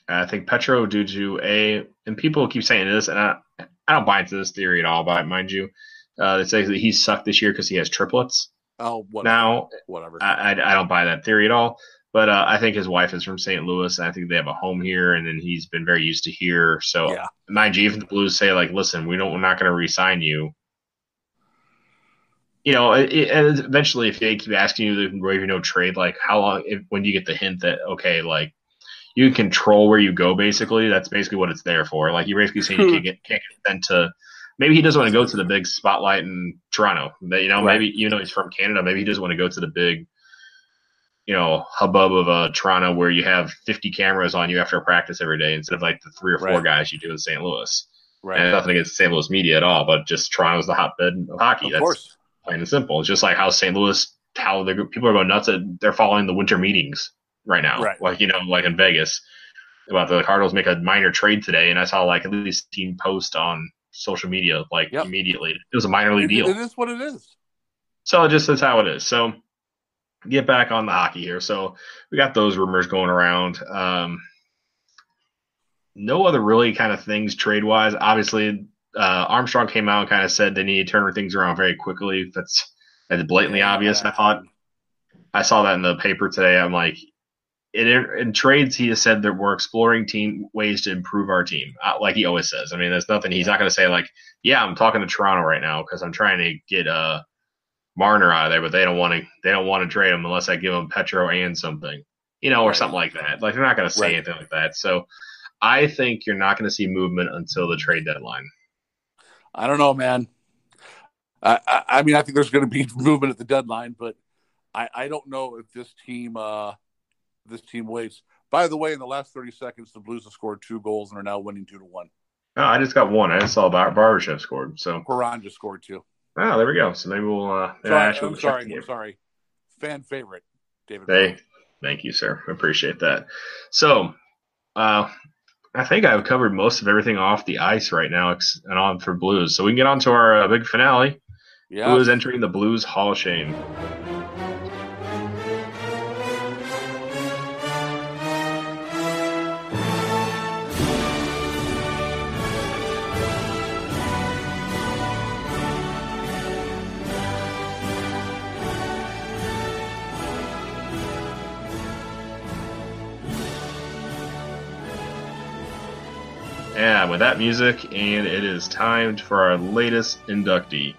I 0.08 0.26
think 0.26 0.46
Petro, 0.46 0.86
due 0.86 1.06
to 1.06 1.40
a, 1.42 1.86
and 2.06 2.16
people 2.16 2.46
keep 2.48 2.62
saying 2.62 2.88
this, 2.88 3.08
and 3.08 3.18
I, 3.18 3.36
I 3.88 3.92
don't 3.92 4.06
buy 4.06 4.20
into 4.20 4.36
this 4.36 4.52
theory 4.52 4.80
at 4.80 4.86
all, 4.86 5.04
but 5.04 5.26
mind 5.26 5.50
you, 5.50 5.68
uh, 6.18 6.38
they 6.38 6.44
say 6.44 6.62
that 6.62 6.76
he 6.76 6.92
sucked 6.92 7.24
this 7.24 7.42
year 7.42 7.52
because 7.52 7.68
he 7.68 7.76
has 7.76 7.90
triplets. 7.90 8.50
Oh, 8.78 9.06
whatever. 9.10 9.34
now 9.34 9.68
whatever. 9.86 10.18
I, 10.22 10.52
I, 10.52 10.72
I 10.72 10.74
don't 10.74 10.88
buy 10.88 11.06
that 11.06 11.24
theory 11.24 11.46
at 11.46 11.50
all. 11.50 11.78
But 12.16 12.30
uh, 12.30 12.46
I 12.48 12.58
think 12.58 12.76
his 12.76 12.88
wife 12.88 13.12
is 13.12 13.24
from 13.24 13.38
St. 13.38 13.62
Louis, 13.64 13.98
and 13.98 14.08
I 14.08 14.10
think 14.10 14.30
they 14.30 14.36
have 14.36 14.46
a 14.46 14.54
home 14.54 14.80
here, 14.80 15.12
and 15.12 15.26
then 15.26 15.38
he's 15.38 15.66
been 15.66 15.84
very 15.84 16.02
used 16.02 16.24
to 16.24 16.30
here. 16.30 16.80
So, 16.82 17.12
yeah. 17.12 17.26
mind 17.46 17.76
you, 17.76 17.84
even 17.84 18.00
the 18.00 18.06
Blues 18.06 18.38
say 18.38 18.52
like, 18.52 18.70
"Listen, 18.70 19.06
we 19.06 19.18
don't, 19.18 19.32
we're 19.32 19.40
not 19.40 19.58
going 19.58 19.68
to 19.68 19.74
re-sign 19.74 20.22
you." 20.22 20.52
You 22.64 22.72
know, 22.72 22.94
it, 22.94 23.12
it, 23.12 23.30
and 23.30 23.58
eventually, 23.58 24.08
if 24.08 24.18
they 24.18 24.36
keep 24.36 24.54
asking 24.54 24.86
you 24.86 25.10
to 25.10 25.20
waive 25.20 25.42
no 25.42 25.60
trade, 25.60 25.98
like 25.98 26.16
how 26.26 26.40
long? 26.40 26.62
If, 26.64 26.84
when 26.88 27.02
do 27.02 27.10
you 27.10 27.12
get 27.12 27.26
the 27.26 27.36
hint 27.36 27.60
that 27.60 27.80
okay, 27.86 28.22
like 28.22 28.54
you 29.16 29.30
can 29.30 29.34
control 29.34 29.88
where 29.88 29.98
you 29.98 30.12
go? 30.12 30.34
Basically, 30.34 30.88
that's 30.88 31.08
basically 31.08 31.38
what 31.38 31.48
it's 31.48 31.62
there 31.62 31.84
for. 31.84 32.12
Like 32.12 32.28
you're 32.28 32.38
basically 32.38 32.62
saying 32.62 32.80
you 32.80 32.92
can't 32.92 33.04
get 33.04 33.24
can't 33.24 33.42
get 33.42 33.70
sent 33.70 33.84
to 33.84 34.10
maybe 34.58 34.74
he 34.74 34.82
doesn't 34.82 35.00
want 35.00 35.10
to 35.10 35.18
go 35.18 35.26
to 35.26 35.36
the 35.36 35.44
big 35.44 35.66
spotlight 35.66 36.22
in 36.22 36.58
Toronto. 36.70 37.14
You 37.22 37.48
know, 37.48 37.64
right. 37.64 37.80
maybe 37.80 37.86
even 37.98 38.10
know 38.10 38.18
he's 38.18 38.30
from 38.30 38.50
Canada. 38.50 38.82
Maybe 38.82 39.00
he 39.00 39.04
doesn't 39.06 39.20
want 39.20 39.32
to 39.32 39.36
go 39.36 39.48
to 39.48 39.60
the 39.60 39.68
big, 39.68 40.06
you 41.24 41.34
know, 41.34 41.64
hubbub 41.66 42.12
of 42.12 42.28
uh, 42.28 42.50
Toronto 42.54 42.94
where 42.94 43.10
you 43.10 43.24
have 43.24 43.50
50 43.64 43.90
cameras 43.90 44.34
on 44.34 44.50
you 44.50 44.60
after 44.60 44.76
a 44.76 44.84
practice 44.84 45.22
every 45.22 45.38
day 45.38 45.54
instead 45.54 45.76
of 45.76 45.82
like 45.82 46.00
the 46.02 46.10
three 46.10 46.34
or 46.34 46.38
four 46.38 46.48
right. 46.48 46.64
guys 46.64 46.92
you 46.92 46.98
do 46.98 47.10
in 47.10 47.18
St. 47.18 47.40
Louis. 47.40 47.88
Right. 48.22 48.38
And 48.38 48.52
nothing 48.52 48.72
against 48.72 48.96
St. 48.96 49.10
Louis 49.10 49.30
media 49.30 49.56
at 49.56 49.62
all, 49.62 49.86
but 49.86 50.06
just 50.06 50.30
Toronto's 50.30 50.66
the 50.66 50.74
hotbed 50.74 51.28
of 51.30 51.40
hockey. 51.40 51.66
Of 51.66 51.72
That's 51.72 51.80
course. 51.80 52.16
plain 52.44 52.58
and 52.58 52.68
simple. 52.68 53.00
It's 53.00 53.08
just 53.08 53.22
like 53.22 53.36
how 53.36 53.48
St. 53.48 53.74
Louis 53.74 54.12
how 54.36 54.64
the 54.64 54.74
people 54.90 55.08
are 55.08 55.14
going 55.14 55.28
nuts 55.28 55.46
that 55.46 55.78
they're 55.80 55.94
following 55.94 56.26
the 56.26 56.34
winter 56.34 56.58
meetings 56.58 57.12
right 57.46 57.62
now, 57.62 57.80
Right. 57.82 58.00
like 58.00 58.20
you 58.20 58.26
know, 58.26 58.38
like 58.40 58.64
in 58.64 58.76
Vegas, 58.76 59.20
about 59.88 60.08
the 60.08 60.22
Cardinals 60.22 60.52
make 60.52 60.66
a 60.66 60.76
minor 60.76 61.10
trade 61.12 61.42
today, 61.44 61.70
and 61.70 61.78
I 61.78 61.84
saw 61.84 62.02
like 62.02 62.24
at 62.24 62.30
least 62.32 62.70
team 62.72 62.96
post 63.00 63.36
on 63.36 63.70
social 63.92 64.28
media 64.28 64.64
like 64.72 64.90
Yep. 64.92 65.06
immediately. 65.06 65.52
It 65.52 65.76
was 65.76 65.84
a 65.84 65.88
minor 65.88 66.14
league 66.14 66.30
It- 66.30 66.34
deal. 66.34 66.48
it 66.48 66.56
is 66.56 66.76
what 66.76 66.88
it 66.90 67.00
is. 67.00 67.36
So 68.04 68.22
it 68.24 68.28
just 68.30 68.46
that's 68.46 68.60
how 68.60 68.80
it 68.80 68.88
is. 68.88 69.06
So 69.06 69.32
get 70.28 70.46
back 70.46 70.70
on 70.72 70.86
the 70.86 70.92
hockey 70.92 71.22
here. 71.22 71.40
So 71.40 71.76
we 72.10 72.18
got 72.18 72.34
those 72.34 72.56
rumors 72.56 72.86
going 72.88 73.08
around. 73.10 73.62
Um, 73.68 74.20
no 75.94 76.26
other 76.26 76.40
really 76.40 76.74
kind 76.74 76.92
of 76.92 77.02
things 77.04 77.34
trade 77.34 77.64
wise. 77.64 77.94
Obviously, 77.98 78.66
uh, 78.96 79.26
Armstrong 79.28 79.66
came 79.68 79.88
out 79.88 80.00
and 80.00 80.08
kind 80.10 80.24
of 80.24 80.30
said 80.30 80.54
they 80.54 80.62
need 80.62 80.86
to 80.86 80.90
turn 80.90 81.10
things 81.12 81.34
around 81.34 81.56
very 81.56 81.74
quickly. 81.76 82.30
That's 82.34 82.72
that's 83.08 83.22
blatantly 83.22 83.62
obvious. 83.62 84.04
I 84.04 84.10
thought 84.10 84.42
I 85.32 85.42
saw 85.42 85.62
that 85.62 85.74
in 85.74 85.82
the 85.82 85.96
paper 85.96 86.28
today. 86.28 86.58
I'm 86.58 86.72
like, 86.72 86.98
in, 87.76 87.88
in 88.18 88.32
trades, 88.32 88.76
he 88.76 88.88
has 88.88 89.02
said 89.02 89.22
that 89.22 89.34
we're 89.34 89.52
exploring 89.54 90.06
team 90.06 90.48
ways 90.54 90.82
to 90.82 90.92
improve 90.92 91.30
our 91.30 91.44
team, 91.44 91.74
uh, 91.84 91.94
like 92.00 92.16
he 92.16 92.24
always 92.24 92.50
says. 92.50 92.72
I 92.72 92.78
mean, 92.78 92.90
there's 92.90 93.08
nothing. 93.08 93.32
He's 93.32 93.46
not 93.46 93.58
going 93.58 93.68
to 93.68 93.74
say 93.74 93.88
like, 93.88 94.08
yeah, 94.42 94.64
I'm 94.64 94.74
talking 94.76 95.00
to 95.02 95.06
Toronto 95.06 95.42
right 95.42 95.60
now 95.62 95.82
because 95.82 96.02
I'm 96.02 96.12
trying 96.12 96.38
to 96.38 96.54
get 96.68 96.88
uh 96.88 97.22
Marner 97.96 98.32
out 98.32 98.46
of 98.46 98.52
there, 98.52 98.60
but 98.62 98.72
they 98.72 98.84
don't 98.84 98.98
want 98.98 99.14
to. 99.14 99.26
They 99.44 99.50
don't 99.50 99.66
want 99.66 99.82
to 99.84 99.88
trade 99.88 100.12
him 100.12 100.24
unless 100.24 100.48
I 100.48 100.56
give 100.56 100.74
him 100.74 100.88
Petro 100.88 101.30
and 101.30 101.56
something, 101.56 102.02
you 102.40 102.50
know, 102.50 102.64
or 102.64 102.68
Right. 102.68 102.76
something 102.76 102.94
like 102.94 103.14
that. 103.14 103.42
Like 103.42 103.54
they're 103.54 103.62
not 103.62 103.76
going 103.76 103.88
to 103.88 103.94
say 103.94 104.08
Right. 104.08 104.14
anything 104.16 104.36
like 104.36 104.50
that. 104.50 104.76
So 104.76 105.06
I 105.62 105.86
think 105.88 106.26
you're 106.26 106.36
not 106.36 106.58
going 106.58 106.68
to 106.68 106.74
see 106.74 106.86
movement 106.86 107.30
until 107.34 107.68
the 107.68 107.76
trade 107.76 108.04
deadline. 108.04 108.46
I 109.54 109.66
don't 109.66 109.78
know, 109.78 109.94
man. 109.94 110.28
I, 111.42 111.60
I, 111.66 111.82
I 111.88 112.02
mean, 112.02 112.14
I 112.14 112.22
think 112.22 112.34
there's 112.34 112.50
going 112.50 112.64
to 112.64 112.70
be 112.70 112.86
movement 112.96 113.30
at 113.32 113.38
the 113.38 113.44
deadline, 113.44 113.94
but 113.98 114.16
I, 114.74 114.88
I 114.94 115.08
don't 115.08 115.26
know 115.28 115.56
if 115.56 115.70
this 115.72 115.92
team 116.04 116.36
uh, 116.36 116.74
this 117.48 117.60
team 117.60 117.86
waits. 117.86 118.22
By 118.50 118.68
the 118.68 118.76
way, 118.76 118.92
in 118.92 118.98
the 118.98 119.06
last 119.06 119.32
30 119.34 119.50
seconds, 119.52 119.92
the 119.92 120.00
Blues 120.00 120.24
have 120.24 120.32
scored 120.32 120.62
two 120.66 120.80
goals 120.80 121.10
and 121.10 121.18
are 121.18 121.22
now 121.22 121.38
winning 121.38 121.66
two 121.66 121.78
to 121.78 121.84
one. 121.84 122.08
Oh, 122.56 122.62
I 122.64 122.78
just 122.78 122.94
got 122.94 123.10
one. 123.10 123.30
I 123.30 123.40
just 123.40 123.54
saw 123.54 123.68
Bar- 123.68 123.92
Barbashev 123.92 124.40
scored. 124.40 124.78
So 124.80 125.02
Quran 125.06 125.42
just 125.42 125.56
scored 125.56 125.82
two. 125.82 126.04
oh, 126.38 126.56
there 126.56 126.66
we 126.66 126.74
go. 126.74 126.92
So 126.92 127.08
maybe 127.10 127.24
we'll. 127.24 127.50
Uh, 127.50 127.72
Sorry, 127.84 127.94
actually 127.96 128.28
I'm 128.28 128.40
sorry. 128.40 128.74
I'm 128.74 128.82
sorry. 128.82 129.18
Fan 129.80 130.02
favorite, 130.02 130.42
David. 130.86 131.06
Hey, 131.08 131.36
thank 131.82 132.02
you, 132.04 132.12
sir. 132.12 132.42
I 132.48 132.52
appreciate 132.52 133.00
that. 133.00 133.26
So, 133.70 134.14
uh, 134.74 135.10
I 135.74 135.84
think 135.84 136.06
I've 136.06 136.24
covered 136.24 136.54
most 136.54 136.80
of 136.80 136.88
everything 136.88 137.18
off 137.18 137.44
the 137.44 137.58
ice 137.58 137.92
right 137.92 138.10
now 138.10 138.30
and 138.64 138.78
on 138.78 139.00
for 139.00 139.12
Blues. 139.12 139.54
So 139.54 139.64
we 139.64 139.72
can 139.72 139.76
get 139.76 139.86
on 139.86 140.00
to 140.00 140.10
our 140.10 140.44
uh, 140.44 140.48
big 140.48 140.64
finale. 140.64 141.20
Yeah. 141.68 141.90
Who 141.90 141.98
is 141.98 142.08
entering 142.08 142.40
the 142.40 142.48
Blues 142.48 142.84
Hall 142.84 143.12
of 143.12 143.18
Shame? 143.18 143.54
Yeah, 166.76 167.08
with 167.08 167.20
that 167.20 167.38
music, 167.38 167.86
and 167.86 168.26
it 168.26 168.44
is 168.44 168.68
time 168.68 169.16
for 169.16 169.44
our 169.44 169.56
latest 169.56 170.18
inductee. 170.26 170.94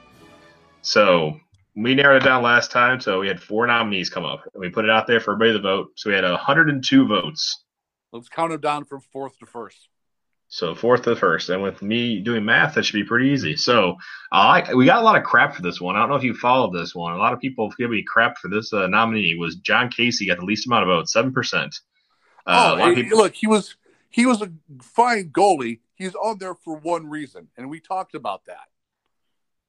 So 0.81 1.39
we 1.75 1.93
narrowed 1.93 2.23
it 2.23 2.25
down 2.25 2.41
last 2.41 2.71
time, 2.71 2.99
so 2.99 3.19
we 3.19 3.27
had 3.27 3.39
four 3.39 3.67
nominees 3.67 4.09
come 4.09 4.25
up, 4.25 4.41
and 4.51 4.59
we 4.59 4.69
put 4.69 4.85
it 4.85 4.89
out 4.89 5.05
there 5.05 5.19
for 5.19 5.33
everybody 5.33 5.53
to 5.53 5.61
vote. 5.61 5.91
So 5.93 6.09
we 6.09 6.15
had 6.15 6.23
102 6.23 7.07
votes. 7.07 7.63
Let's 8.11 8.27
count 8.27 8.53
them 8.53 8.59
down 8.59 8.85
from 8.85 9.01
fourth 9.01 9.37
to 9.37 9.45
first. 9.45 9.87
So 10.47 10.73
fourth 10.73 11.03
to 11.03 11.15
first, 11.15 11.49
and 11.49 11.61
with 11.61 11.83
me 11.83 12.21
doing 12.21 12.43
math, 12.43 12.73
that 12.73 12.83
should 12.83 12.93
be 12.93 13.03
pretty 13.03 13.29
easy. 13.29 13.55
So 13.55 13.97
I 14.31 14.73
we 14.73 14.85
got 14.85 15.03
a 15.03 15.05
lot 15.05 15.15
of 15.15 15.25
crap 15.25 15.53
for 15.53 15.61
this 15.61 15.79
one. 15.79 15.95
I 15.95 15.99
don't 15.99 16.09
know 16.09 16.15
if 16.15 16.23
you 16.23 16.33
followed 16.33 16.73
this 16.73 16.95
one. 16.95 17.13
A 17.13 17.17
lot 17.17 17.33
of 17.33 17.39
people 17.39 17.71
give 17.77 17.91
me 17.91 18.01
crap 18.01 18.39
for 18.39 18.47
this 18.47 18.73
uh, 18.73 18.87
nominee. 18.87 19.35
Was 19.35 19.57
Jon 19.57 19.89
Casey 19.89 20.25
got 20.25 20.39
the 20.39 20.45
least 20.45 20.65
amount 20.65 20.83
of 20.83 20.87
votes, 20.87 21.13
seven 21.13 21.33
percent. 21.33 21.75
Uh, 22.47 22.71
oh, 22.71 22.75
a 22.75 22.79
lot 22.79 22.89
of 22.89 22.95
hey, 22.95 23.03
people. 23.03 23.19
look, 23.19 23.35
he 23.35 23.45
was 23.45 23.75
he 24.17 24.25
was 24.25 24.41
a 24.41 24.51
fine 24.81 25.29
goalie. 25.29 25.79
He's 25.93 26.15
on 26.15 26.39
there 26.39 26.55
for 26.55 26.75
one 26.75 27.07
reason, 27.07 27.49
and 27.55 27.69
we 27.69 27.79
talked 27.79 28.15
about 28.15 28.45
that. 28.45 28.67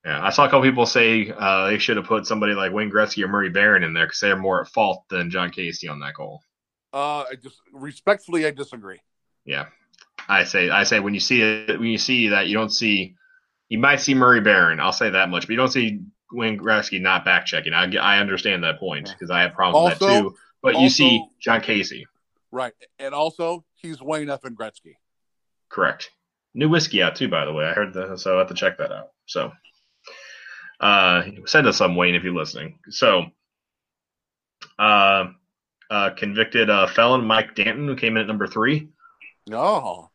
Yeah, 0.07 0.25
I 0.25 0.31
saw 0.31 0.47
a 0.47 0.49
couple 0.49 0.63
people 0.63 0.87
say 0.87 1.31
uh, 1.31 1.67
they 1.67 1.77
should 1.77 1.99
have 1.99 2.07
put 2.07 2.27
somebody 2.27 2.55
like 2.55 2.73
Wayne 2.73 2.91
Gretzky 2.91 3.23
or 3.23 3.29
Murray 3.29 3.51
Baron 3.51 3.83
in 3.83 3.93
there 3.93 4.07
because 4.07 4.21
they're 4.21 4.37
more 4.37 4.63
at 4.63 4.69
fault 4.69 5.05
than 5.11 5.31
Jon 5.31 5.51
Casey 5.51 5.87
on 5.87 6.01
that 6.01 6.15
goal. 6.15 6.43
Uh, 6.95 7.25
I 7.31 7.35
just 7.43 7.61
respectfully, 7.73 8.47
I 8.47 8.51
disagree. 8.51 9.01
Yeah, 9.45 9.67
I 10.27 10.45
say 10.45 10.71
I 10.71 10.85
say 10.85 10.99
when 11.01 11.13
you 11.13 11.21
see 11.21 11.43
it 11.43 11.79
when 11.79 11.91
you 11.91 11.99
see 11.99 12.29
that 12.29 12.47
you 12.47 12.55
don't 12.55 12.73
see 12.73 13.17
you 13.69 13.79
might 13.79 14.01
see 14.01 14.15
Murray 14.15 14.41
Baron. 14.41 14.81
I'll 14.81 14.93
say 14.93 15.11
that 15.11 15.29
much, 15.29 15.43
but 15.43 15.51
you 15.51 15.59
don't 15.59 15.73
see 15.73 16.01
Wayne 16.33 16.59
Gretzky 16.59 17.03
not 17.03 17.27
back 17.27 17.45
checking. 17.45 17.75
I, 17.75 17.95
I 17.97 18.19
understand 18.19 18.65
that 18.65 18.79
point 18.79 19.11
because 19.13 19.31
I 19.31 19.43
have 19.43 19.53
problems 19.53 19.91
with 19.91 19.99
that 19.99 20.21
too. 20.21 20.37
But 20.63 20.81
you 20.81 20.89
see 20.89 21.23
Jon 21.39 21.61
Casey, 21.61 22.07
Right, 22.51 22.73
and 22.99 23.15
also 23.15 23.65
he's 23.79 24.01
Wayne 24.01 24.31
F. 24.31 24.45
and 24.45 24.57
Gretzky. 24.59 24.97
correct? 25.69 26.11
New 26.55 26.69
whiskey 26.69 27.03
out 27.03 27.17
too, 27.17 27.29
by 27.29 27.45
the 27.45 27.53
way. 27.53 27.65
I 27.65 27.73
heard 27.73 27.95
that, 27.95 28.19
so 28.19 28.37
I 28.37 28.39
have 28.39 28.49
to 28.49 28.55
check 28.55 28.79
that 28.79 28.91
out. 28.91 29.09
So, 29.27 29.53
uh, 30.81 31.23
send 31.47 31.67
us 31.67 31.77
some 31.77 31.95
Wayne 31.95 32.15
if 32.15 32.25
you're 32.25 32.35
listening. 32.35 32.79
So, 32.89 33.27
uh, 34.79 35.27
uh, 35.91 36.11
convicted 36.17 36.71
uh, 36.71 36.87
felon 36.87 37.25
Mike 37.25 37.55
Danton, 37.55 37.87
who 37.87 37.97
came 37.97 38.17
in 38.17 38.23
at 38.23 38.27
number 38.27 38.47
three. 38.47 38.89
Oh, 39.51 40.09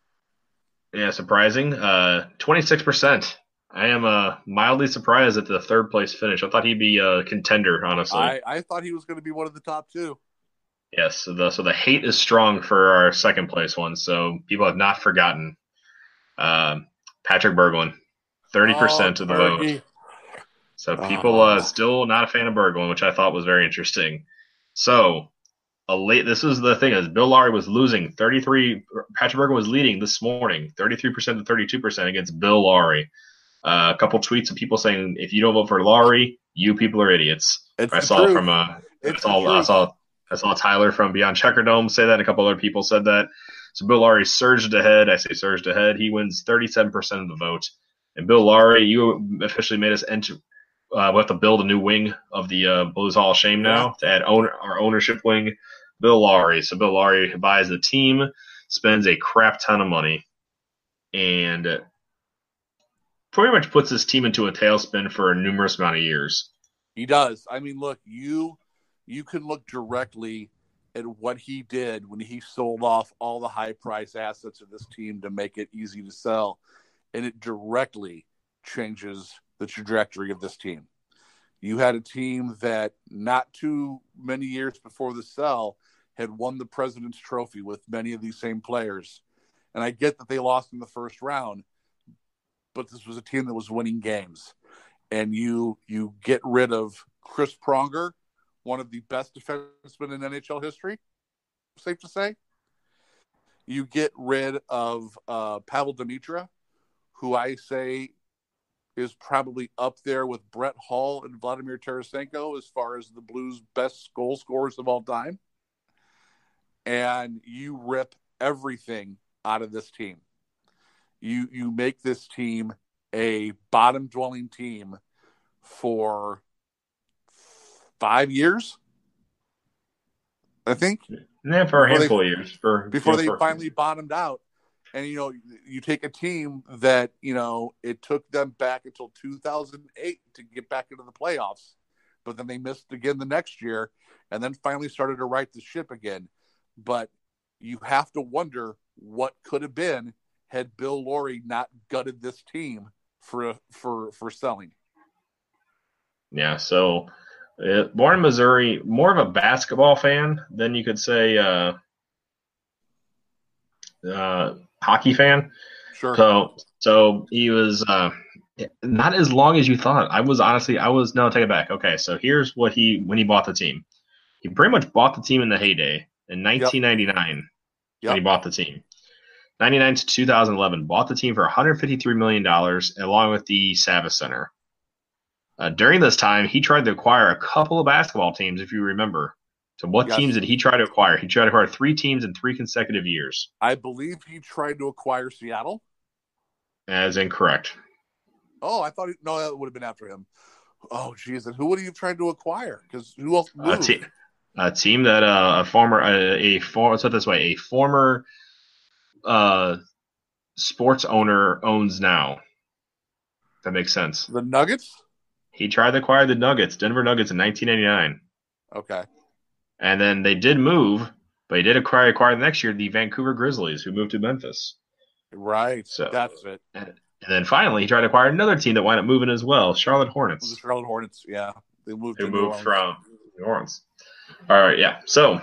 Yeah, 0.93 1.11
surprising. 1.11 1.74
Uh, 1.74 2.30
26%. 2.39 3.36
I 3.72 3.88
am 3.88 4.05
uh, 4.05 4.36
mildly 4.45 4.86
surprised 4.88 5.38
at 5.38 5.47
the 5.47 5.59
third 5.59 5.89
place 5.89 6.14
finish. 6.14 6.43
I 6.43 6.49
thought 6.49 6.66
he'd 6.66 6.78
be 6.78 6.99
a 6.99 7.24
contender, 7.24 7.84
honestly. 7.84 8.20
I, 8.20 8.39
I 8.45 8.61
thought 8.61 8.84
he 8.84 8.91
was 8.91 9.05
going 9.05 9.18
to 9.18 9.24
be 9.24 9.32
one 9.32 9.47
of 9.47 9.55
the 9.55 9.61
top 9.61 9.89
two. 9.89 10.18
Yes, 10.98 11.18
so 11.20 11.34
the, 11.34 11.52
so 11.52 11.64
the 11.64 11.74
hate 11.74 12.06
is 12.06 12.18
strong 12.18 12.62
for 12.62 12.94
our 12.96 13.12
second 13.14 13.48
place 13.50 13.78
one. 13.78 13.96
So 13.96 14.39
people 14.48 14.66
have 14.66 14.78
not 14.78 15.02
forgotten. 15.02 15.58
Um, 16.38 16.88
Patrick 17.26 17.56
Berglund, 17.56 17.94
30% 18.54 19.20
of 19.22 19.28
the 19.28 19.36
vote. 19.36 19.70
So 20.76 20.98
people 20.98 21.41
uh, 21.41 21.56
Oh. 21.56 21.60
still 21.60 22.06
not 22.06 22.26
a 22.26 22.28
fan 22.28 22.48
of 22.48 22.54
Berglund, 22.54 22.89
which 22.89 23.04
I 23.04 23.12
thought 23.14 23.34
was 23.34 23.46
very 23.46 23.66
interesting. 23.66 24.26
So 24.74 25.32
a 25.88 25.96
late. 25.96 26.26
This 26.26 26.44
is 26.44 26.60
the 26.60 26.76
thing 26.76 26.94
is 26.94 27.08
Bill 27.10 27.28
Laurie 27.28 27.52
was 27.52 27.68
losing 27.68 28.12
33. 28.14 28.84
Patrick 29.16 29.39
Berglund 29.41 29.56
was 29.56 29.68
leading 29.68 30.00
this 30.00 30.22
morning, 30.22 30.72
33% 30.78 31.38
to 31.38 31.44
32% 31.54 32.08
against 32.08 32.39
Bill 32.39 32.62
Laurie. 32.64 33.10
Uh, 33.64 33.94
a 33.96 33.98
couple 33.98 34.20
tweets 34.20 34.52
of 34.52 34.58
people 34.58 34.78
saying 34.78 35.16
if 35.18 35.34
you 35.34 35.41
don't 35.41 35.54
vote 35.54 35.70
for 35.70 35.84
Laurie, 35.84 36.39
you 36.54 36.76
people 36.76 37.02
are 37.02 37.12
idiots. 37.12 37.70
It's 37.78 37.94
I 37.94 38.00
saw 38.00 38.26
truth. 38.26 38.34
from 38.34 38.50
uh, 38.50 38.54
I 38.54 38.82
It's 39.02 39.22
saw 39.22 39.48
I 39.48 39.62
saw 39.62 39.91
I 40.34 40.36
saw 40.36 40.56
Tyler 40.56 40.92
from 40.92 41.14
Beyond 41.14 41.38
Checkerdome 41.38 41.92
say 41.92 42.06
that. 42.06 42.14
and 42.14 42.22
A 42.22 42.26
couple 42.26 42.48
other 42.48 42.60
people 42.60 42.82
said 42.82 43.06
that. 43.06 43.30
So 43.74 43.86
Bill 43.86 44.00
Laurie 44.00 44.26
surged 44.26 44.74
ahead. 44.74 45.08
I 45.08 45.18
say 45.18 45.34
surged 45.34 45.68
ahead. 45.68 45.98
He 45.98 46.10
wins 46.10 46.44
37% 46.44 47.22
of 47.22 47.28
the 47.28 47.36
vote. 47.36 47.70
And 48.16 48.26
Bill 48.26 48.44
Laurie, 48.44 48.84
you 48.86 49.40
officially 49.44 49.80
made 49.80 49.92
us 49.94 50.04
enter. 50.08 50.34
Uh, 50.92 51.12
we 51.14 51.20
have 51.20 51.28
to 51.28 51.36
build 51.36 51.62
a 51.62 51.66
new 51.66 51.80
wing 51.80 52.14
of 52.32 52.50
the 52.50 52.66
uh, 52.66 52.86
Blues 52.86 53.14
Hall 53.14 53.32
of 53.32 53.38
Shame 53.38 53.62
now 53.62 53.96
to 54.00 54.08
add 54.08 54.24
own, 54.24 54.48
our 54.62 54.80
ownership 54.80 55.22
wing. 55.24 55.56
Bill 56.00 56.20
Laurie. 56.20 56.64
So 56.64 56.78
Bill 56.78 56.94
Laurie 56.94 57.36
buys 57.38 57.70
the 57.70 57.80
team, 57.80 58.28
spends 58.70 59.06
a 59.06 59.16
crap 59.16 59.60
ton 59.60 59.82
of 59.82 59.88
money, 59.88 60.26
and 61.14 61.80
pretty 63.32 63.54
much 63.54 63.72
puts 63.72 63.92
his 63.92 64.06
team 64.06 64.26
into 64.26 64.48
a 64.48 64.52
tailspin 64.52 65.12
for 65.12 65.32
a 65.32 65.36
numerous 65.36 65.78
amount 65.78 65.98
of 65.98 66.02
years. 66.02 66.50
He 66.96 67.06
does. 67.06 67.46
I 67.50 67.60
mean, 67.60 67.80
look, 67.80 68.00
you 68.04 68.58
you 69.06 69.24
can 69.24 69.45
look 69.45 69.66
directly 69.68 70.49
at 70.95 71.06
what 71.06 71.38
he 71.38 71.64
did 71.64 72.08
when 72.08 72.20
he 72.20 72.39
sold 72.39 72.84
off 72.84 73.14
all 73.20 73.39
the 73.39 73.47
high 73.47 73.74
price 73.74 74.16
assets 74.16 74.62
of 74.62 74.70
this 74.70 74.86
team 74.88 75.22
to 75.22 75.30
make 75.30 75.58
it 75.58 75.70
easy 75.74 76.04
to 76.04 76.12
sell, 76.12 76.60
and 77.14 77.26
it 77.26 77.39
directly 77.39 78.26
changes 78.64 79.34
the 79.60 79.66
trajectory 79.66 80.32
of 80.32 80.39
this 80.39 80.56
team. 80.56 80.88
You 81.62 81.78
had 81.78 81.95
a 81.95 82.01
team 82.01 82.58
that 82.62 82.93
not 83.10 83.51
too 83.54 84.01
many 84.18 84.45
years 84.45 84.78
before 84.80 85.14
the 85.14 85.24
sell 85.24 85.78
had 86.16 86.30
won 86.30 86.58
the 86.58 86.66
President's 86.66 87.18
Trophy 87.18 87.62
with 87.62 87.82
many 87.89 88.14
of 88.14 88.22
these 88.22 88.39
same 88.39 88.62
players. 88.62 89.22
And 89.74 89.84
I 89.84 89.91
get 89.91 90.20
that 90.20 90.28
they 90.28 90.39
lost 90.39 90.74
in 90.74 90.80
the 90.80 90.86
first 90.86 91.22
round, 91.22 91.64
but 92.76 92.91
this 92.91 93.08
was 93.08 93.18
a 93.18 93.22
team 93.22 93.45
that 93.45 93.54
was 93.54 93.72
winning 93.72 93.99
games 93.99 94.54
and 95.14 95.36
you 95.36 95.78
you 95.88 96.16
get 96.24 96.41
rid 96.43 96.74
of 96.74 97.06
Chris 97.22 97.56
Pronger, 97.56 98.12
one 98.64 98.80
of 98.80 98.89
the 98.91 99.01
best 99.01 99.36
defensemen 99.36 100.14
in 100.14 100.22
NHL 100.22 100.64
history, 100.64 100.97
safe 101.78 101.99
to 101.99 102.07
say. 102.07 102.36
You 103.66 103.86
get 103.86 104.11
rid 104.18 104.57
of 104.70 105.18
uh, 105.28 105.59
Pavol 105.59 105.95
Demitra, 105.95 106.49
who 107.14 107.36
I 107.36 107.55
say 107.55 108.09
is 108.95 109.14
probably 109.14 109.72
up 109.78 109.97
there 110.03 110.26
with 110.26 110.49
Brett 110.51 110.76
Hull 110.78 111.24
and 111.24 111.39
Vladimir 111.39 111.78
Tarasenko 111.78 112.57
as 112.57 112.66
far 112.66 112.97
as 112.97 113.09
the 113.09 113.22
Blues' 113.22 113.61
best 113.74 114.09
goal 114.14 114.36
scorers 114.36 114.78
of 114.78 114.88
all 114.88 115.01
time. 115.01 115.39
And 116.86 117.41
you 117.45 117.80
rip 117.82 118.16
everything 118.39 119.18
out 119.45 119.61
of 119.61 119.72
this 119.72 119.89
team. 119.89 120.18
You 121.22 121.47
you 121.51 121.72
make 121.72 122.01
this 122.01 122.28
team 122.28 122.74
a 123.14 123.53
bottom 123.72 124.07
dwelling 124.07 124.49
team 124.49 124.97
for 125.61 126.41
five 128.04 128.32
years. 128.32 128.78
I 130.66 130.74
think. 130.74 131.01
Yeah, 131.45 131.66
for 131.66 131.86
a 131.86 131.89
handful 131.89 132.18
they, 132.18 132.26
of 132.26 132.30
years. 132.32 132.58
For 132.62 132.89
before 132.89 133.16
they 133.16 133.28
finally 133.39 133.70
bottomed 133.70 134.12
out. 134.12 134.41
And 134.93 135.08
you 135.08 135.16
know, 135.16 135.34
you 135.66 135.82
take 135.82 136.04
a 136.04 136.10
team 136.10 136.64
that, 136.70 137.12
you 137.22 137.34
know, 137.34 137.74
it 137.82 138.01
took 138.01 138.30
them 138.30 138.56
back 138.60 138.82
until 138.86 139.12
2008 139.22 140.20
to 140.36 140.43
get 140.43 140.70
back 140.70 140.88
into 140.91 141.04
the 141.04 141.12
playoffs, 141.12 141.74
but 142.26 142.38
then 142.38 142.45
they 142.45 142.58
missed 142.58 142.91
again 142.91 143.18
the 143.18 143.26
next 143.26 143.62
year 143.62 143.89
and 144.30 144.43
then 144.43 144.54
finally 144.54 144.89
started 144.89 145.18
to 145.18 145.26
right 145.26 145.51
the 145.51 145.62
ship 145.62 145.89
again. 145.89 146.28
But 146.78 147.10
you 147.60 147.80
have 147.84 148.12
to 148.12 148.22
wonder 148.22 148.76
what 148.95 149.34
could 149.43 149.62
have 149.62 149.74
been 149.74 150.14
had 150.47 150.78
Bill 150.78 151.04
Laurie 151.04 151.41
not 151.45 151.70
gutted 151.89 152.22
this 152.22 152.43
team 152.43 152.89
for 153.22 153.56
for 153.72 154.12
for 154.12 154.30
selling. 154.30 154.74
Yeah, 156.32 156.58
so 156.58 157.08
uh, 157.64 157.84
born 157.93 158.16
in 158.16 158.22
Missouri, 158.22 158.82
more 158.84 159.11
of 159.11 159.26
a 159.26 159.30
basketball 159.30 159.95
fan 159.95 160.41
than 160.49 160.76
you 160.76 160.84
could 160.84 160.99
say 160.99 161.38
uh, 161.38 161.74
uh, 164.07 164.55
hockey 164.82 165.14
fan. 165.14 165.51
Sure. 165.95 166.16
So 166.16 166.55
so 166.80 167.28
he 167.30 167.49
was 167.49 167.84
uh, 167.88 168.11
not 168.82 169.14
as 169.14 169.32
long 169.32 169.57
as 169.57 169.68
you 169.68 169.78
thought. 169.78 170.11
I 170.11 170.22
was 170.22 170.39
honestly 170.39 170.78
I 170.78 170.89
was 170.89 171.16
no 171.16 171.30
take 171.30 171.43
it 171.43 171.49
back. 171.49 171.72
Okay, 171.72 171.97
so 171.97 172.18
here's 172.18 172.55
what 172.55 172.74
he 172.74 173.01
when 173.05 173.18
he 173.18 173.24
bought 173.24 173.45
the 173.45 173.53
team. 173.53 173.86
He 174.41 174.49
pretty 174.49 174.72
much 174.72 174.91
bought 174.91 175.16
the 175.16 175.22
team 175.22 175.41
in 175.41 175.49
the 175.49 175.57
heyday 175.57 176.07
in 176.28 176.43
1999 176.43 177.16
yep. 177.16 177.45
yep. 178.01 178.09
when 178.09 178.18
he 178.18 178.24
bought 178.24 178.43
the 178.43 178.51
team. 178.51 178.84
99 179.59 179.95
to 179.95 180.05
2011, 180.05 180.86
bought 180.86 181.07
the 181.07 181.16
team 181.16 181.36
for 181.36 181.43
153 181.43 182.16
million 182.16 182.43
dollars 182.43 182.97
along 182.97 183.32
with 183.32 183.45
the 183.45 183.74
Savvis 183.74 184.14
Center. 184.14 184.51
Uh, 185.64 185.70
during 185.70 186.01
this 186.01 186.18
time, 186.18 186.45
he 186.45 186.59
tried 186.59 186.84
to 186.84 186.91
acquire 186.91 187.30
a 187.30 187.38
couple 187.38 187.80
of 187.80 187.86
basketball 187.86 188.34
teams, 188.34 188.59
if 188.59 188.74
you 188.74 188.82
remember. 188.82 189.34
So, 189.78 189.88
what 189.88 190.09
yes. 190.09 190.18
teams 190.18 190.34
did 190.34 190.43
he 190.43 190.57
try 190.57 190.76
to 190.76 190.84
acquire? 190.84 191.16
He 191.16 191.26
tried 191.26 191.45
to 191.45 191.47
acquire 191.51 191.68
three 191.68 191.95
teams 191.95 192.26
in 192.26 192.34
three 192.34 192.53
consecutive 192.53 193.05
years. 193.05 193.49
I 193.61 193.76
believe 193.76 194.18
he 194.28 194.41
tried 194.41 194.80
to 194.80 194.89
acquire 194.89 195.30
Seattle. 195.30 195.82
As 196.89 197.16
incorrect. 197.16 197.78
Oh, 198.61 198.82
I 198.82 198.89
thought 198.89 199.07
he, 199.07 199.14
no, 199.24 199.39
that 199.39 199.57
would 199.57 199.68
have 199.68 199.74
been 199.74 199.84
after 199.84 200.09
him. 200.09 200.26
Oh, 200.91 201.16
jeez, 201.18 201.45
and 201.45 201.55
who 201.55 201.68
would 201.68 201.80
he 201.80 201.86
have 201.86 201.93
tried 201.93 202.18
to 202.18 202.28
acquire? 202.28 202.82
Because 202.84 203.14
who 203.18 203.34
else? 203.34 203.49
A, 203.64 203.78
te- 203.78 204.03
a, 204.57 204.70
team 204.70 205.03
that 205.03 205.24
uh, 205.24 205.64
a 205.66 205.66
former 205.66 206.01
a, 206.01 206.57
a 206.57 206.59
former 206.59 206.91
let's 206.91 207.03
put 207.03 207.14
this 207.14 207.26
way 207.26 207.53
a 207.53 207.55
former 207.55 208.26
uh, 209.24 209.78
sports 210.57 211.05
owner 211.05 211.64
owns 211.64 212.01
now. 212.01 212.41
That 213.64 213.72
makes 213.72 213.93
sense. 213.93 214.26
The 214.26 214.41
Nuggets. 214.41 214.93
He 215.54 215.68
tried 215.68 215.91
to 215.91 215.99
acquire 215.99 216.26
the 216.26 216.36
Nuggets, 216.36 216.76
Denver 216.76 217.04
Nuggets, 217.04 217.32
in 217.32 217.38
1999. 217.38 218.20
Okay. 218.76 219.04
And 219.80 220.01
then 220.01 220.24
they 220.24 220.36
did 220.36 220.58
move, 220.58 221.10
but 221.47 221.58
he 221.58 221.64
did 221.64 221.78
acquire 221.78 222.10
acquire 222.10 222.36
the 222.36 222.41
next 222.41 222.64
year 222.64 222.74
the 222.74 222.89
Vancouver 222.89 223.34
Grizzlies, 223.34 223.84
who 223.84 223.91
moved 223.91 224.12
to 224.12 224.20
Memphis. 224.20 224.76
Right. 225.32 225.88
So 225.88 226.10
that's 226.12 226.43
it. 226.43 226.62
And, 226.74 226.88
and 226.88 227.30
then 227.30 227.45
finally, 227.45 227.84
he 227.84 227.88
tried 227.88 228.01
to 228.01 228.08
acquire 228.08 228.30
another 228.30 228.58
team 228.58 228.74
that 228.76 228.84
wound 228.84 228.99
up 228.99 229.06
moving 229.06 229.30
as 229.30 229.43
well, 229.43 229.74
Charlotte 229.76 230.10
Hornets. 230.10 230.49
The 230.49 230.58
Charlotte 230.60 230.86
Hornets, 230.86 231.24
yeah, 231.28 231.51
they 231.86 231.93
moved. 231.93 232.20
Who 232.20 232.30
moved 232.30 232.60
from 232.62 232.97
New 233.38 233.45
Orleans? 233.45 233.82
All 234.49 234.60
right, 234.60 234.78
yeah. 234.78 235.01
So 235.06 235.39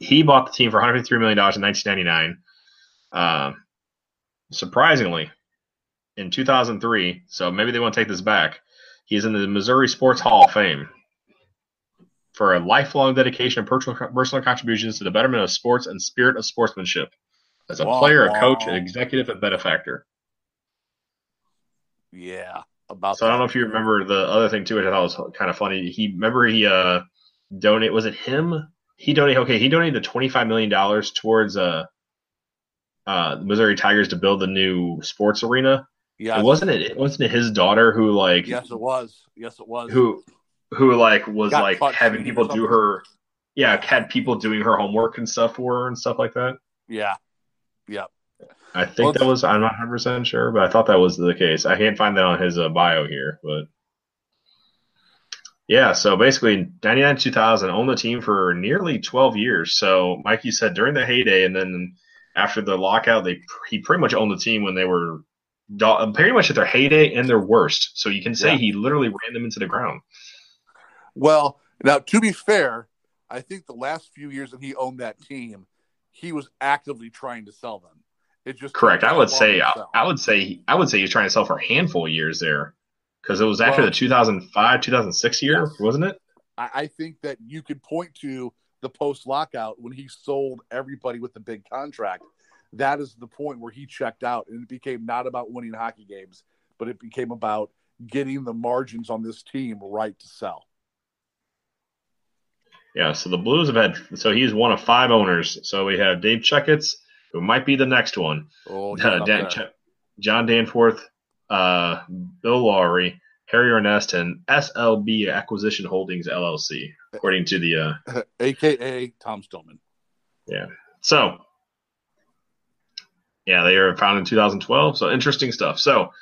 he 0.00 0.22
bought 0.22 0.46
the 0.46 0.52
team 0.52 0.70
for 0.70 0.78
153 0.78 1.18
million 1.18 1.36
dollars 1.36 1.56
in 1.56 1.62
1999. 1.62 2.38
Um, 3.12 3.62
surprisingly, 4.50 5.30
in 6.16 6.30
2003, 6.30 7.22
so 7.28 7.50
maybe 7.50 7.70
they 7.70 7.80
want 7.80 7.94
to 7.94 8.00
take 8.00 8.08
this 8.08 8.20
back. 8.20 8.60
He 9.04 9.16
is 9.16 9.24
in 9.24 9.32
the 9.32 9.46
Missouri 9.46 9.88
Sports 9.88 10.20
Hall 10.20 10.44
of 10.44 10.52
Fame 10.52 10.88
for 12.32 12.54
a 12.54 12.60
lifelong 12.60 13.14
dedication 13.14 13.60
and 13.60 13.68
personal, 13.68 13.96
personal 14.14 14.42
contributions 14.42 14.98
to 14.98 15.04
the 15.04 15.10
betterment 15.10 15.42
of 15.42 15.50
sports 15.50 15.86
and 15.86 16.00
spirit 16.00 16.36
of 16.36 16.44
sportsmanship 16.44 17.12
as 17.68 17.80
a 17.80 17.86
wow, 17.86 17.98
player, 17.98 18.26
a 18.26 18.40
coach, 18.40 18.66
an 18.66 18.74
executive, 18.74 19.28
and 19.28 19.40
benefactor. 19.40 20.06
Yeah, 22.12 22.62
about. 22.88 23.18
So 23.18 23.24
that. 23.24 23.28
I 23.28 23.32
don't 23.32 23.40
know 23.40 23.44
if 23.46 23.54
you 23.54 23.66
remember 23.66 24.04
the 24.04 24.26
other 24.26 24.48
thing 24.48 24.64
too, 24.64 24.76
which 24.76 24.86
I 24.86 24.90
thought 24.90 25.02
was 25.02 25.34
kind 25.36 25.50
of 25.50 25.56
funny. 25.56 25.90
He 25.90 26.08
remember 26.08 26.46
he 26.46 26.66
uh 26.66 27.00
donate 27.56 27.92
was 27.92 28.06
it 28.06 28.14
him? 28.14 28.68
He 28.96 29.12
donated 29.12 29.42
okay. 29.42 29.58
He 29.58 29.68
donated 29.68 29.94
the 29.94 30.06
twenty 30.06 30.28
five 30.28 30.46
million 30.46 30.70
dollars 30.70 31.10
towards 31.12 31.56
uh 31.56 31.84
uh 33.06 33.36
Missouri 33.42 33.76
Tigers 33.76 34.08
to 34.08 34.16
build 34.16 34.40
the 34.40 34.46
new 34.46 35.02
sports 35.02 35.42
arena. 35.42 35.86
Yeah, 36.20 36.42
wasn't 36.42 36.70
it. 36.70 36.98
Wasn't 36.98 37.22
it 37.22 37.30
his 37.30 37.50
daughter 37.50 37.92
who 37.92 38.10
like? 38.10 38.46
Yes, 38.46 38.70
it 38.70 38.78
was. 38.78 39.22
Yes, 39.34 39.58
it 39.58 39.66
was. 39.66 39.90
Who, 39.90 40.22
who 40.70 40.94
like 40.94 41.26
was 41.26 41.50
Got 41.50 41.80
like 41.80 41.94
having 41.94 42.24
people 42.24 42.46
do 42.46 42.66
her? 42.66 43.02
Yeah, 43.54 43.82
had 43.82 44.10
people 44.10 44.34
doing 44.34 44.60
her 44.60 44.76
homework 44.76 45.16
and 45.16 45.26
stuff 45.26 45.56
for 45.56 45.80
her 45.80 45.88
and 45.88 45.98
stuff 45.98 46.18
like 46.18 46.34
that. 46.34 46.58
Yeah, 46.88 47.14
yeah. 47.88 48.04
I 48.74 48.84
think 48.84 48.98
well, 48.98 49.12
that 49.14 49.24
was. 49.24 49.44
I'm 49.44 49.62
not 49.62 49.72
100 49.72 49.90
percent 49.90 50.26
sure, 50.26 50.52
but 50.52 50.62
I 50.62 50.68
thought 50.68 50.88
that 50.88 51.00
was 51.00 51.16
the 51.16 51.34
case. 51.34 51.64
I 51.64 51.78
can't 51.78 51.96
find 51.96 52.14
that 52.18 52.24
on 52.24 52.38
his 52.38 52.58
uh, 52.58 52.68
bio 52.68 53.06
here, 53.06 53.40
but 53.42 53.62
yeah. 55.68 55.94
So 55.94 56.18
basically, 56.18 56.68
99 56.84 57.16
2000 57.16 57.70
owned 57.70 57.88
the 57.88 57.96
team 57.96 58.20
for 58.20 58.52
nearly 58.52 58.98
12 58.98 59.38
years. 59.38 59.78
So, 59.78 60.20
Mike, 60.22 60.44
you 60.44 60.52
said 60.52 60.74
during 60.74 60.92
the 60.92 61.06
heyday, 61.06 61.46
and 61.46 61.56
then 61.56 61.94
after 62.36 62.60
the 62.60 62.76
lockout, 62.76 63.24
they 63.24 63.40
he 63.70 63.78
pretty 63.78 64.02
much 64.02 64.12
owned 64.12 64.32
the 64.32 64.36
team 64.36 64.64
when 64.64 64.74
they 64.74 64.84
were 64.84 65.22
pretty 65.78 66.32
much 66.32 66.50
at 66.50 66.56
their 66.56 66.66
heyday 66.66 67.14
and 67.14 67.28
their 67.28 67.40
worst. 67.40 67.92
So 67.94 68.08
you 68.08 68.22
can 68.22 68.34
say 68.34 68.52
yeah. 68.52 68.58
he 68.58 68.72
literally 68.72 69.08
ran 69.08 69.32
them 69.32 69.44
into 69.44 69.58
the 69.58 69.66
ground. 69.66 70.00
Well, 71.14 71.60
now 71.82 71.98
to 71.98 72.20
be 72.20 72.32
fair, 72.32 72.88
I 73.28 73.40
think 73.40 73.66
the 73.66 73.74
last 73.74 74.10
few 74.14 74.30
years 74.30 74.50
that 74.50 74.62
he 74.62 74.74
owned 74.74 75.00
that 75.00 75.20
team, 75.20 75.66
he 76.10 76.32
was 76.32 76.48
actively 76.60 77.10
trying 77.10 77.46
to 77.46 77.52
sell 77.52 77.78
them. 77.78 78.02
It 78.44 78.58
just 78.58 78.74
correct. 78.74 79.04
I 79.04 79.16
would 79.16 79.30
say 79.30 79.60
I, 79.60 79.72
I, 79.94 80.06
would 80.06 80.18
say 80.18 80.62
I 80.66 80.74
would 80.74 80.88
say 80.88 80.98
he's 80.98 81.10
trying 81.10 81.26
to 81.26 81.30
sell 81.30 81.44
for 81.44 81.58
a 81.58 81.64
handful 81.64 82.06
of 82.06 82.12
years 82.12 82.40
there 82.40 82.74
because 83.22 83.40
it 83.40 83.44
was 83.44 83.60
after 83.60 83.82
well, 83.82 83.90
the 83.90 83.96
2005 83.96 84.80
2006 84.80 85.42
year, 85.42 85.60
yes. 85.60 85.76
wasn't 85.78 86.04
it? 86.04 86.20
I, 86.56 86.70
I 86.74 86.86
think 86.86 87.20
that 87.22 87.38
you 87.44 87.62
could 87.62 87.82
point 87.82 88.14
to 88.22 88.52
the 88.80 88.88
post 88.88 89.26
lockout 89.26 89.80
when 89.80 89.92
he 89.92 90.08
sold 90.08 90.62
everybody 90.70 91.20
with 91.20 91.34
the 91.34 91.40
big 91.40 91.64
contract 91.70 92.24
that 92.74 93.00
is 93.00 93.14
the 93.14 93.26
point 93.26 93.60
where 93.60 93.72
he 93.72 93.86
checked 93.86 94.22
out 94.22 94.46
and 94.48 94.62
it 94.62 94.68
became 94.68 95.04
not 95.04 95.26
about 95.26 95.50
winning 95.50 95.72
hockey 95.72 96.04
games, 96.04 96.44
but 96.78 96.88
it 96.88 96.98
became 97.00 97.30
about 97.30 97.70
getting 98.06 98.44
the 98.44 98.54
margins 98.54 99.10
on 99.10 99.22
this 99.22 99.42
team 99.42 99.78
right 99.82 100.18
to 100.18 100.26
sell. 100.26 100.66
Yeah, 102.94 103.12
so 103.12 103.30
the 103.30 103.38
Blues 103.38 103.68
have 103.68 103.76
had 103.76 104.18
so 104.18 104.32
he's 104.32 104.52
one 104.52 104.72
of 104.72 104.80
five 104.80 105.10
owners. 105.10 105.58
So 105.68 105.84
we 105.84 105.98
have 105.98 106.20
Dave 106.20 106.40
Checketts, 106.40 106.96
who 107.32 107.40
might 107.40 107.64
be 107.64 107.76
the 107.76 107.86
next 107.86 108.16
one. 108.18 108.48
Oh, 108.68 108.96
uh, 108.98 109.24
Dan, 109.24 109.48
Ch- 109.48 109.70
John 110.18 110.46
Danforth, 110.46 111.08
uh, 111.48 112.02
Bill 112.42 112.64
Laurie, 112.66 113.20
Harry 113.46 113.70
Ornest, 113.70 114.18
and 114.18 114.40
SLB 114.48 115.32
Acquisition 115.32 115.86
Holdings 115.86 116.26
LLC, 116.26 116.92
according 117.12 117.44
to 117.46 117.58
the 117.60 117.76
uh, 117.76 118.22
AKA 118.40 119.12
Tom 119.20 119.42
Stillman. 119.42 119.78
Yeah. 120.48 120.66
So 121.00 121.38
yeah, 123.50 123.64
they 123.64 123.76
were 123.76 123.96
founded 123.96 124.20
in 124.20 124.24
2012. 124.26 124.96
So 124.96 125.10
interesting 125.10 125.50
stuff. 125.50 125.80
So, 125.80 126.12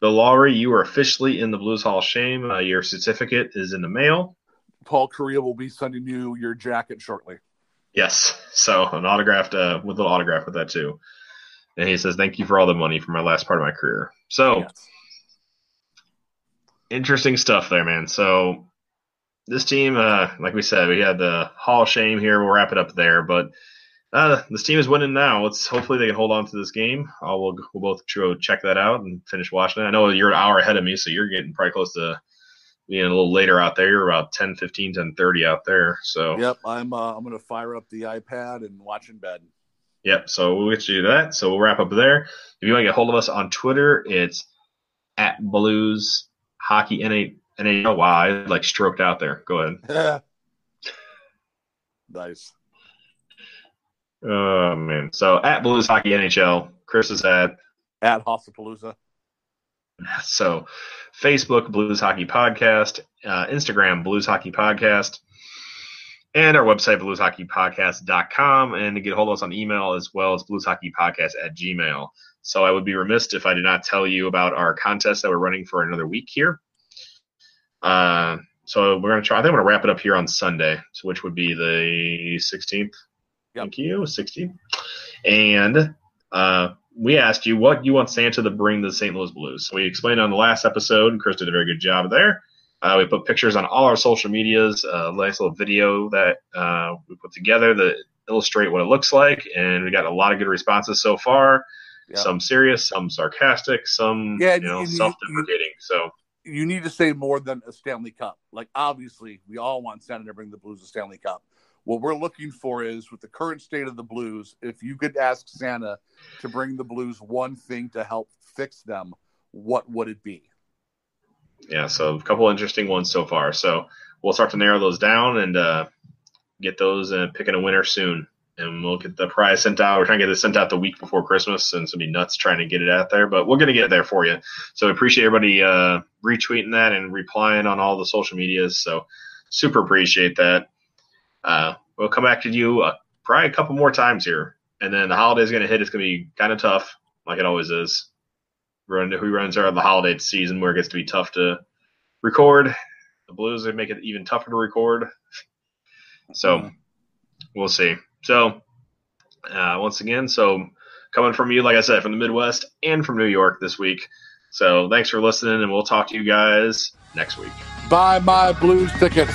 the 0.00 0.08
Laurie, 0.08 0.54
you 0.54 0.72
are 0.72 0.80
officially 0.80 1.40
in 1.40 1.50
the 1.50 1.58
Blues 1.58 1.82
Hall 1.82 1.98
of 1.98 2.04
Shame. 2.04 2.48
Uh, 2.48 2.60
your 2.60 2.82
certificate 2.82 3.50
is 3.54 3.72
in 3.72 3.82
the 3.82 3.88
mail. 3.88 4.36
Paul 4.84 5.08
Kariya 5.08 5.42
will 5.42 5.54
be 5.54 5.68
sending 5.68 6.06
you 6.06 6.36
your 6.36 6.54
jacket 6.54 7.02
shortly. 7.02 7.38
Yes. 7.92 8.40
So 8.52 8.88
an 8.88 9.04
autographed 9.04 9.54
uh, 9.54 9.80
with 9.82 9.98
an 9.98 10.06
autograph 10.06 10.46
with 10.46 10.54
that 10.54 10.70
too. 10.70 11.00
And 11.76 11.88
he 11.88 11.96
says, 11.96 12.14
"Thank 12.14 12.38
you 12.38 12.46
for 12.46 12.58
all 12.58 12.66
the 12.66 12.74
money 12.74 13.00
for 13.00 13.10
my 13.10 13.20
last 13.20 13.48
part 13.48 13.60
of 13.60 13.66
my 13.66 13.72
career." 13.72 14.12
So 14.28 14.60
yes. 14.60 14.88
interesting 16.88 17.36
stuff 17.36 17.68
there, 17.68 17.84
man. 17.84 18.06
So 18.06 18.68
this 19.48 19.64
team, 19.64 19.96
uh, 19.96 20.30
like 20.38 20.54
we 20.54 20.62
said, 20.62 20.88
we 20.88 21.00
had 21.00 21.18
the 21.18 21.50
Hall 21.56 21.82
of 21.82 21.88
Shame 21.88 22.20
here. 22.20 22.40
We'll 22.40 22.52
wrap 22.52 22.70
it 22.70 22.78
up 22.78 22.94
there, 22.94 23.22
but 23.22 23.50
uh, 24.12 24.42
this 24.50 24.62
team 24.62 24.78
is 24.78 24.88
winning 24.88 25.14
now. 25.14 25.42
Let's 25.42 25.66
hopefully 25.66 25.98
they 25.98 26.06
can 26.06 26.14
hold 26.14 26.32
on 26.32 26.46
to 26.46 26.56
this 26.56 26.70
game. 26.70 27.08
Uh, 27.22 27.36
we'll 27.36 27.56
we'll 27.72 27.94
both 27.94 28.02
go 28.14 28.34
check 28.34 28.62
that 28.62 28.76
out 28.76 29.00
and 29.00 29.22
finish 29.26 29.50
watching 29.50 29.82
it. 29.82 29.86
I 29.86 29.90
know 29.90 30.08
you're 30.10 30.30
an 30.30 30.36
hour 30.36 30.58
ahead 30.58 30.76
of 30.76 30.84
me, 30.84 30.96
so 30.96 31.10
you're 31.10 31.28
getting 31.28 31.54
probably 31.54 31.72
close 31.72 31.94
to 31.94 32.20
being 32.88 33.04
a 33.04 33.08
little 33.08 33.32
later 33.32 33.58
out 33.58 33.74
there. 33.74 33.88
You're 33.88 34.08
about 34.08 34.32
10, 34.32 34.56
15, 34.56 34.94
10, 34.94 35.14
30 35.16 35.46
out 35.46 35.64
there. 35.64 35.98
So 36.02 36.38
yep, 36.38 36.58
I'm 36.64 36.92
uh, 36.92 37.14
I'm 37.16 37.24
gonna 37.24 37.38
fire 37.38 37.74
up 37.74 37.88
the 37.88 38.02
iPad 38.02 38.66
and 38.66 38.78
watch 38.80 39.08
in 39.08 39.16
bed. 39.16 39.40
Yep. 40.04 40.28
So 40.28 40.56
we'll 40.56 40.70
get 40.70 40.86
you 40.88 41.02
to 41.02 41.08
that. 41.08 41.34
So 41.34 41.50
we'll 41.50 41.60
wrap 41.60 41.78
up 41.78 41.90
there. 41.90 42.24
If 42.24 42.28
you 42.68 42.72
want 42.72 42.82
to 42.82 42.88
get 42.88 42.94
hold 42.94 43.08
of 43.08 43.14
us 43.14 43.28
on 43.28 43.50
Twitter, 43.50 44.04
it's 44.06 44.44
at 45.16 45.42
Blues 45.42 46.26
Hockey 46.60 46.98
NA, 46.98 47.34
NHL. 47.62 47.96
Wow, 47.96 48.14
I 48.14 48.30
like 48.46 48.64
stroked 48.64 49.00
out 49.00 49.20
there. 49.20 49.42
Go 49.46 49.58
ahead. 49.58 50.22
nice. 52.10 52.52
Oh 54.24 54.76
man. 54.76 55.10
So 55.12 55.42
at 55.42 55.62
Blues 55.62 55.86
Hockey 55.86 56.10
NHL, 56.10 56.70
Chris 56.86 57.10
is 57.10 57.24
at 57.24 57.56
at 58.00 58.24
Hossapalooza. 58.24 58.94
So 60.24 60.66
Facebook 61.20 61.70
Blues 61.70 62.00
Hockey 62.00 62.24
Podcast, 62.24 63.00
uh, 63.24 63.46
Instagram 63.46 64.02
Blues 64.02 64.26
Hockey 64.26 64.50
Podcast, 64.50 65.20
and 66.34 66.56
our 66.56 66.64
website 66.64 67.00
blueshockeypodcast.com. 67.00 68.74
And 68.74 68.96
to 68.96 69.00
get 69.00 69.12
hold 69.12 69.28
of 69.28 69.34
us 69.34 69.42
on 69.42 69.52
email 69.52 69.92
as 69.92 70.10
well 70.12 70.34
as 70.34 70.44
blueshockeypodcast 70.44 71.32
at 71.44 71.56
gmail. 71.56 72.08
So 72.42 72.64
I 72.64 72.70
would 72.70 72.84
be 72.84 72.94
remiss 72.94 73.32
if 73.34 73.46
I 73.46 73.54
did 73.54 73.64
not 73.64 73.84
tell 73.84 74.06
you 74.06 74.26
about 74.26 74.54
our 74.54 74.74
contest 74.74 75.22
that 75.22 75.30
we're 75.30 75.36
running 75.36 75.64
for 75.64 75.82
another 75.82 76.06
week 76.06 76.28
here. 76.28 76.60
Uh, 77.82 78.38
so 78.64 78.98
we're 78.98 79.10
going 79.10 79.22
to 79.22 79.26
try, 79.26 79.38
I 79.38 79.42
think 79.42 79.50
I'm 79.50 79.56
going 79.56 79.64
to 79.64 79.68
wrap 79.68 79.84
it 79.84 79.90
up 79.90 80.00
here 80.00 80.16
on 80.16 80.26
Sunday, 80.26 80.80
which 81.02 81.22
would 81.22 81.34
be 81.34 81.54
the 81.54 82.38
16th. 82.38 82.90
Yep. 83.54 83.62
Thank 83.64 83.78
you, 83.78 84.06
60. 84.06 84.52
And 85.24 85.94
uh, 86.30 86.68
we 86.96 87.18
asked 87.18 87.46
you 87.46 87.56
what 87.56 87.84
you 87.84 87.92
want 87.92 88.10
Santa 88.10 88.42
to 88.42 88.50
bring 88.50 88.82
to 88.82 88.88
the 88.88 88.94
St. 88.94 89.14
Louis 89.14 89.30
Blues. 89.30 89.68
So 89.68 89.76
we 89.76 89.86
explained 89.86 90.20
on 90.20 90.30
the 90.30 90.36
last 90.36 90.64
episode, 90.64 91.12
and 91.12 91.20
Chris 91.20 91.36
did 91.36 91.48
a 91.48 91.52
very 91.52 91.66
good 91.66 91.80
job 91.80 92.10
there. 92.10 92.42
Uh, 92.80 92.96
we 92.98 93.06
put 93.06 93.24
pictures 93.24 93.54
on 93.54 93.64
all 93.64 93.84
our 93.84 93.96
social 93.96 94.30
medias, 94.30 94.84
a 94.84 95.08
uh, 95.08 95.10
nice 95.12 95.38
little 95.38 95.54
video 95.54 96.08
that 96.10 96.38
uh, 96.54 96.96
we 97.08 97.14
put 97.16 97.32
together 97.32 97.74
that 97.74 97.94
illustrate 98.28 98.72
what 98.72 98.80
it 98.80 98.86
looks 98.86 99.12
like, 99.12 99.46
and 99.56 99.84
we 99.84 99.90
got 99.90 100.04
a 100.04 100.10
lot 100.10 100.32
of 100.32 100.38
good 100.38 100.48
responses 100.48 101.00
so 101.00 101.16
far. 101.16 101.64
Some 102.14 102.40
serious, 102.40 102.88
some 102.88 103.08
sarcastic, 103.08 103.86
some 103.86 104.36
yeah, 104.38 104.56
you 104.56 104.62
know 104.62 104.80
you, 104.80 104.86
self-deprecating. 104.86 105.72
So 105.78 106.10
you 106.44 106.66
need 106.66 106.82
to 106.84 106.90
say 106.90 107.12
more 107.12 107.40
than 107.40 107.62
a 107.66 107.72
Stanley 107.72 108.10
Cup. 108.10 108.38
Like 108.52 108.68
obviously, 108.74 109.40
we 109.48 109.58
all 109.58 109.82
want 109.82 110.02
Santa 110.02 110.24
to 110.24 110.34
bring 110.34 110.50
the 110.50 110.58
Blues 110.58 110.82
a 110.82 110.86
Stanley 110.86 111.18
Cup. 111.18 111.42
What 111.84 112.00
we're 112.00 112.14
looking 112.14 112.50
for 112.50 112.84
is 112.84 113.10
with 113.10 113.20
the 113.20 113.28
current 113.28 113.60
state 113.60 113.88
of 113.88 113.96
the 113.96 114.04
Blues, 114.04 114.56
if 114.62 114.82
you 114.82 114.96
could 114.96 115.16
ask 115.16 115.48
Santa 115.48 115.98
to 116.40 116.48
bring 116.48 116.76
the 116.76 116.84
Blues 116.84 117.20
one 117.20 117.56
thing 117.56 117.88
to 117.90 118.04
help 118.04 118.28
fix 118.56 118.82
them, 118.82 119.14
what 119.50 119.90
would 119.90 120.08
it 120.08 120.22
be? 120.22 120.44
Yeah, 121.68 121.86
so 121.86 122.14
a 122.16 122.22
couple 122.22 122.48
interesting 122.50 122.88
ones 122.88 123.10
so 123.10 123.26
far. 123.26 123.52
So 123.52 123.86
we'll 124.22 124.32
start 124.32 124.50
to 124.50 124.56
narrow 124.56 124.78
those 124.78 124.98
down 124.98 125.38
and 125.38 125.56
uh, 125.56 125.86
get 126.60 126.78
those 126.78 127.10
and 127.10 127.34
picking 127.34 127.54
a 127.54 127.60
winner 127.60 127.84
soon. 127.84 128.26
And 128.58 128.84
we'll 128.84 128.98
get 128.98 129.16
the 129.16 129.28
prize 129.28 129.62
sent 129.62 129.80
out. 129.80 129.98
We're 129.98 130.04
trying 130.04 130.18
to 130.18 130.26
get 130.26 130.30
it 130.30 130.36
sent 130.36 130.56
out 130.56 130.68
the 130.68 130.76
week 130.76 130.98
before 131.00 131.26
Christmas, 131.26 131.72
and 131.72 131.82
it's 131.82 131.92
gonna 131.92 132.04
be 132.04 132.10
nuts 132.10 132.36
trying 132.36 132.58
to 132.58 132.66
get 132.66 132.82
it 132.82 132.90
out 132.90 133.08
there. 133.10 133.26
But 133.26 133.46
we're 133.46 133.56
gonna 133.56 133.72
get 133.72 133.84
it 133.84 133.90
there 133.90 134.04
for 134.04 134.26
you. 134.26 134.38
So 134.74 134.88
appreciate 134.88 135.24
everybody 135.24 135.62
uh, 135.62 136.00
retweeting 136.24 136.72
that 136.72 136.92
and 136.92 137.12
replying 137.12 137.66
on 137.66 137.80
all 137.80 137.96
the 137.96 138.04
social 138.04 138.36
medias. 138.36 138.76
So 138.76 139.06
super 139.48 139.80
appreciate 139.80 140.36
that. 140.36 140.68
Uh, 141.44 141.74
we'll 141.96 142.08
come 142.08 142.24
back 142.24 142.42
to 142.42 142.50
you 142.50 142.82
uh, 142.82 142.94
probably 143.24 143.50
a 143.50 143.52
couple 143.52 143.74
more 143.74 143.92
times 143.92 144.24
here, 144.24 144.56
and 144.80 144.92
then 144.92 145.08
the 145.08 145.16
holiday's 145.16 145.50
going 145.50 145.62
to 145.62 145.68
hit. 145.68 145.80
It's 145.80 145.90
going 145.90 146.04
to 146.04 146.08
be 146.08 146.30
kind 146.36 146.52
of 146.52 146.60
tough, 146.60 146.94
like 147.26 147.38
it 147.38 147.46
always 147.46 147.70
is. 147.70 148.08
Run 148.88 149.12
who 149.12 149.32
runs 149.32 149.56
are 149.56 149.70
the 149.70 149.80
holiday 149.80 150.18
season 150.18 150.60
where 150.60 150.72
it 150.72 150.76
gets 150.76 150.88
to 150.88 150.96
be 150.96 151.04
tough 151.04 151.32
to 151.32 151.60
record. 152.22 152.74
The 153.28 153.34
Blues 153.34 153.64
they 153.64 153.72
make 153.72 153.90
it 153.90 153.98
even 154.02 154.24
tougher 154.24 154.50
to 154.50 154.56
record. 154.56 155.08
So 156.34 156.58
mm-hmm. 156.58 156.68
we'll 157.54 157.68
see. 157.68 157.94
So 158.24 158.60
uh, 159.48 159.78
once 159.80 160.00
again, 160.00 160.28
so 160.28 160.68
coming 161.14 161.32
from 161.32 161.50
you, 161.50 161.62
like 161.62 161.76
I 161.76 161.80
said, 161.80 162.02
from 162.02 162.12
the 162.12 162.18
Midwest 162.18 162.66
and 162.82 163.04
from 163.04 163.18
New 163.18 163.26
York 163.26 163.58
this 163.60 163.78
week. 163.78 164.08
So 164.50 164.88
thanks 164.90 165.08
for 165.08 165.20
listening, 165.20 165.62
and 165.62 165.72
we'll 165.72 165.84
talk 165.84 166.08
to 166.08 166.14
you 166.14 166.24
guys 166.24 166.92
next 167.14 167.38
week. 167.38 167.52
Buy 167.88 168.18
my 168.18 168.52
Blues 168.52 168.92
tickets. 168.98 169.32